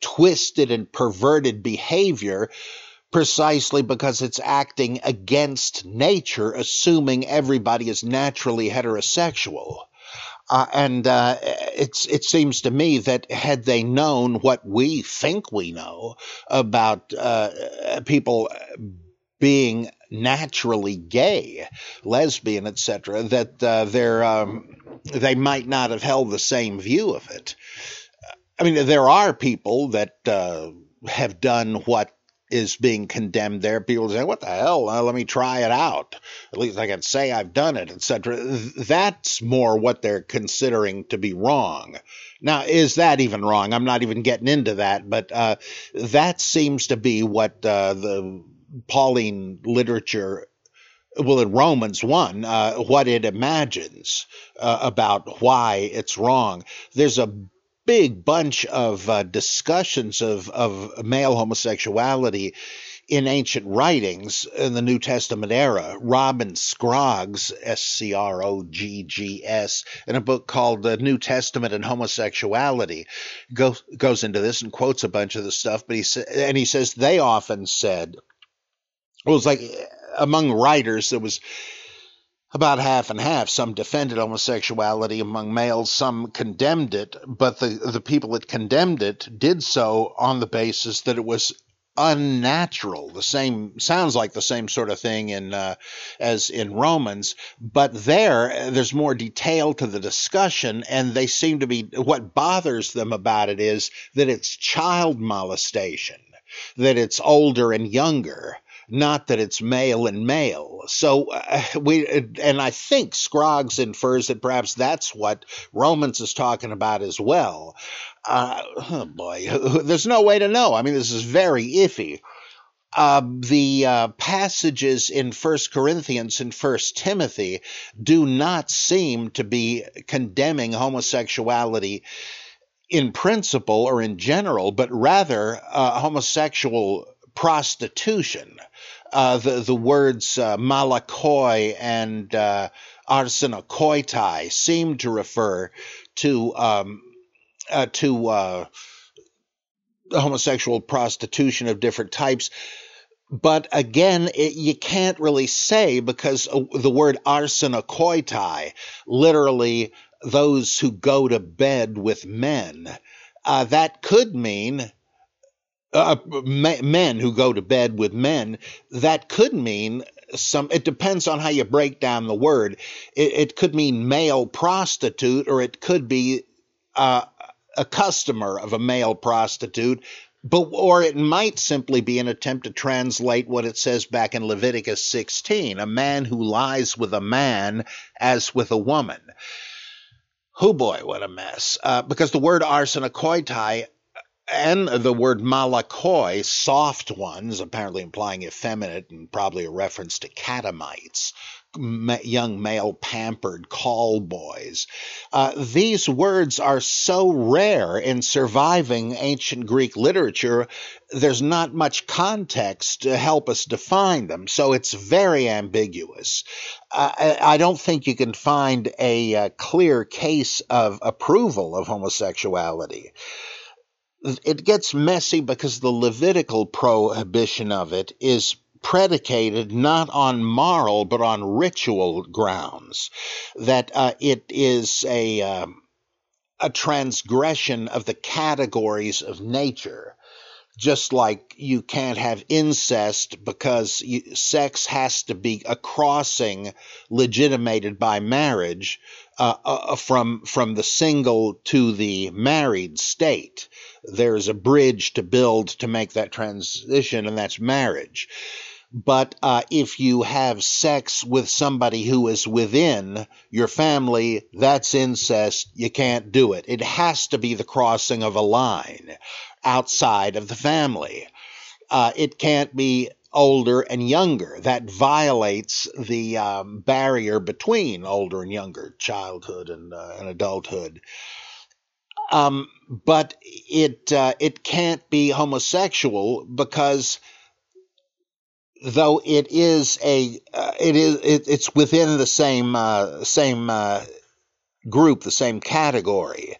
twisted 0.00 0.70
and 0.70 0.90
perverted 0.90 1.62
behavior 1.62 2.50
precisely 3.14 3.82
because 3.82 4.22
it's 4.22 4.40
acting 4.42 4.98
against 5.04 5.84
nature, 5.84 6.50
assuming 6.50 7.24
everybody 7.24 7.88
is 7.88 8.02
naturally 8.02 8.68
heterosexual. 8.68 9.84
Uh, 10.50 10.66
and 10.74 11.06
uh, 11.06 11.36
it 11.40 12.24
seems 12.24 12.62
to 12.62 12.72
me 12.72 12.98
that 12.98 13.30
had 13.30 13.64
they 13.64 13.84
known 13.84 14.34
what 14.40 14.66
we 14.66 15.00
think 15.00 15.52
we 15.52 15.70
know 15.70 16.16
about 16.48 17.14
uh, 17.16 17.50
people 18.04 18.48
being 19.38 19.88
naturally 20.10 20.96
gay, 20.96 21.68
lesbian, 22.02 22.66
etc., 22.66 23.22
that 23.22 23.62
uh, 23.62 23.86
um, 24.24 24.74
they 25.04 25.36
might 25.36 25.68
not 25.68 25.92
have 25.92 26.02
held 26.02 26.32
the 26.32 26.38
same 26.40 26.80
view 26.80 27.14
of 27.14 27.30
it. 27.30 27.54
I 28.58 28.64
mean, 28.64 28.86
there 28.86 29.08
are 29.08 29.32
people 29.32 29.90
that 29.90 30.16
uh, 30.26 30.72
have 31.06 31.40
done 31.40 31.76
what 31.86 32.10
is 32.50 32.76
being 32.76 33.08
condemned 33.08 33.62
there. 33.62 33.80
People 33.80 34.08
say, 34.08 34.22
"What 34.22 34.40
the 34.40 34.46
hell? 34.46 34.88
Uh, 34.88 35.02
let 35.02 35.14
me 35.14 35.24
try 35.24 35.60
it 35.60 35.70
out. 35.70 36.16
At 36.52 36.58
least 36.58 36.78
I 36.78 36.86
can 36.86 37.02
say 37.02 37.32
I've 37.32 37.52
done 37.52 37.76
it, 37.76 37.90
etc." 37.90 38.36
That's 38.36 39.42
more 39.42 39.78
what 39.78 40.02
they're 40.02 40.22
considering 40.22 41.04
to 41.06 41.18
be 41.18 41.32
wrong. 41.32 41.96
Now, 42.40 42.64
is 42.64 42.96
that 42.96 43.20
even 43.20 43.44
wrong? 43.44 43.72
I'm 43.72 43.84
not 43.84 44.02
even 44.02 44.22
getting 44.22 44.48
into 44.48 44.76
that, 44.76 45.08
but 45.08 45.32
uh, 45.32 45.56
that 45.94 46.40
seems 46.40 46.88
to 46.88 46.96
be 46.96 47.22
what 47.22 47.64
uh, 47.64 47.94
the 47.94 48.44
Pauline 48.88 49.60
literature 49.64 50.46
well, 51.16 51.40
in 51.40 51.52
Romans 51.52 52.02
1, 52.02 52.44
uh, 52.44 52.74
what 52.74 53.06
it 53.06 53.24
imagines 53.24 54.26
uh, 54.58 54.80
about 54.82 55.40
why 55.40 55.76
it's 55.76 56.18
wrong. 56.18 56.64
There's 56.94 57.18
a 57.18 57.32
big 57.86 58.24
bunch 58.24 58.64
of 58.66 59.08
uh, 59.08 59.22
discussions 59.22 60.22
of, 60.22 60.48
of 60.50 61.04
male 61.04 61.34
homosexuality 61.34 62.54
in 63.06 63.26
ancient 63.26 63.66
writings 63.66 64.46
in 64.56 64.72
the 64.72 64.82
New 64.82 64.98
Testament 64.98 65.52
era. 65.52 65.96
Robin 66.00 66.56
Scroggs, 66.56 67.52
S 67.62 67.82
C 67.82 68.14
R 68.14 68.42
O 68.42 68.62
G 68.62 69.02
G 69.02 69.42
S, 69.44 69.84
in 70.06 70.16
a 70.16 70.20
book 70.20 70.46
called 70.46 70.82
The 70.82 70.96
New 70.96 71.18
Testament 71.18 71.74
and 71.74 71.84
Homosexuality, 71.84 73.06
goes 73.52 73.82
goes 73.96 74.24
into 74.24 74.40
this 74.40 74.62
and 74.62 74.72
quotes 74.72 75.04
a 75.04 75.08
bunch 75.08 75.36
of 75.36 75.44
the 75.44 75.52
stuff. 75.52 75.86
But 75.86 75.96
he 75.96 76.02
sa- 76.02 76.22
and 76.34 76.56
he 76.56 76.64
says 76.64 76.94
they 76.94 77.18
often 77.18 77.66
said, 77.66 78.16
well, 79.24 79.34
it 79.34 79.36
was 79.36 79.46
like 79.46 79.60
among 80.16 80.52
writers 80.52 81.10
there 81.10 81.18
was 81.18 81.40
about 82.54 82.78
half 82.78 83.10
and 83.10 83.20
half. 83.20 83.48
Some 83.48 83.74
defended 83.74 84.18
homosexuality 84.18 85.20
among 85.20 85.52
males, 85.52 85.90
some 85.90 86.30
condemned 86.30 86.94
it, 86.94 87.16
but 87.26 87.58
the, 87.58 87.66
the 87.66 88.00
people 88.00 88.30
that 88.30 88.46
condemned 88.46 89.02
it 89.02 89.28
did 89.36 89.62
so 89.62 90.14
on 90.16 90.38
the 90.38 90.46
basis 90.46 91.02
that 91.02 91.18
it 91.18 91.24
was 91.24 91.52
unnatural. 91.96 93.10
The 93.10 93.22
same 93.22 93.78
sounds 93.78 94.16
like 94.16 94.32
the 94.32 94.42
same 94.42 94.68
sort 94.68 94.90
of 94.90 94.98
thing 94.98 95.28
in 95.28 95.54
uh, 95.54 95.76
as 96.18 96.50
in 96.50 96.74
Romans, 96.74 97.34
but 97.60 97.92
there 97.94 98.70
there's 98.70 98.94
more 98.94 99.14
detail 99.14 99.74
to 99.74 99.86
the 99.86 100.00
discussion, 100.00 100.84
and 100.88 101.12
they 101.12 101.26
seem 101.26 101.60
to 101.60 101.66
be 101.66 101.82
what 101.94 102.34
bothers 102.34 102.92
them 102.92 103.12
about 103.12 103.48
it 103.48 103.60
is 103.60 103.90
that 104.14 104.28
it's 104.28 104.56
child 104.56 105.20
molestation, 105.20 106.20
that 106.76 106.98
it's 106.98 107.20
older 107.20 107.72
and 107.72 107.92
younger 107.92 108.58
not 108.88 109.28
that 109.28 109.38
it's 109.38 109.62
male 109.62 110.06
and 110.06 110.26
male. 110.26 110.82
So 110.86 111.30
uh, 111.30 111.62
we, 111.80 112.06
and 112.06 112.60
I 112.60 112.70
think 112.70 113.14
Scroggs 113.14 113.78
infers 113.78 114.28
that 114.28 114.42
perhaps 114.42 114.74
that's 114.74 115.14
what 115.14 115.44
Romans 115.72 116.20
is 116.20 116.34
talking 116.34 116.72
about 116.72 117.02
as 117.02 117.20
well. 117.20 117.76
Uh, 118.24 118.62
oh 118.90 119.06
boy, 119.06 119.48
there's 119.84 120.06
no 120.06 120.22
way 120.22 120.38
to 120.38 120.48
know. 120.48 120.74
I 120.74 120.82
mean, 120.82 120.94
this 120.94 121.12
is 121.12 121.22
very 121.22 121.64
iffy. 121.64 122.20
Uh, 122.96 123.22
the 123.40 123.86
uh, 123.86 124.08
passages 124.08 125.10
in 125.10 125.32
First 125.32 125.72
Corinthians 125.72 126.40
and 126.40 126.54
First 126.54 126.96
Timothy 126.96 127.60
do 128.00 128.24
not 128.24 128.70
seem 128.70 129.30
to 129.30 129.42
be 129.42 129.82
condemning 130.06 130.72
homosexuality 130.72 132.04
in 132.88 133.10
principle 133.10 133.82
or 133.84 134.00
in 134.00 134.18
general, 134.18 134.70
but 134.70 134.92
rather 134.92 135.60
uh, 135.72 135.98
homosexual 135.98 137.13
prostitution. 137.34 138.58
Uh, 139.12 139.38
the 139.38 139.60
the 139.60 139.74
words 139.74 140.38
uh, 140.38 140.56
malakoi 140.56 141.76
and 141.78 142.34
uh, 142.34 142.68
arsenokoitai 143.08 144.50
seem 144.50 144.98
to 144.98 145.10
refer 145.10 145.70
to 146.16 146.54
um, 146.56 147.02
uh, 147.70 147.86
to 147.92 148.28
uh, 148.28 148.64
homosexual 150.10 150.80
prostitution 150.80 151.68
of 151.68 151.80
different 151.80 152.12
types. 152.12 152.50
But 153.30 153.68
again, 153.72 154.28
it, 154.34 154.54
you 154.54 154.74
can't 154.74 155.18
really 155.18 155.46
say 155.46 156.00
because 156.00 156.46
uh, 156.46 156.60
the 156.72 156.90
word 156.90 157.18
arsenokoitai, 157.24 158.72
literally 159.06 159.92
those 160.22 160.78
who 160.78 160.92
go 160.92 161.28
to 161.28 161.40
bed 161.40 161.98
with 161.98 162.26
men, 162.26 162.88
uh, 163.44 163.64
that 163.64 164.02
could 164.02 164.34
mean 164.34 164.90
uh, 165.94 166.16
men 166.44 167.20
who 167.20 167.32
go 167.32 167.52
to 167.52 167.62
bed 167.62 167.98
with 167.98 168.12
men, 168.12 168.58
that 168.90 169.28
could 169.28 169.54
mean 169.54 170.04
some. 170.34 170.68
It 170.70 170.84
depends 170.84 171.28
on 171.28 171.38
how 171.38 171.50
you 171.50 171.64
break 171.64 172.00
down 172.00 172.26
the 172.26 172.34
word. 172.34 172.78
It, 173.16 173.32
it 173.32 173.56
could 173.56 173.74
mean 173.74 174.08
male 174.08 174.46
prostitute, 174.46 175.48
or 175.48 175.62
it 175.62 175.80
could 175.80 176.08
be 176.08 176.42
uh, 176.96 177.24
a 177.76 177.84
customer 177.84 178.58
of 178.58 178.72
a 178.72 178.78
male 178.78 179.14
prostitute. 179.14 180.04
But, 180.46 180.68
or 180.72 181.02
it 181.02 181.16
might 181.16 181.58
simply 181.58 182.02
be 182.02 182.18
an 182.18 182.28
attempt 182.28 182.64
to 182.64 182.70
translate 182.70 183.48
what 183.48 183.64
it 183.64 183.78
says 183.78 184.04
back 184.04 184.34
in 184.34 184.46
Leviticus 184.46 185.02
16 185.02 185.78
a 185.78 185.86
man 185.86 186.26
who 186.26 186.44
lies 186.44 186.98
with 186.98 187.14
a 187.14 187.20
man 187.20 187.86
as 188.20 188.54
with 188.54 188.70
a 188.70 188.76
woman. 188.76 189.22
Oh 190.60 190.74
boy, 190.74 191.00
what 191.02 191.22
a 191.22 191.28
mess. 191.28 191.78
Uh, 191.82 192.02
because 192.02 192.30
the 192.30 192.38
word 192.38 192.62
arsenokoitai 192.62 193.86
and 194.52 194.88
the 194.88 195.12
word 195.12 195.40
malakoi, 195.40 196.44
soft 196.44 197.10
ones, 197.10 197.60
apparently 197.60 198.02
implying 198.02 198.42
effeminate 198.42 199.10
and 199.10 199.30
probably 199.30 199.64
a 199.64 199.70
reference 199.70 200.18
to 200.18 200.28
catamites, 200.28 201.32
young 201.76 202.60
male 202.62 202.92
pampered 202.92 203.68
call 203.68 204.20
boys. 204.20 204.86
Uh, 205.32 205.52
these 205.56 206.08
words 206.08 206.60
are 206.60 206.80
so 206.80 207.30
rare 207.30 207.96
in 207.96 208.22
surviving 208.22 209.14
ancient 209.14 209.66
Greek 209.66 209.96
literature, 209.96 210.68
there's 211.10 211.42
not 211.42 211.74
much 211.74 212.06
context 212.06 213.02
to 213.02 213.16
help 213.16 213.48
us 213.48 213.64
define 213.64 214.26
them, 214.26 214.46
so 214.46 214.72
it's 214.72 214.92
very 214.92 215.48
ambiguous. 215.48 216.44
Uh, 216.92 217.36
I, 217.40 217.56
don't 217.56 217.80
think 217.80 218.06
you 218.06 218.14
can 218.14 218.34
find 218.34 218.90
a, 218.98 219.34
a 219.34 219.50
clear 219.50 220.04
case 220.04 220.60
of 220.70 221.00
approval 221.02 221.76
of 221.76 221.86
homosexuality 221.86 223.12
it 224.44 224.64
gets 224.64 224.94
messy 224.94 225.40
because 225.40 225.80
the 225.80 225.90
Levitical 225.90 226.66
prohibition 226.66 227.70
of 227.72 227.92
it 227.92 228.12
is 228.20 228.56
predicated 228.82 229.72
not 229.72 230.10
on 230.10 230.44
moral 230.44 231.04
but 231.04 231.20
on 231.20 231.44
ritual 231.44 232.22
grounds. 232.22 233.10
That 233.56 233.90
uh, 233.94 234.14
it 234.20 234.44
is 234.48 235.04
a 235.08 235.42
uh, 235.42 235.66
a 236.60 236.70
transgression 236.70 237.88
of 237.88 238.04
the 238.04 238.14
categories 238.14 239.22
of 239.22 239.40
nature. 239.40 240.16
Just 240.76 241.12
like 241.12 241.54
you 241.56 241.82
can't 241.82 242.18
have 242.18 242.44
incest 242.48 243.44
because 243.44 244.00
you, 244.00 244.34
sex 244.34 244.86
has 244.86 245.22
to 245.24 245.34
be 245.34 245.62
a 245.66 245.76
crossing 245.76 246.74
legitimated 247.10 247.98
by 247.98 248.20
marriage 248.20 249.00
uh, 249.38 249.54
uh 249.64 249.96
from 249.96 250.42
from 250.44 250.74
the 250.74 250.82
single 250.82 251.54
to 251.64 251.92
the 251.92 252.30
married 252.30 252.98
state 252.98 253.68
there's 254.04 254.48
a 254.48 254.54
bridge 254.54 255.14
to 255.14 255.22
build 255.22 255.68
to 255.68 255.88
make 255.88 256.12
that 256.12 256.32
transition, 256.32 257.26
and 257.26 257.38
that's 257.38 257.58
marriage. 257.58 258.28
But 258.92 259.34
uh, 259.42 259.62
if 259.70 259.98
you 259.98 260.22
have 260.22 260.62
sex 260.62 261.24
with 261.24 261.48
somebody 261.48 262.04
who 262.04 262.28
is 262.28 262.46
within 262.46 263.26
your 263.50 263.66
family, 263.66 264.44
that's 264.52 264.94
incest. 264.94 265.68
You 265.74 265.90
can't 265.90 266.30
do 266.30 266.52
it. 266.52 266.66
It 266.68 266.80
has 266.80 267.26
to 267.28 267.38
be 267.38 267.54
the 267.54 267.64
crossing 267.64 268.22
of 268.22 268.36
a 268.36 268.40
line 268.40 269.16
outside 269.64 270.36
of 270.36 270.48
the 270.48 270.54
family. 270.54 271.26
Uh, 271.90 272.12
it 272.16 272.38
can't 272.38 272.74
be 272.74 273.10
older 273.32 273.80
and 273.80 274.08
younger. 274.08 274.58
That 274.60 274.90
violates 274.90 275.88
the 275.98 276.38
um, 276.38 276.80
barrier 276.80 277.40
between 277.40 278.04
older 278.04 278.42
and 278.42 278.52
younger, 278.52 278.94
childhood 278.98 279.68
and, 279.68 279.92
uh, 279.92 280.16
and 280.18 280.28
adulthood. 280.28 281.00
Um, 282.32 282.68
but 282.88 283.34
it 283.42 284.12
uh, 284.12 284.34
it 284.40 284.64
can't 284.64 285.08
be 285.10 285.28
homosexual 285.28 286.46
because 286.46 287.20
though 288.82 289.20
it 289.24 289.48
is 289.50 289.98
a 290.02 290.40
uh, 290.52 290.72
it 290.80 290.96
is 290.96 291.16
it, 291.16 291.48
it's 291.48 291.74
within 291.74 292.18
the 292.18 292.26
same 292.26 292.74
uh, 292.74 293.24
same 293.24 293.68
uh, 293.68 294.04
group, 294.88 295.22
the 295.22 295.30
same 295.30 295.60
category. 295.60 296.56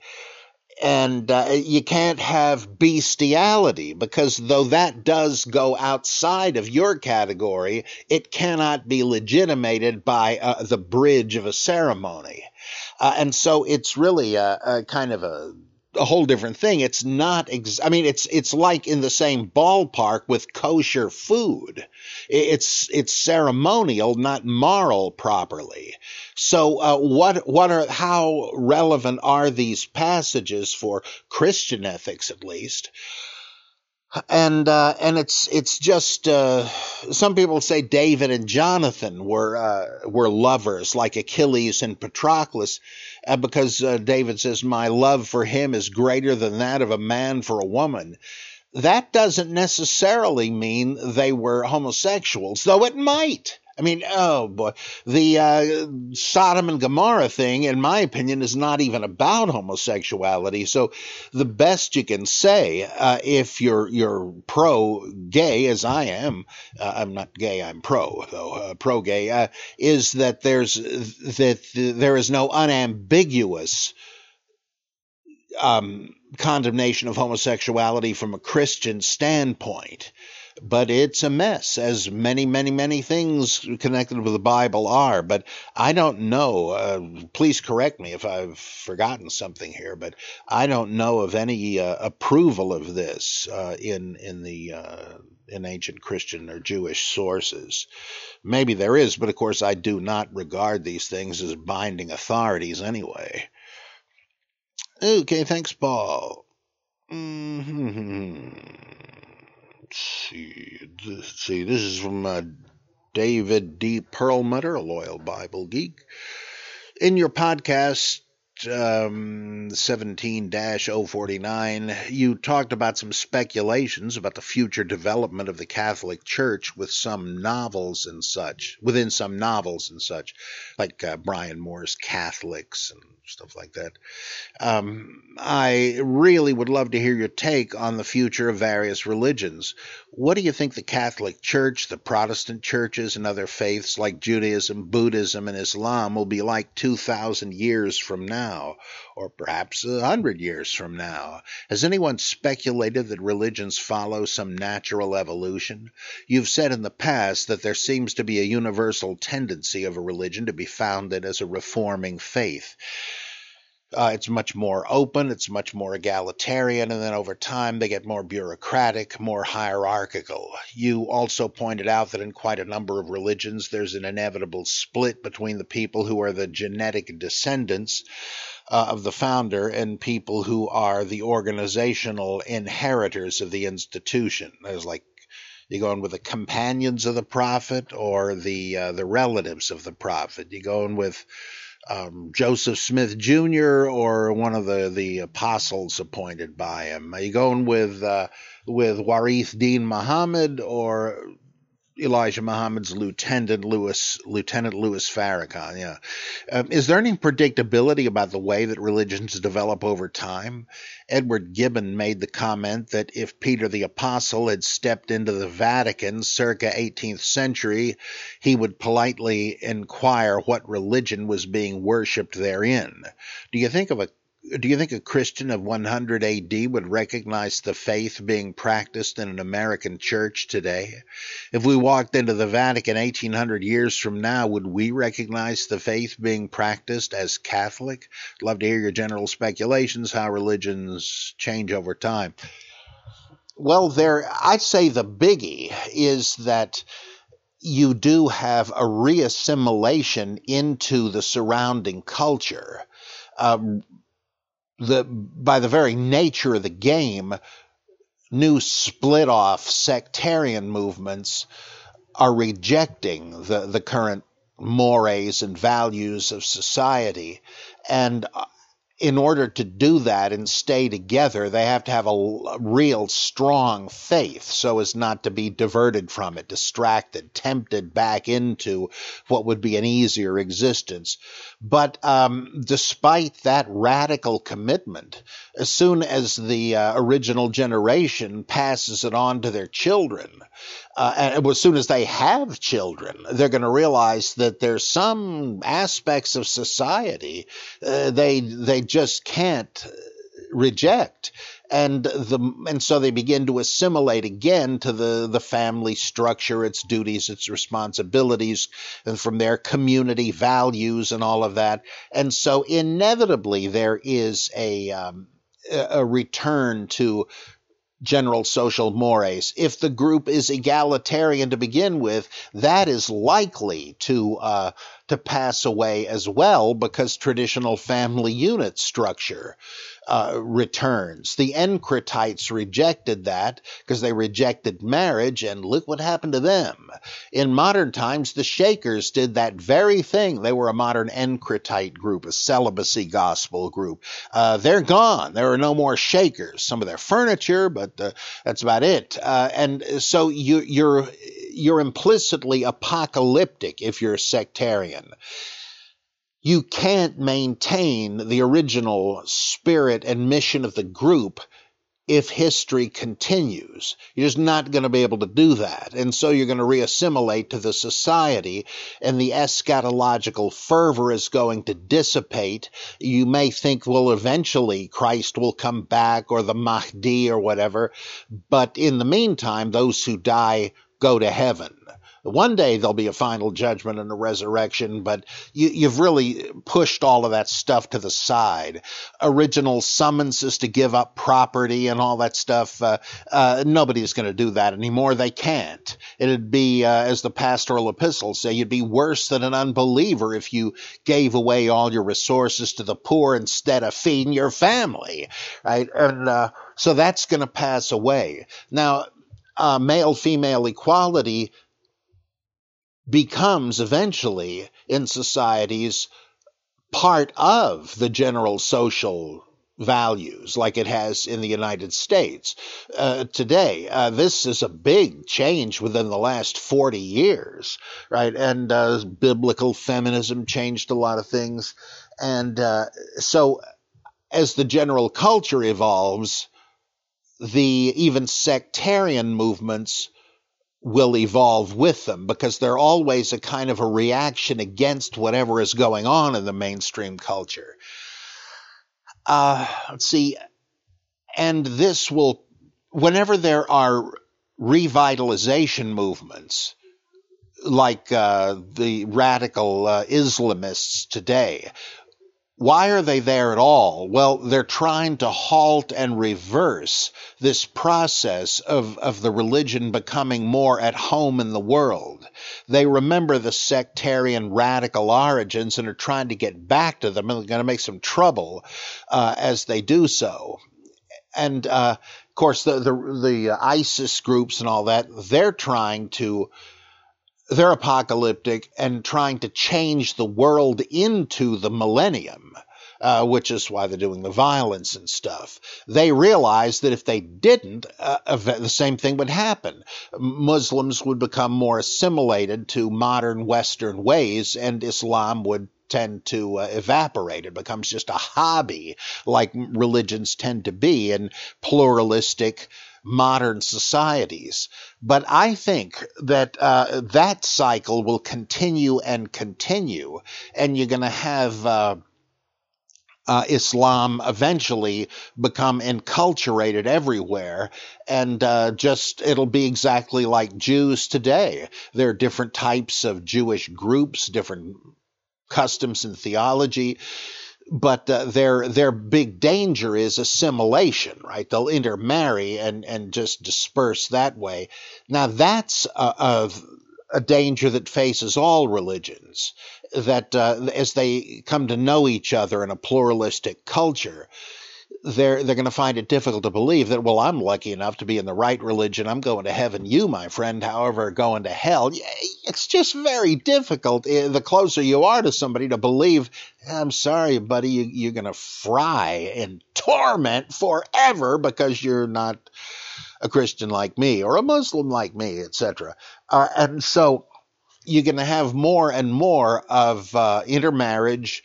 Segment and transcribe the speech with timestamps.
[0.83, 7.85] And uh, you can't have bestiality because though that does go outside of your category,
[8.09, 12.45] it cannot be legitimated by uh, the bridge of a ceremony.
[12.99, 15.55] Uh, and so it's really a, a kind of a
[15.97, 16.81] a whole different thing.
[16.81, 17.49] It's not.
[17.51, 21.87] Ex- I mean, it's it's like in the same ballpark with kosher food.
[22.29, 25.95] It's it's ceremonial, not moral properly.
[26.35, 32.91] So, uh, what what are how relevant are these passages for Christian ethics, at least?
[34.29, 36.67] And uh, and it's it's just uh,
[37.11, 42.81] some people say David and Jonathan were uh, were lovers like Achilles and Patroclus,
[43.27, 46.99] uh, because uh, David says my love for him is greater than that of a
[46.99, 48.17] man for a woman.
[48.75, 53.59] That doesn't necessarily mean they were homosexuals, though it might.
[53.77, 54.73] I mean, oh boy,
[55.05, 60.65] the uh, Sodom and Gomorrah thing, in my opinion, is not even about homosexuality.
[60.65, 60.93] So,
[61.33, 66.47] the best you can say, uh, if you're you're pro gay, as I am,
[66.79, 71.61] uh, I'm not gay, I'm pro though, uh, pro gay, uh, is that there's that
[71.75, 73.93] there is no unambiguous
[75.61, 80.13] um, condemnation of homosexuality from a Christian standpoint
[80.63, 85.23] but it's a mess, as many, many, many things connected with the Bible are.
[85.23, 86.71] But I don't know.
[86.71, 90.15] Uh, please correct me if I've forgotten something here, but
[90.49, 95.65] I don't know of any uh, approval of this uh, in in the uh, in
[95.65, 97.87] ancient Christian or Jewish sources.
[98.43, 102.81] Maybe there is, but of course I do not regard these things as binding authorities
[102.81, 103.49] anyway.
[105.03, 106.47] Okay, thanks, Paul.
[107.11, 108.85] Mm-hmm
[109.95, 110.79] see.
[111.05, 112.43] This, see, this is from uh,
[113.13, 114.01] David D.
[114.01, 116.01] Perlmutter, a loyal Bible geek.
[117.01, 118.21] In your podcast,
[118.71, 126.25] um, 17 049, you talked about some speculations about the future development of the Catholic
[126.25, 130.35] Church with some novels and such, within some novels and such,
[130.79, 133.93] like uh, Brian Moore's Catholics and stuff like that.
[134.61, 139.75] Um, I really would love to hear your take on the future of various religions.
[140.11, 144.85] What do you think the Catholic Church, the Protestant churches, and other faiths like Judaism,
[144.85, 148.44] Buddhism, and Islam will be like 2,000 years from now,
[149.17, 151.41] or perhaps a 100 years from now?
[151.71, 155.91] Has anyone speculated that religions follow some natural evolution?
[156.27, 160.01] You've said in the past that there seems to be a universal tendency of a
[160.01, 162.77] religion to be founded as a reforming faith.
[163.95, 168.05] Uh, it's much more open, it's much more egalitarian, and then over time they get
[168.05, 170.51] more bureaucratic, more hierarchical.
[170.75, 175.23] You also pointed out that in quite a number of religions there's an inevitable split
[175.23, 178.05] between the people who are the genetic descendants
[178.69, 184.53] uh, of the founder and people who are the organizational inheritors of the institution.
[184.63, 185.05] There's like
[185.69, 189.93] you going with the companions of the prophet or the uh, the relatives of the
[189.93, 190.53] prophet?
[190.53, 191.25] You going with
[191.89, 193.89] um, Joseph Smith Jr.
[193.89, 197.15] or one of the, the apostles appointed by him?
[197.15, 198.29] Are you going with uh,
[198.67, 201.19] with Warith Deen Muhammad or
[201.99, 205.79] Elijah Muhammad's lieutenant Louis Lieutenant Louis Farrakhan.
[205.79, 205.99] Yeah,
[206.51, 210.67] um, is there any predictability about the way that religions develop over time?
[211.09, 216.25] Edward Gibbon made the comment that if Peter the Apostle had stepped into the Vatican
[216.25, 217.97] circa 18th century,
[218.41, 223.05] he would politely inquire what religion was being worshipped therein.
[223.53, 224.09] Do you think of a
[224.59, 229.31] do you think a Christian of 100 AD would recognize the faith being practiced in
[229.31, 231.03] an American church today?
[231.53, 236.17] If we walked into the Vatican 1800 years from now, would we recognize the faith
[236.21, 238.11] being practiced as Catholic?
[238.43, 242.35] Love to hear your general speculations how religions change over time.
[243.57, 246.85] Well, there, I'd say the biggie is that
[247.61, 252.85] you do have a reassimilation into the surrounding culture.
[253.39, 253.83] Um,
[254.79, 257.35] the by the very nature of the game,
[258.31, 261.47] new split off sectarian movements
[262.15, 264.25] are rejecting the, the current
[264.59, 267.41] mores and values of society.
[267.89, 268.27] And
[269.01, 273.89] in order to do that and stay together, they have to have a, real strong
[273.89, 278.89] faith so as not to be diverted from it, distracted, tempted back into
[279.27, 281.19] what would be an easier existence.
[281.61, 285.23] But um, despite that radical commitment,
[285.57, 290.31] as soon as the uh, original generation passes it on to their children,
[290.97, 295.61] uh, and as soon as they have children, they're going to realize that there's some
[295.65, 297.47] aspects of society
[297.85, 299.87] uh, they they just can't
[300.53, 301.33] reject.
[301.71, 302.39] And the
[302.69, 307.49] and so they begin to assimilate again to the the family structure its duties its
[307.49, 308.69] responsibilities
[309.05, 311.83] and from their community values and all of that.
[312.13, 315.27] And so inevitably there is a um,
[315.71, 317.27] a return to
[318.05, 319.53] general social mores.
[319.57, 324.71] If the group is egalitarian to begin with, that is likely to uh,
[325.09, 329.57] to pass away as well because traditional family unit structure
[330.07, 331.37] uh, returns.
[331.37, 336.91] The Encratites rejected that because they rejected marriage, and look what happened to them.
[337.33, 340.43] In modern times, the Shakers did that very thing.
[340.43, 344.03] They were a modern Encratite group, a celibacy gospel group.
[344.33, 345.35] Uh, they're gone.
[345.35, 346.63] There are no more Shakers.
[346.63, 348.13] Some of their furniture, but uh,
[348.45, 349.19] that's about it.
[349.23, 351.09] Uh, and so you, you're
[351.55, 355.13] you're implicitly apocalyptic if you're sectarian.
[356.47, 361.41] You can't maintain the original spirit and mission of the group
[362.07, 363.97] if history continues.
[364.15, 365.95] You're just not going to be able to do that.
[365.95, 368.67] And so you're going to reassimilate to the society,
[369.01, 372.69] and the eschatological fervor is going to dissipate.
[373.01, 377.91] You may think, well, eventually Christ will come back or the Mahdi or whatever.
[378.51, 381.75] But in the meantime, those who die go to heaven.
[382.25, 387.05] One day there'll be a final judgment and a resurrection, but you, have really pushed
[387.05, 388.81] all of that stuff to the side.
[389.21, 392.97] Original summonses to give up property and all that stuff, uh,
[393.31, 395.15] uh, nobody's going to do that anymore.
[395.15, 395.99] They can't.
[396.19, 400.55] It'd be, uh, as the pastoral epistles say, you'd be worse than an unbeliever if
[400.55, 405.29] you gave away all your resources to the poor instead of feeding your family,
[405.63, 405.91] right?
[405.95, 408.47] And uh, so that's going to pass away.
[408.71, 409.05] Now,
[409.57, 411.53] uh, male female equality
[413.09, 416.09] becomes eventually in societies
[416.93, 419.45] part of the general social
[419.79, 422.55] values like it has in the United States
[422.97, 423.89] uh, today.
[423.89, 427.79] Uh, this is a big change within the last 40 years,
[428.09, 428.35] right?
[428.35, 431.75] And uh, biblical feminism changed a lot of things.
[432.21, 432.87] And uh,
[433.17, 433.61] so
[434.31, 436.49] as the general culture evolves,
[437.41, 440.09] the even sectarian movements
[440.85, 445.73] will evolve with them because they're always a kind of a reaction against whatever is
[445.73, 447.75] going on in the mainstream culture.
[449.25, 450.37] Uh, let's see.
[451.37, 452.45] And this will,
[452.91, 454.13] whenever there are
[454.61, 456.75] revitalization movements,
[457.65, 461.71] like uh, the radical uh, Islamists today,
[462.57, 464.09] why are they there at all?
[464.09, 470.81] Well, they're trying to halt and reverse this process of, of the religion becoming more
[470.81, 472.25] at home in the world.
[472.69, 477.41] They remember the sectarian radical origins and are trying to get back to them and
[477.41, 478.65] they're going to make some trouble
[479.09, 480.61] uh, as they do so.
[481.37, 486.51] And uh, of course, the, the, the ISIS groups and all that, they're trying to
[487.51, 492.55] they're apocalyptic and trying to change the world into the millennium.
[493.01, 495.61] Uh, which is why they're doing the violence and stuff.
[495.87, 499.85] They realize that if they didn't, uh, the same thing would happen.
[500.17, 506.69] Muslims would become more assimilated to modern Western ways, and Islam would tend to uh,
[506.71, 507.47] evaporate.
[507.47, 511.31] It becomes just a hobby, like religions tend to be in
[511.61, 512.69] pluralistic
[513.05, 514.69] modern societies.
[515.03, 520.21] But I think that uh, that cycle will continue and continue,
[520.55, 521.67] and you're going to have.
[521.67, 521.97] Uh,
[523.27, 525.09] uh, Islam eventually
[525.41, 527.71] become enculturated everywhere,
[528.07, 531.71] and uh, just it'll be exactly like Jews today.
[531.95, 534.77] There are different types of Jewish groups, different
[535.49, 536.99] customs and theology
[537.71, 541.49] but uh, their their big danger is assimilation, right?
[541.49, 544.69] They'll intermarry and and just disperse that way.
[545.09, 546.51] Now that's a, a,
[547.15, 549.55] a danger that faces all religions.
[549.97, 554.29] That uh, as they come to know each other in a pluralistic culture,
[555.05, 558.07] they're they're going to find it difficult to believe that well I'm lucky enough to
[558.07, 559.07] be in the right religion.
[559.07, 559.85] I'm going to heaven.
[559.85, 561.91] You my friend however going to hell.
[562.45, 564.07] It's just very difficult.
[564.07, 566.31] Eh, the closer you are to somebody to believe
[566.69, 572.39] I'm sorry buddy you, you're going to fry in torment forever because you're not
[573.21, 575.97] a Christian like me or a Muslim like me etc
[576.31, 577.27] uh, and so
[577.85, 581.43] you're going to have more and more of uh, intermarriage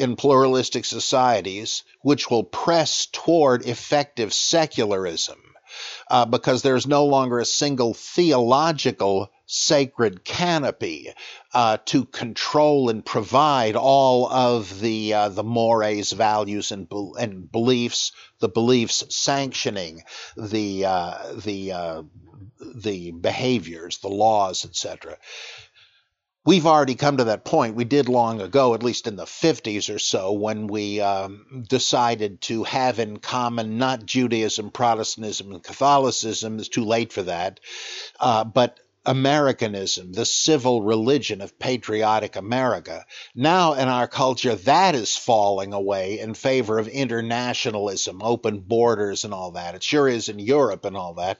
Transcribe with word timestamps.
in 0.00 0.16
pluralistic 0.16 0.86
societies, 0.86 1.82
which 2.00 2.30
will 2.30 2.42
press 2.42 3.06
toward 3.12 3.66
effective 3.66 4.32
secularism, 4.32 5.38
uh, 6.08 6.24
because 6.24 6.62
there's 6.62 6.86
no 6.86 7.04
longer 7.04 7.38
a 7.38 7.44
single 7.44 7.92
theological 7.92 9.30
sacred 9.44 10.24
canopy 10.24 11.12
uh, 11.52 11.76
to 11.84 12.06
control 12.06 12.88
and 12.88 13.04
provide 13.04 13.76
all 13.76 14.26
of 14.32 14.80
the 14.80 15.12
uh, 15.12 15.28
the 15.28 15.44
mores, 15.44 16.12
values, 16.12 16.72
and 16.72 16.88
and 17.18 17.52
beliefs. 17.52 18.12
The 18.38 18.48
beliefs 18.48 19.04
sanctioning 19.14 20.02
the 20.34 20.86
uh, 20.86 21.34
the 21.44 21.72
uh, 21.72 22.02
the 22.74 23.10
behaviors, 23.10 23.98
the 23.98 24.08
laws, 24.08 24.64
etc 24.64 25.18
we've 26.44 26.66
already 26.66 26.94
come 26.94 27.18
to 27.18 27.24
that 27.24 27.44
point. 27.44 27.74
We 27.74 27.84
did 27.84 28.08
long 28.08 28.40
ago, 28.40 28.74
at 28.74 28.82
least 28.82 29.06
in 29.06 29.16
the 29.16 29.24
50s 29.24 29.94
or 29.94 29.98
so, 29.98 30.32
when 30.32 30.66
we 30.66 31.00
um, 31.00 31.64
decided 31.68 32.40
to 32.42 32.64
have 32.64 32.98
in 32.98 33.18
common 33.18 33.78
not 33.78 34.06
Judaism, 34.06 34.70
Protestantism, 34.70 35.52
and 35.52 35.62
Catholicism. 35.62 36.58
It's 36.58 36.68
too 36.68 36.84
late 36.84 37.12
for 37.12 37.22
that, 37.24 37.60
uh, 38.18 38.44
but 38.44 38.78
Americanism, 39.06 40.12
the 40.12 40.26
civil 40.26 40.82
religion 40.82 41.40
of 41.40 41.58
patriotic 41.58 42.36
America. 42.36 43.06
Now, 43.34 43.72
in 43.72 43.88
our 43.88 44.06
culture, 44.06 44.54
that 44.54 44.94
is 44.94 45.16
falling 45.16 45.72
away 45.72 46.18
in 46.18 46.34
favor 46.34 46.78
of 46.78 46.86
internationalism, 46.86 48.20
open 48.22 48.60
borders, 48.60 49.24
and 49.24 49.32
all 49.32 49.52
that. 49.52 49.74
It 49.74 49.82
sure 49.82 50.06
is 50.06 50.28
in 50.28 50.38
Europe 50.38 50.84
and 50.84 50.96
all 50.96 51.14
that. 51.14 51.38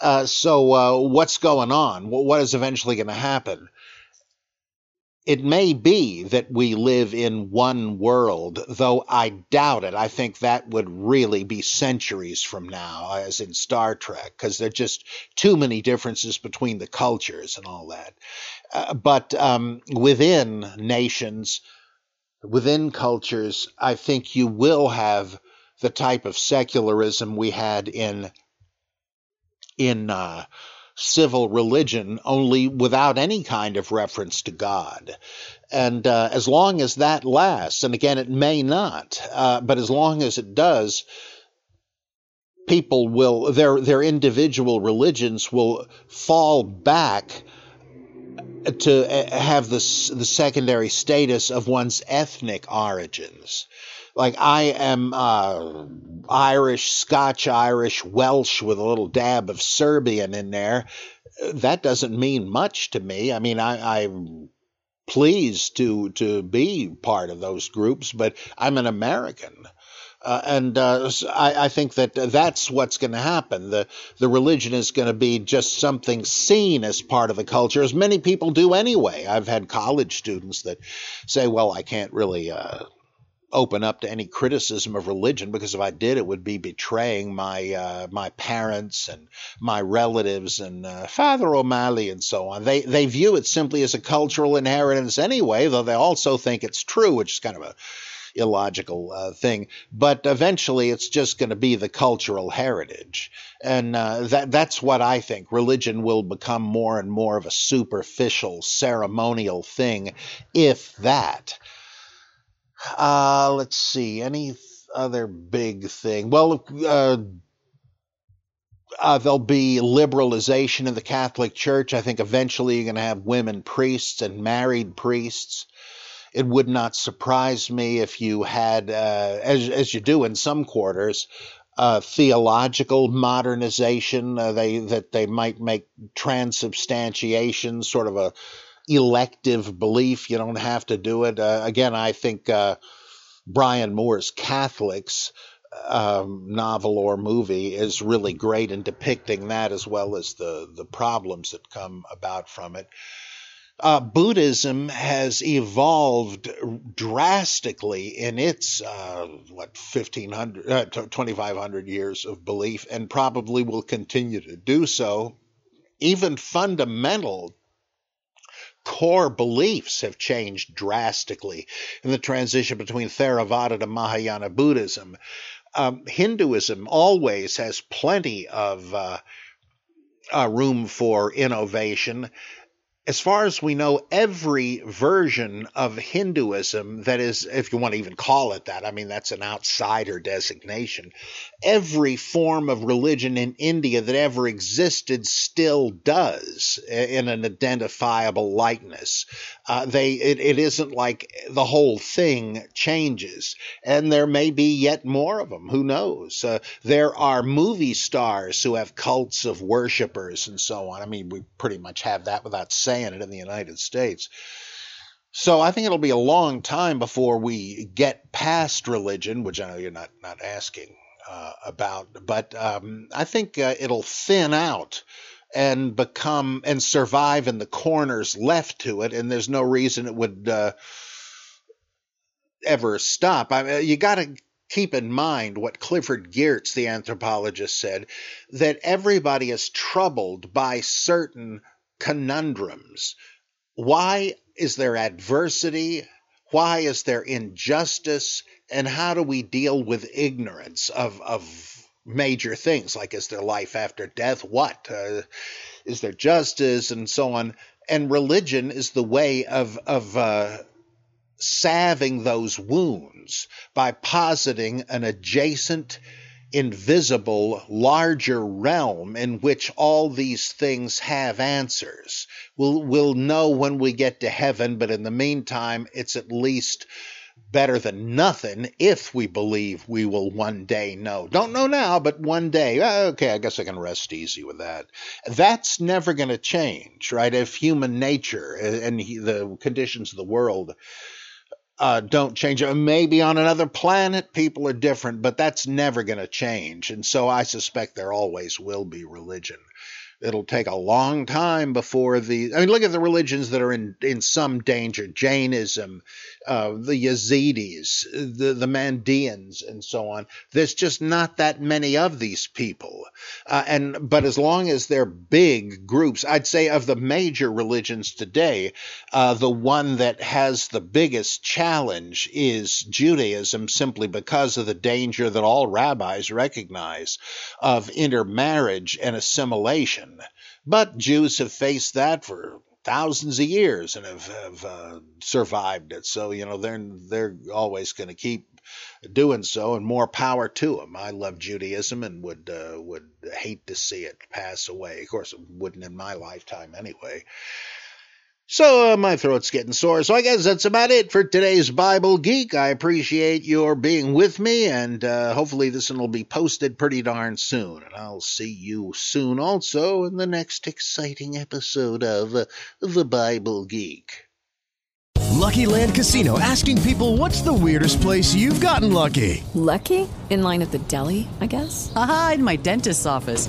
Uh, 0.00 0.26
so, 0.26 0.72
uh, 0.72 0.98
what's 1.00 1.38
going 1.38 1.72
on? 1.72 2.08
What 2.08 2.40
is 2.40 2.54
eventually 2.54 2.96
going 2.96 3.08
to 3.08 3.12
happen? 3.12 3.68
It 5.24 5.44
may 5.44 5.72
be 5.72 6.24
that 6.24 6.50
we 6.50 6.74
live 6.74 7.14
in 7.14 7.50
one 7.50 7.98
world, 7.98 8.64
though 8.68 9.04
I 9.08 9.28
doubt 9.50 9.84
it. 9.84 9.94
I 9.94 10.08
think 10.08 10.38
that 10.38 10.68
would 10.68 10.90
really 10.90 11.44
be 11.44 11.62
centuries 11.62 12.42
from 12.42 12.68
now, 12.68 13.14
as 13.14 13.38
in 13.38 13.54
Star 13.54 13.94
Trek, 13.94 14.32
because 14.36 14.58
there 14.58 14.66
are 14.66 14.72
just 14.72 15.06
too 15.36 15.56
many 15.56 15.80
differences 15.80 16.38
between 16.38 16.78
the 16.78 16.88
cultures 16.88 17.56
and 17.56 17.66
all 17.66 17.88
that. 17.88 18.14
Uh, 18.72 18.94
but 18.94 19.32
um, 19.34 19.80
within 19.92 20.66
nations, 20.76 21.60
within 22.42 22.90
cultures, 22.90 23.68
I 23.78 23.94
think 23.94 24.34
you 24.34 24.48
will 24.48 24.88
have 24.88 25.38
the 25.80 25.90
type 25.90 26.24
of 26.24 26.36
secularism 26.36 27.36
we 27.36 27.50
had 27.50 27.88
in 27.88 28.30
in 29.78 30.10
uh, 30.10 30.44
civil 30.94 31.48
religion, 31.48 32.20
only 32.24 32.68
without 32.68 33.18
any 33.18 33.42
kind 33.42 33.76
of 33.76 33.92
reference 33.92 34.42
to 34.42 34.50
God. 34.50 35.16
And 35.70 36.06
uh, 36.06 36.28
as 36.32 36.46
long 36.46 36.80
as 36.80 36.96
that 36.96 37.24
lasts, 37.24 37.84
and 37.84 37.94
again, 37.94 38.18
it 38.18 38.28
may 38.28 38.62
not, 38.62 39.20
uh, 39.32 39.60
but 39.60 39.78
as 39.78 39.90
long 39.90 40.22
as 40.22 40.38
it 40.38 40.54
does, 40.54 41.04
people 42.68 43.08
will 43.08 43.52
their 43.52 43.80
their 43.80 44.02
individual 44.02 44.80
religions 44.80 45.50
will 45.50 45.86
fall 46.08 46.62
back 46.62 47.42
to 48.78 49.10
uh, 49.10 49.38
have 49.38 49.68
the 49.68 49.76
the 50.14 50.24
secondary 50.24 50.88
status 50.88 51.50
of 51.50 51.66
one's 51.66 52.02
ethnic 52.06 52.70
origins 52.72 53.66
like 54.14 54.34
I 54.38 54.62
am 54.62 55.12
uh, 55.14 55.86
Irish, 56.28 56.90
Scotch 56.90 57.48
Irish, 57.48 58.04
Welsh 58.04 58.62
with 58.62 58.78
a 58.78 58.84
little 58.84 59.08
dab 59.08 59.50
of 59.50 59.62
Serbian 59.62 60.34
in 60.34 60.50
there. 60.50 60.86
That 61.54 61.82
doesn't 61.82 62.18
mean 62.18 62.48
much 62.48 62.90
to 62.90 63.00
me. 63.00 63.32
I 63.32 63.38
mean, 63.38 63.58
I, 63.58 64.02
I'm 64.02 64.50
pleased 65.06 65.76
to 65.78 66.10
to 66.10 66.42
be 66.42 66.88
part 66.88 67.30
of 67.30 67.40
those 67.40 67.68
groups, 67.68 68.12
but 68.12 68.36
I'm 68.56 68.78
an 68.78 68.86
American. 68.86 69.66
Uh, 70.24 70.40
and 70.46 70.78
uh, 70.78 71.10
I, 71.34 71.64
I, 71.64 71.68
think 71.68 71.94
that 71.94 72.14
that's 72.14 72.70
what's 72.70 72.98
going 72.98 73.10
to 73.10 73.18
happen. 73.18 73.70
The 73.70 73.88
the 74.18 74.28
religion 74.28 74.72
is 74.72 74.92
going 74.92 75.08
to 75.08 75.12
be 75.12 75.40
just 75.40 75.80
something 75.80 76.24
seen 76.24 76.84
as 76.84 77.02
part 77.02 77.30
of 77.30 77.36
the 77.36 77.42
culture, 77.42 77.82
as 77.82 77.92
many 77.92 78.20
people 78.20 78.52
do 78.52 78.74
anyway. 78.74 79.26
I've 79.26 79.48
had 79.48 79.68
college 79.68 80.18
students 80.18 80.62
that 80.62 80.78
say, 81.26 81.48
"Well, 81.48 81.72
I 81.72 81.82
can't 81.82 82.12
really 82.12 82.52
uh, 82.52 82.84
open 83.52 83.84
up 83.84 84.00
to 84.00 84.10
any 84.10 84.26
criticism 84.26 84.96
of 84.96 85.06
religion 85.06 85.50
because 85.50 85.74
if 85.74 85.80
I 85.80 85.90
did, 85.90 86.16
it 86.16 86.26
would 86.26 86.44
be 86.44 86.58
betraying 86.58 87.34
my 87.34 87.72
uh, 87.72 88.06
my 88.10 88.30
parents 88.30 89.08
and 89.08 89.28
my 89.60 89.80
relatives 89.80 90.60
and 90.60 90.86
uh, 90.86 91.06
Father 91.06 91.54
O'Malley 91.54 92.10
and 92.10 92.22
so 92.22 92.48
on. 92.48 92.64
They 92.64 92.80
they 92.80 93.06
view 93.06 93.36
it 93.36 93.46
simply 93.46 93.82
as 93.82 93.94
a 93.94 94.00
cultural 94.00 94.56
inheritance 94.56 95.18
anyway, 95.18 95.68
though 95.68 95.82
they 95.82 95.94
also 95.94 96.36
think 96.36 96.64
it's 96.64 96.82
true, 96.82 97.14
which 97.14 97.32
is 97.34 97.40
kind 97.40 97.56
of 97.56 97.62
a 97.62 97.74
illogical 98.34 99.12
uh, 99.12 99.32
thing. 99.32 99.68
But 99.92 100.22
eventually, 100.24 100.90
it's 100.90 101.08
just 101.08 101.38
going 101.38 101.50
to 101.50 101.56
be 101.56 101.76
the 101.76 101.88
cultural 101.88 102.50
heritage, 102.50 103.30
and 103.62 103.94
uh, 103.94 104.22
that 104.28 104.50
that's 104.50 104.82
what 104.82 105.02
I 105.02 105.20
think. 105.20 105.52
Religion 105.52 106.02
will 106.02 106.22
become 106.22 106.62
more 106.62 106.98
and 106.98 107.10
more 107.10 107.36
of 107.36 107.46
a 107.46 107.50
superficial, 107.50 108.62
ceremonial 108.62 109.62
thing, 109.62 110.14
if 110.54 110.96
that. 110.96 111.58
Uh, 112.98 113.52
let's 113.54 113.76
see. 113.76 114.22
Any 114.22 114.56
other 114.94 115.26
big 115.26 115.88
thing? 115.88 116.30
Well, 116.30 116.64
uh, 116.84 117.18
uh, 118.98 119.18
there'll 119.18 119.38
be 119.38 119.80
liberalization 119.82 120.86
in 120.86 120.94
the 120.94 121.00
Catholic 121.00 121.54
Church. 121.54 121.94
I 121.94 122.00
think 122.00 122.20
eventually 122.20 122.76
you're 122.76 122.84
going 122.84 122.96
to 122.96 123.00
have 123.00 123.18
women 123.18 123.62
priests 123.62 124.22
and 124.22 124.42
married 124.42 124.96
priests. 124.96 125.66
It 126.34 126.46
would 126.46 126.68
not 126.68 126.96
surprise 126.96 127.70
me 127.70 127.98
if 127.98 128.20
you 128.20 128.42
had, 128.42 128.90
uh, 128.90 129.38
as 129.42 129.68
as 129.68 129.92
you 129.92 130.00
do 130.00 130.24
in 130.24 130.34
some 130.34 130.64
quarters, 130.64 131.28
uh, 131.76 132.00
theological 132.00 133.08
modernization. 133.08 134.38
Uh, 134.38 134.52
they 134.52 134.78
that 134.78 135.12
they 135.12 135.26
might 135.26 135.60
make 135.60 135.88
transubstantiation 136.14 137.82
sort 137.82 138.06
of 138.06 138.16
a 138.16 138.32
elective 138.88 139.78
belief. 139.78 140.30
You 140.30 140.38
don't 140.38 140.58
have 140.58 140.86
to 140.86 140.96
do 140.96 141.24
it. 141.24 141.38
Uh, 141.38 141.62
again, 141.64 141.94
I 141.94 142.12
think 142.12 142.48
uh, 142.48 142.76
Brian 143.46 143.94
Moore's 143.94 144.30
Catholics 144.30 145.32
um, 145.86 146.46
novel 146.48 146.98
or 146.98 147.16
movie 147.16 147.74
is 147.74 148.02
really 148.02 148.34
great 148.34 148.70
in 148.70 148.82
depicting 148.82 149.48
that 149.48 149.72
as 149.72 149.86
well 149.86 150.16
as 150.16 150.34
the, 150.34 150.68
the 150.74 150.84
problems 150.84 151.52
that 151.52 151.70
come 151.70 152.04
about 152.10 152.48
from 152.48 152.76
it. 152.76 152.88
Uh, 153.80 153.98
Buddhism 153.98 154.88
has 154.90 155.42
evolved 155.42 156.48
drastically 156.94 158.08
in 158.08 158.38
its 158.38 158.80
uh, 158.80 159.26
what 159.50 159.76
1500 159.76 160.70
uh, 160.70 160.84
2500 160.84 161.88
years 161.88 162.24
of 162.24 162.44
belief 162.44 162.86
and 162.90 163.10
probably 163.10 163.64
will 163.64 163.82
continue 163.82 164.40
to 164.40 164.56
do 164.56 164.86
so 164.86 165.36
even 165.98 166.36
fundamental 166.36 167.56
core 168.84 169.30
beliefs 169.30 170.00
have 170.00 170.18
changed 170.18 170.74
drastically 170.74 171.66
in 172.02 172.10
the 172.10 172.18
transition 172.18 172.78
between 172.78 173.08
Theravada 173.08 173.78
to 173.78 173.86
Mahayana 173.86 174.50
Buddhism. 174.50 175.16
Um, 175.74 176.04
Hinduism 176.06 176.86
always 176.88 177.56
has 177.56 177.80
plenty 177.80 178.48
of 178.48 178.92
uh, 178.94 179.18
uh, 180.32 180.48
room 180.50 180.86
for 180.86 181.32
innovation 181.32 182.30
as 183.04 183.18
far 183.18 183.46
as 183.46 183.60
we 183.60 183.74
know, 183.74 184.06
every 184.12 184.80
version 184.86 185.66
of 185.74 185.98
Hinduism, 185.98 187.02
that 187.02 187.18
is, 187.18 187.44
if 187.46 187.72
you 187.72 187.78
want 187.78 187.94
to 187.94 187.98
even 187.98 188.14
call 188.14 188.52
it 188.52 188.66
that, 188.66 188.86
I 188.86 188.92
mean, 188.92 189.08
that's 189.08 189.32
an 189.32 189.42
outsider 189.42 190.20
designation, 190.20 191.10
every 191.64 192.14
form 192.14 192.68
of 192.68 192.84
religion 192.84 193.36
in 193.36 193.56
India 193.58 194.02
that 194.02 194.14
ever 194.14 194.46
existed 194.46 195.26
still 195.26 195.90
does 195.90 196.78
in 196.88 197.26
an 197.26 197.44
identifiable 197.44 198.54
likeness. 198.54 199.26
Uh, 199.66 199.84
they, 199.84 200.12
it, 200.12 200.38
it 200.38 200.60
isn't 200.60 200.92
like 200.92 201.28
the 201.50 201.64
whole 201.64 201.98
thing 201.98 202.64
changes. 202.72 203.56
And 203.82 204.12
there 204.12 204.28
may 204.28 204.52
be 204.52 204.76
yet 204.76 205.04
more 205.04 205.40
of 205.40 205.50
them. 205.50 205.68
Who 205.68 205.82
knows? 205.82 206.44
Uh, 206.44 206.60
there 206.84 207.16
are 207.16 207.42
movie 207.42 207.94
stars 207.94 208.62
who 208.62 208.76
have 208.76 208.94
cults 208.94 209.44
of 209.44 209.60
worshippers 209.60 210.46
and 210.46 210.60
so 210.60 210.90
on. 210.90 211.02
I 211.02 211.06
mean, 211.06 211.30
we 211.30 211.42
pretty 211.58 211.78
much 211.78 212.02
have 212.02 212.26
that 212.26 212.44
without 212.44 212.72
saying 212.72 212.91
saying 212.92 213.14
it 213.14 213.22
in 213.22 213.30
the 213.30 213.38
United 213.38 213.78
States. 213.78 214.28
So 215.30 215.60
I 215.60 215.70
think 215.70 215.86
it'll 215.86 215.98
be 215.98 216.10
a 216.10 216.16
long 216.16 216.60
time 216.60 216.98
before 216.98 217.38
we 217.38 217.86
get 217.86 218.30
past 218.32 218.86
religion, 218.86 219.44
which 219.44 219.60
I 219.60 219.70
know 219.70 219.76
you're 219.76 219.90
not 219.90 220.10
not 220.22 220.42
asking 220.42 220.94
uh, 221.28 221.52
about, 221.64 222.26
but 222.26 222.54
um, 222.54 223.08
I 223.14 223.24
think 223.24 223.56
uh, 223.58 223.74
it'll 223.80 224.02
thin 224.02 224.52
out 224.52 225.04
and 225.54 225.96
become 225.96 226.62
and 226.64 226.82
survive 226.82 227.48
in 227.48 227.58
the 227.58 227.66
corners 227.66 228.36
left 228.36 228.80
to 228.80 229.02
it, 229.02 229.14
and 229.14 229.30
there's 229.30 229.48
no 229.48 229.62
reason 229.62 230.06
it 230.06 230.14
would 230.14 230.48
uh, 230.50 230.72
ever 232.66 232.98
stop. 232.98 233.52
I 233.52 233.62
mean, 233.62 233.86
you 233.86 233.96
got 233.96 234.16
to 234.16 234.34
keep 234.68 234.94
in 234.94 235.12
mind 235.12 235.56
what 235.56 235.80
Clifford 235.80 236.30
Geertz, 236.32 236.74
the 236.74 236.88
anthropologist, 236.88 237.78
said 237.78 238.06
that 238.50 238.80
everybody 238.82 239.50
is 239.50 239.70
troubled 239.70 240.52
by 240.52 240.80
certain 240.80 241.60
conundrums. 242.02 243.14
Why 243.76 244.34
is 244.56 244.74
there 244.74 244.96
adversity? 244.96 246.02
Why 246.50 246.80
is 246.80 247.04
there 247.04 247.22
injustice? 247.22 248.42
And 248.70 248.88
how 248.88 249.14
do 249.14 249.22
we 249.22 249.42
deal 249.42 249.82
with 249.82 250.10
ignorance 250.12 250.90
of, 250.90 251.20
of 251.22 251.42
major 252.04 252.56
things 252.56 252.96
like 252.96 253.14
is 253.14 253.28
there 253.28 253.40
life 253.40 253.76
after 253.76 254.08
death? 254.08 254.40
What? 254.40 254.88
Uh, 254.90 255.22
is 255.86 256.00
there 256.00 256.12
justice? 256.12 256.90
And 256.90 257.08
so 257.08 257.34
on. 257.34 257.54
And 257.88 258.10
religion 258.10 258.72
is 258.72 258.90
the 258.90 259.04
way 259.04 259.44
of, 259.44 259.78
of 259.86 260.16
uh, 260.16 260.58
salving 261.36 262.24
those 262.24 262.58
wounds 262.58 263.46
by 263.74 263.92
positing 263.92 264.82
an 264.88 265.04
adjacent 265.04 266.00
invisible, 266.52 267.62
larger 267.68 268.44
realm 268.44 269.16
in 269.16 269.40
which 269.40 269.72
all 269.76 270.08
these 270.10 270.52
things 270.52 270.98
have 270.98 271.40
answers. 271.40 272.26
We'll, 272.56 272.82
we'll 272.82 273.14
know 273.14 273.50
when 273.50 273.78
we 273.78 273.92
get 273.92 274.20
to 274.20 274.28
heaven, 274.28 274.76
but 274.76 274.90
in 274.90 275.02
the 275.02 275.10
meantime, 275.10 275.86
it's 275.94 276.16
at 276.16 276.30
least 276.30 276.86
better 277.50 277.78
than 277.78 278.16
nothing 278.16 278.72
if 278.78 279.14
we 279.14 279.26
believe 279.26 279.84
we 279.86 280.06
will 280.06 280.30
one 280.30 280.64
day 280.64 280.96
know. 280.96 281.28
Don't 281.30 281.52
know 281.52 281.66
now, 281.66 282.00
but 282.00 282.18
one 282.18 282.50
day. 282.50 282.80
Uh, 282.80 283.10
okay, 283.10 283.30
I 283.30 283.38
guess 283.38 283.58
I 283.58 283.64
can 283.64 283.78
rest 283.78 284.12
easy 284.12 284.42
with 284.42 284.58
that. 284.58 284.86
That's 285.26 285.80
never 285.80 286.14
going 286.14 286.30
to 286.30 286.38
change, 286.38 287.12
right? 287.12 287.32
If 287.32 287.54
human 287.54 287.98
nature 287.98 288.54
and 288.54 288.98
the 288.98 289.56
conditions 289.60 290.12
of 290.12 290.16
the 290.16 290.24
world 290.24 290.74
uh, 291.78 292.00
don't 292.00 292.34
change. 292.34 292.62
It. 292.62 292.74
Maybe 292.74 293.22
on 293.22 293.38
another 293.38 293.66
planet, 293.66 294.32
people 294.32 294.68
are 294.68 294.72
different, 294.72 295.22
but 295.22 295.36
that's 295.36 295.66
never 295.66 296.02
going 296.02 296.18
to 296.18 296.26
change. 296.26 296.90
And 296.90 297.04
so 297.04 297.28
I 297.28 297.42
suspect 297.42 297.94
there 297.96 298.12
always 298.12 298.60
will 298.60 298.84
be 298.84 299.04
religion. 299.04 299.58
It'll 300.22 300.44
take 300.44 300.68
a 300.68 300.76
long 300.76 301.26
time 301.26 301.72
before 301.72 302.20
the. 302.20 302.54
I 302.54 302.60
mean, 302.60 302.68
look 302.68 302.84
at 302.84 302.92
the 302.92 303.00
religions 303.00 303.50
that 303.50 303.60
are 303.60 303.72
in, 303.72 303.96
in 304.00 304.20
some 304.20 304.60
danger 304.60 305.08
Jainism, 305.08 306.02
uh, 306.46 306.70
the 306.70 307.04
Yazidis, 307.04 308.04
the, 308.12 308.54
the 308.54 308.66
Mandeans, 308.66 309.66
and 309.66 309.82
so 309.82 310.10
on. 310.10 310.26
There's 310.52 310.74
just 310.74 311.02
not 311.02 311.38
that 311.38 311.60
many 311.60 311.96
of 311.96 312.20
these 312.20 312.46
people. 312.46 313.04
Uh, 313.46 313.64
and 313.66 314.08
But 314.08 314.24
as 314.24 314.38
long 314.38 314.70
as 314.70 314.86
they're 314.86 315.04
big 315.04 315.86
groups, 315.86 316.24
I'd 316.24 316.46
say 316.46 316.68
of 316.68 316.86
the 316.86 316.96
major 316.96 317.50
religions 317.52 318.14
today, 318.14 318.74
uh, 319.12 319.34
the 319.34 319.50
one 319.50 319.96
that 319.96 320.22
has 320.22 320.68
the 320.68 320.80
biggest 320.80 321.42
challenge 321.42 322.30
is 322.32 322.82
Judaism, 322.82 323.68
simply 323.68 324.06
because 324.06 324.56
of 324.56 324.66
the 324.66 324.74
danger 324.74 325.28
that 325.28 325.42
all 325.42 325.66
rabbis 325.66 326.30
recognize 326.30 327.18
of 327.60 327.90
intermarriage 327.90 328.98
and 329.02 329.16
assimilation. 329.16 330.11
But 330.66 330.96
Jews 330.96 331.38
have 331.38 331.52
faced 331.52 331.94
that 331.94 332.24
for 332.24 332.60
thousands 332.84 333.38
of 333.38 333.46
years 333.46 333.96
and 333.96 334.06
have, 334.06 334.26
have 334.26 334.64
uh, 334.64 335.00
survived 335.20 335.92
it. 335.92 336.06
So 336.06 336.30
you 336.30 336.44
know 336.44 336.56
they're 336.56 336.78
they're 336.80 337.36
always 337.52 337.92
going 337.92 338.08
to 338.08 338.14
keep 338.14 338.48
doing 339.12 339.42
so, 339.42 339.74
and 339.74 339.84
more 339.84 340.06
power 340.06 340.48
to 340.48 340.76
them. 340.76 340.96
I 340.96 341.10
love 341.10 341.38
Judaism 341.38 342.04
and 342.04 342.22
would 342.22 342.50
uh, 342.50 342.80
would 342.80 343.08
hate 343.36 343.66
to 343.66 343.74
see 343.74 344.04
it 344.04 344.18
pass 344.30 344.68
away. 344.68 345.02
Of 345.02 345.08
course, 345.08 345.32
it 345.32 345.40
wouldn't 345.48 345.84
in 345.84 345.96
my 345.96 346.14
lifetime 346.14 346.74
anyway. 346.76 347.24
So 348.48 348.92
uh, 348.92 348.96
my 348.96 349.16
throat's 349.16 349.50
getting 349.50 349.72
sore. 349.72 350.02
So 350.02 350.14
I 350.14 350.20
guess 350.20 350.44
that's 350.44 350.66
about 350.66 350.90
it 350.90 351.10
for 351.10 351.24
today's 351.24 351.70
Bible 351.70 352.18
Geek. 352.18 352.54
I 352.54 352.68
appreciate 352.68 353.44
your 353.44 353.74
being 353.74 354.12
with 354.12 354.38
me, 354.38 354.66
and 354.66 355.02
uh, 355.02 355.32
hopefully 355.32 355.70
this 355.70 355.88
one 355.88 355.98
will 355.98 356.08
be 356.08 356.24
posted 356.24 356.76
pretty 356.76 357.02
darn 357.02 357.36
soon. 357.36 357.82
And 357.82 357.94
I'll 357.94 358.20
see 358.20 358.52
you 358.52 358.92
soon 358.94 359.40
also 359.40 360.04
in 360.04 360.16
the 360.16 360.26
next 360.26 360.66
exciting 360.66 361.38
episode 361.38 362.04
of 362.04 362.34
uh, 362.34 362.44
the 362.80 363.04
Bible 363.04 363.64
Geek. 363.64 364.26
Lucky 365.30 365.64
Land 365.66 365.94
Casino 365.94 366.38
asking 366.38 366.82
people, 366.82 367.16
"What's 367.16 367.40
the 367.40 367.52
weirdest 367.52 368.00
place 368.00 368.34
you've 368.34 368.60
gotten 368.60 368.92
lucky?" 368.92 369.42
Lucky 369.54 370.08
in 370.30 370.42
line 370.42 370.62
at 370.62 370.72
the 370.72 370.78
deli, 370.78 371.26
I 371.40 371.46
guess. 371.46 371.92
Aha, 371.96 372.32
in 372.34 372.44
my 372.44 372.56
dentist's 372.56 373.06
office. 373.06 373.48